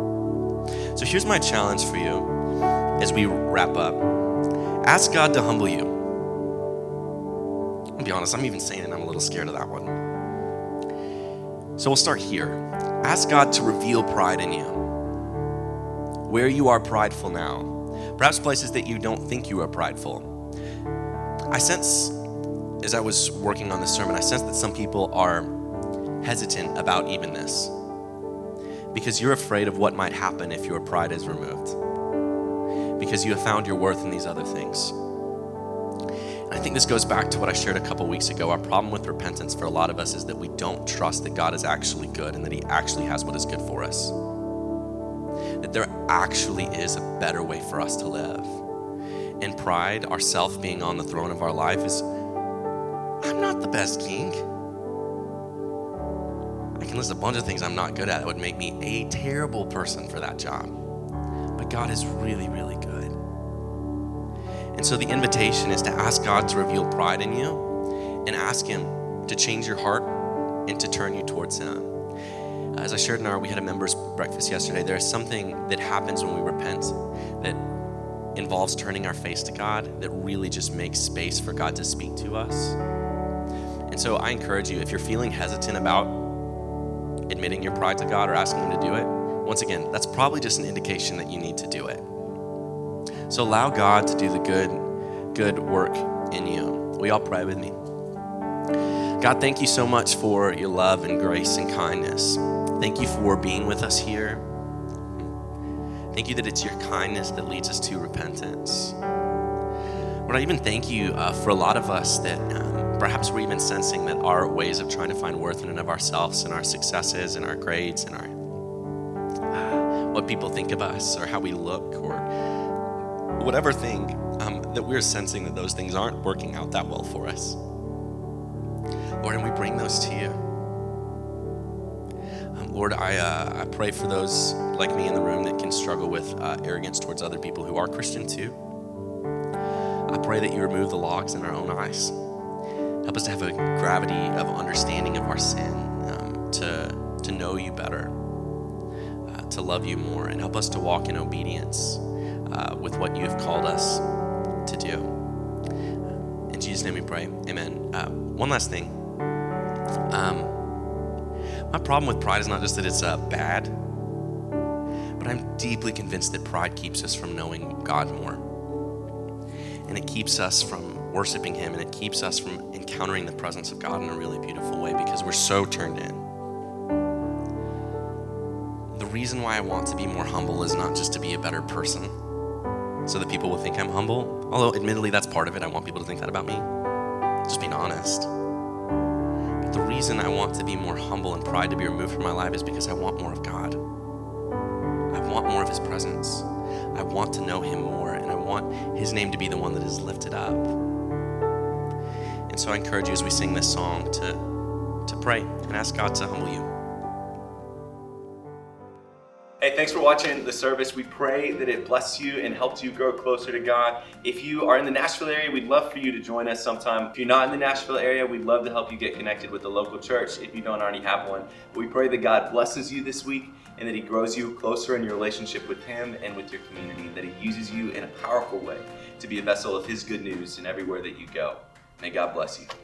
So 0.97 1.05
here's 1.05 1.25
my 1.25 1.39
challenge 1.39 1.85
for 1.85 1.97
you 1.97 2.63
as 3.01 3.13
we 3.13 3.27
wrap 3.27 3.77
up 3.77 3.95
ask 4.87 5.13
God 5.13 5.33
to 5.35 5.43
humble 5.43 5.69
you. 5.69 5.87
I'll 7.99 8.05
be 8.05 8.11
honest, 8.11 8.35
I'm 8.35 8.45
even 8.45 8.61
saying 8.61 8.83
it, 8.83 8.93
I'm 8.93 9.03
a 9.03 9.07
little 9.07 9.21
scared 9.21 9.49
of 9.49 9.55
that 9.55 9.69
one. 9.69 9.87
So 11.79 11.91
we'll 11.91 11.97
start 11.97 12.21
here. 12.21 12.53
Ask 13.05 13.29
God 13.31 13.53
to 13.55 13.63
reveal 13.63 14.03
pride 14.03 14.41
in 14.41 14.53
you. 14.53 14.65
Where 16.31 16.49
you 16.49 16.69
are 16.69 16.81
prideful 16.81 17.31
now, 17.31 18.15
perhaps 18.19 18.39
places 18.39 18.73
that 18.73 18.87
you 18.87 18.99
don't 18.99 19.29
think 19.29 19.49
you 19.51 19.61
are 19.61 19.69
prideful. 19.69 20.29
I 21.51 21.59
sense, 21.59 22.11
as 22.85 22.95
I 22.95 23.01
was 23.01 23.31
working 23.31 23.71
on 23.73 23.81
this 23.81 23.95
sermon, 23.95 24.15
I 24.15 24.21
sense 24.21 24.43
that 24.43 24.55
some 24.55 24.73
people 24.75 25.11
are 25.13 25.43
hesitant 26.25 26.79
about 26.79 27.09
even 27.09 27.33
this 27.33 27.69
because 28.95 29.20
you're 29.20 29.32
afraid 29.32 29.68
of 29.68 29.78
what 29.78 29.95
might 29.95 30.12
happen 30.12 30.53
if 30.53 30.66
your 30.66 30.80
pride 30.80 31.12
is 31.12 31.26
removed, 31.26 33.01
because 33.01 33.24
you 33.24 33.32
have 33.32 33.43
found 33.43 33.66
your 33.66 33.76
worth 33.76 34.05
in 34.05 34.11
these 34.11 34.26
other 34.26 34.45
things. 34.45 34.90
And 36.53 36.61
I 36.61 36.62
think 36.62 36.74
this 36.74 36.84
goes 36.84 37.05
back 37.05 37.30
to 37.30 37.38
what 37.38 37.49
I 37.49 37.55
shared 37.55 37.76
a 37.76 37.80
couple 37.80 38.07
weeks 38.07 38.28
ago. 38.28 38.51
Our 38.51 38.59
problem 38.59 38.90
with 38.90 39.07
repentance 39.07 39.55
for 39.55 39.64
a 39.64 39.70
lot 39.70 39.88
of 39.88 39.99
us 39.99 40.14
is 40.14 40.26
that 40.26 40.36
we 40.36 40.49
don't 40.49 40.86
trust 40.86 41.24
that 41.24 41.34
God 41.34 41.55
is 41.55 41.64
actually 41.64 42.09
good 42.09 42.34
and 42.34 42.45
that 42.45 42.53
He 42.53 42.62
actually 42.64 43.07
has 43.07 43.24
what 43.24 43.34
is 43.34 43.47
good 43.47 43.61
for 43.62 43.82
us. 43.82 44.11
That 45.62 45.72
there 45.72 45.88
actually 46.11 46.64
is 46.66 46.97
a 46.97 47.18
better 47.18 47.43
way 47.43 47.61
for 47.70 47.80
us 47.80 47.97
to 47.97 48.07
live. 48.07 48.45
And 49.43 49.57
pride, 49.57 50.05
our 50.05 50.20
self 50.20 50.61
being 50.61 50.82
on 50.82 50.99
the 50.99 51.05
throne 51.05 51.30
of 51.30 51.40
our 51.40 51.53
life, 51.53 51.80
is 51.80 52.03
I'm 52.03 53.40
not 53.40 53.61
the 53.61 53.68
best 53.68 54.01
king. 54.01 54.52
I 56.83 56.85
can 56.85 56.97
list 56.97 57.12
a 57.12 57.14
bunch 57.14 57.37
of 57.37 57.47
things 57.47 57.62
I'm 57.62 57.76
not 57.76 57.95
good 57.95 58.09
at 58.09 58.18
that 58.18 58.26
would 58.26 58.39
make 58.39 58.57
me 58.57 58.76
a 58.83 59.09
terrible 59.09 59.66
person 59.66 60.09
for 60.09 60.18
that 60.18 60.37
job. 60.37 60.66
But 61.57 61.70
God 61.70 61.91
is 61.91 62.05
really, 62.05 62.49
really 62.49 62.74
good. 62.74 63.12
And 64.74 64.85
so 64.85 64.97
the 64.97 65.09
invitation 65.09 65.70
is 65.70 65.80
to 65.83 65.91
ask 65.91 66.24
God 66.24 66.49
to 66.49 66.57
reveal 66.57 66.85
pride 66.91 67.22
in 67.22 67.37
you 67.37 68.24
and 68.26 68.35
ask 68.35 68.66
Him 68.66 69.28
to 69.28 69.37
change 69.37 69.64
your 69.64 69.76
heart 69.76 70.03
and 70.68 70.80
to 70.80 70.91
turn 70.91 71.14
you 71.14 71.22
towards 71.22 71.57
Him. 71.57 72.16
As 72.78 72.93
I 72.93 72.97
shared 72.97 73.20
in 73.20 73.26
our, 73.26 73.39
we 73.39 73.49
had 73.49 73.59
a 73.59 73.62
members' 73.62 73.95
breakfast 74.16 74.51
yesterday. 74.51 74.83
There 74.83 74.97
is 74.97 75.09
something 75.09 75.68
that 75.68 75.78
happens 75.78 76.24
when 76.24 76.35
we 76.35 76.41
repent 76.41 76.83
that 77.45 77.55
involves 78.37 78.74
turning 78.74 79.07
our 79.07 79.14
face 79.14 79.45
to 79.45 79.53
God 79.53 80.01
that 80.01 80.11
really 80.11 80.49
just 80.49 80.74
makes 80.74 80.99
space 80.99 81.39
for 81.39 81.53
God 81.53 81.76
to 81.76 81.85
speak 81.85 82.16
to 82.16 82.35
us. 82.35 82.72
And 83.93 84.01
so 84.01 84.16
I 84.16 84.30
encourage 84.30 84.68
you, 84.68 84.80
if 84.80 84.91
you're 84.91 84.99
feeling 84.99 85.30
hesitant 85.30 85.76
about 85.76 86.22
admitting 87.33 87.62
your 87.62 87.74
pride 87.74 87.99
to 87.99 88.07
God 88.07 88.30
or 88.30 88.35
asking 88.35 88.62
Him 88.62 88.80
to 88.80 88.87
do 88.87 88.95
it, 88.95 89.05
once 89.05 89.62
again, 89.62 89.91
that's 89.91 90.07
probably 90.07 90.41
just 90.41 90.61
an 90.61 90.66
indication 90.66 91.16
that 91.16 91.30
you 91.30 91.39
need 91.39 91.59
to 91.59 91.66
do 91.66 91.89
it. 91.89 91.99
So 93.33 93.43
allow 93.43 93.70
God 93.70 94.07
to 94.07 94.16
do 94.16 94.30
the 94.30 94.39
good, 94.39 94.70
good 95.35 95.59
work 95.59 95.97
in 96.33 96.47
you. 96.47 97.01
You 97.03 97.12
all 97.12 97.20
pray 97.20 97.45
with 97.45 97.59
me? 97.59 97.70
God, 99.20 99.41
thank 99.41 99.61
you 99.61 99.66
so 99.66 99.87
much 99.87 100.16
for 100.16 100.53
your 100.53 100.68
love 100.68 101.05
and 101.05 101.18
grace 101.18 101.57
and 101.57 101.68
kindness. 101.70 102.37
Thank 102.80 103.01
you 103.01 103.09
for 103.09 103.37
being 103.37 103.66
with 103.66 103.83
us 103.83 103.99
here. 103.99 104.41
Thank 106.14 106.28
you 106.28 106.35
that 106.37 106.47
it's 106.47 106.64
your 106.64 106.78
kindness 106.83 107.30
that 107.33 107.49
leads 107.49 107.68
us 107.68 107.80
to 107.89 107.99
repentance. 107.99 108.93
Lord, 108.93 110.37
I 110.37 110.41
even 110.41 110.59
thank 110.59 110.91
you 110.91 111.12
uh, 111.12 111.33
for 111.33 111.51
a 111.51 111.55
lot 111.55 111.76
of 111.76 111.91
us 111.91 112.18
that 112.18 112.39
um, 112.57 112.82
perhaps 113.03 113.33
we're 113.33 113.41
even 113.41 113.59
sensing 113.59 114.07
that 114.07 114.17
our 114.19 114.47
ways 114.47 114.79
of 114.79 114.89
trying 114.89 115.09
to 115.09 115.15
find 115.17 115.37
worth 115.37 115.65
in 115.65 115.69
and 115.69 115.81
of 115.81 115.89
ourselves 115.89 116.45
and 116.45 116.55
our 116.55 116.63
successes 116.63 117.35
and 117.35 117.45
our 117.45 117.57
grades 117.57 118.05
and 118.05 118.15
our 118.15 118.27
uh, 119.43 120.07
what 120.13 120.29
people 120.29 120.49
think 120.49 120.71
of 120.71 120.81
us 120.81 121.19
or 121.19 121.27
how 121.27 121.41
we 121.41 121.51
look 121.51 121.97
or 121.97 122.13
whatever 123.43 123.73
thing 123.73 124.05
um, 124.41 124.63
that 124.75 124.85
we're 124.85 125.01
sensing 125.01 125.43
that 125.43 125.57
those 125.57 125.73
things 125.73 125.97
aren't 125.97 126.17
working 126.19 126.55
out 126.55 126.71
that 126.71 126.87
well 126.87 127.03
for 127.03 127.27
us. 127.27 127.55
Lord, 129.25 129.35
and 129.35 129.43
we 129.43 129.51
bring 129.51 129.77
those 129.77 129.99
to 130.07 130.15
you. 130.15 130.29
Um, 132.57 132.69
Lord, 132.73 132.93
I, 132.93 133.17
uh, 133.17 133.63
I 133.63 133.65
pray 133.65 133.91
for 133.91 134.07
those 134.07 134.53
like 134.79 134.95
me 134.95 135.09
in 135.09 135.15
the 135.15 135.21
room 135.21 135.43
that 135.43 135.59
can 135.59 135.73
struggle 135.73 136.09
with 136.09 136.41
uh, 136.41 136.57
arrogance 136.63 137.01
towards 137.01 137.21
other 137.21 137.41
people 137.41 137.65
who 137.65 137.79
are 137.79 137.89
Christian 137.89 138.29
too. 138.29 138.55
I 140.09 140.19
pray 140.19 140.39
that 140.39 140.53
you 140.53 140.63
remove 140.63 140.91
the 140.91 140.99
logs 140.99 141.35
in 141.35 141.45
our 141.45 141.53
own 141.53 141.69
eyes. 141.69 142.13
Help 143.05 143.17
us 143.17 143.25
to 143.25 143.31
have 143.31 143.43
a 143.43 143.53
gravity 143.53 144.15
of 144.39 144.49
understanding 144.49 145.17
of 145.17 145.25
our 145.25 145.39
sin, 145.39 145.73
um, 146.09 146.51
to, 146.53 147.19
to 147.23 147.33
know 147.33 147.57
you 147.57 147.73
better, 147.73 148.09
uh, 149.29 149.43
to 149.51 149.61
love 149.61 149.85
you 149.85 149.97
more, 149.97 150.29
and 150.29 150.41
help 150.41 150.55
us 150.55 150.69
to 150.69 150.79
walk 150.79 151.09
in 151.09 151.17
obedience 151.17 151.99
uh, 152.53 152.77
with 152.79 152.97
what 152.99 153.17
you 153.17 153.23
have 153.23 153.39
called 153.41 153.65
us 153.65 153.99
to 154.71 154.77
do. 154.79 156.51
In 156.53 156.61
Jesus' 156.61 156.85
name 156.85 156.95
we 156.95 157.01
pray. 157.01 157.29
Amen. 157.49 157.91
Uh, 157.93 158.09
one 158.09 158.51
last 158.51 158.71
thing. 158.71 158.85
Um, 160.13 160.49
my 161.73 161.79
problem 161.79 162.07
with 162.07 162.23
pride 162.23 162.41
is 162.41 162.49
not 162.49 162.61
just 162.61 162.77
that 162.77 162.87
it's 162.87 163.03
uh, 163.03 163.17
bad, 163.17 163.65
but 165.19 165.27
I'm 165.27 165.57
deeply 165.57 165.93
convinced 165.93 166.33
that 166.33 166.45
pride 166.45 166.77
keeps 166.77 167.03
us 167.03 167.15
from 167.15 167.35
knowing 167.35 167.81
God 167.81 168.13
more. 168.13 168.35
And 169.89 169.99
it 169.99 170.07
keeps 170.07 170.39
us 170.39 170.63
from 170.63 171.02
worshiping 171.13 171.55
Him, 171.55 171.75
and 171.75 171.83
it 171.83 171.93
keeps 171.93 172.23
us 172.23 172.39
from 172.39 172.73
encountering 172.73 173.27
the 173.27 173.33
presence 173.33 173.71
of 173.73 173.79
God 173.79 174.03
in 174.03 174.09
a 174.09 174.17
really 174.17 174.39
beautiful 174.45 174.81
way 174.81 174.93
because 174.93 175.23
we're 175.23 175.33
so 175.33 175.65
turned 175.65 175.99
in. 175.99 176.23
The 178.99 179.07
reason 179.07 179.43
why 179.43 179.57
I 179.57 179.61
want 179.61 179.87
to 179.89 179.97
be 179.97 180.07
more 180.07 180.25
humble 180.25 180.63
is 180.63 180.75
not 180.75 180.95
just 180.97 181.13
to 181.15 181.21
be 181.21 181.35
a 181.35 181.39
better 181.39 181.63
person 181.63 182.05
so 183.07 183.19
that 183.19 183.29
people 183.29 183.51
will 183.51 183.59
think 183.59 183.79
I'm 183.79 183.89
humble, 183.89 184.49
although 184.53 184.77
admittedly 184.77 185.11
that's 185.11 185.27
part 185.27 185.49
of 185.49 185.57
it. 185.57 185.63
I 185.63 185.67
want 185.67 185.85
people 185.85 186.01
to 186.01 186.07
think 186.07 186.21
that 186.21 186.29
about 186.29 186.47
me. 186.47 186.55
Just 187.45 187.61
being 187.61 187.73
honest. 187.73 188.23
But 188.23 189.73
the 189.73 189.81
reason 189.81 190.21
I 190.21 190.29
want 190.29 190.55
to 190.55 190.65
be 190.65 190.77
more 190.77 190.97
humble 190.97 191.35
and 191.35 191.45
pride 191.45 191.71
to 191.71 191.77
be 191.77 191.85
removed 191.85 192.15
from 192.15 192.23
my 192.23 192.31
life 192.31 192.55
is 192.55 192.63
because 192.63 192.89
I 192.89 192.93
want 192.93 193.21
more 193.21 193.33
of 193.33 193.43
God. 193.43 193.75
I 193.75 195.21
want 195.29 195.47
more 195.49 195.63
of 195.63 195.69
His 195.69 195.81
presence. 195.81 196.43
I 196.95 197.03
want 197.03 197.33
to 197.35 197.41
know 197.41 197.61
Him 197.61 197.83
more, 197.83 198.15
and 198.15 198.31
I 198.31 198.35
want 198.35 198.97
His 198.97 199.13
name 199.13 199.33
to 199.33 199.39
be 199.39 199.49
the 199.49 199.57
one 199.57 199.75
that 199.75 199.83
is 199.83 200.01
lifted 200.01 200.35
up. 200.35 200.91
And 202.53 202.61
so 202.61 202.71
I 202.71 202.77
encourage 202.77 203.07
you 203.07 203.15
as 203.15 203.25
we 203.25 203.31
sing 203.31 203.55
this 203.55 203.73
song 203.73 204.11
to, 204.13 205.07
to 205.11 205.17
pray 205.23 205.41
and 205.41 205.75
ask 205.75 205.97
God 205.97 206.15
to 206.17 206.27
humble 206.27 206.53
you. 206.53 206.61
Hey, 209.63 209.75
thanks 209.75 209.91
for 209.91 210.01
watching 210.01 210.45
the 210.45 210.53
service. 210.53 210.95
We 210.95 211.05
pray 211.05 211.53
that 211.53 211.71
it 211.71 211.87
blessed 211.87 212.21
you 212.21 212.41
and 212.41 212.55
helped 212.55 212.85
you 212.85 212.91
grow 212.91 213.15
closer 213.15 213.53
to 213.53 213.61
God. 213.61 214.03
If 214.23 214.45
you 214.45 214.69
are 214.69 214.77
in 214.77 214.85
the 214.85 214.91
Nashville 214.91 215.29
area, 215.29 215.51
we'd 215.51 215.65
love 215.65 215.91
for 215.91 215.99
you 215.99 216.13
to 216.13 216.21
join 216.21 216.47
us 216.47 216.63
sometime. 216.63 217.11
If 217.11 217.17
you're 217.17 217.27
not 217.27 217.47
in 217.47 217.53
the 217.53 217.57
Nashville 217.57 217.97
area, 217.97 218.27
we'd 218.27 218.45
love 218.45 218.67
to 218.67 218.71
help 218.71 218.93
you 218.93 218.99
get 218.99 219.15
connected 219.15 219.51
with 219.51 219.63
the 219.63 219.71
local 219.71 219.99
church 219.99 220.39
if 220.41 220.55
you 220.55 220.61
don't 220.61 220.83
already 220.83 221.01
have 221.01 221.31
one. 221.31 221.45
We 221.75 221.87
pray 221.87 222.09
that 222.09 222.19
God 222.19 222.53
blesses 222.53 222.93
you 222.93 223.03
this 223.03 223.25
week 223.25 223.45
and 223.79 223.89
that 223.89 223.95
He 223.95 224.03
grows 224.03 224.37
you 224.37 224.57
closer 224.57 224.95
in 224.95 225.03
your 225.03 225.15
relationship 225.15 225.67
with 225.71 225.83
Him 225.85 226.19
and 226.23 226.37
with 226.37 226.53
your 226.53 226.61
community, 226.69 227.09
that 227.15 227.25
He 227.25 227.33
uses 227.43 227.71
you 227.71 227.93
in 227.93 228.05
a 228.05 228.09
powerful 228.09 228.59
way 228.59 228.77
to 229.21 229.27
be 229.27 229.39
a 229.39 229.43
vessel 229.43 229.75
of 229.75 229.87
His 229.87 230.03
good 230.03 230.23
news 230.23 230.59
in 230.59 230.67
everywhere 230.67 231.01
that 231.01 231.19
you 231.19 231.27
go. 231.33 231.57
May 232.03 232.11
God 232.11 232.35
bless 232.35 232.59
you. 232.59 232.82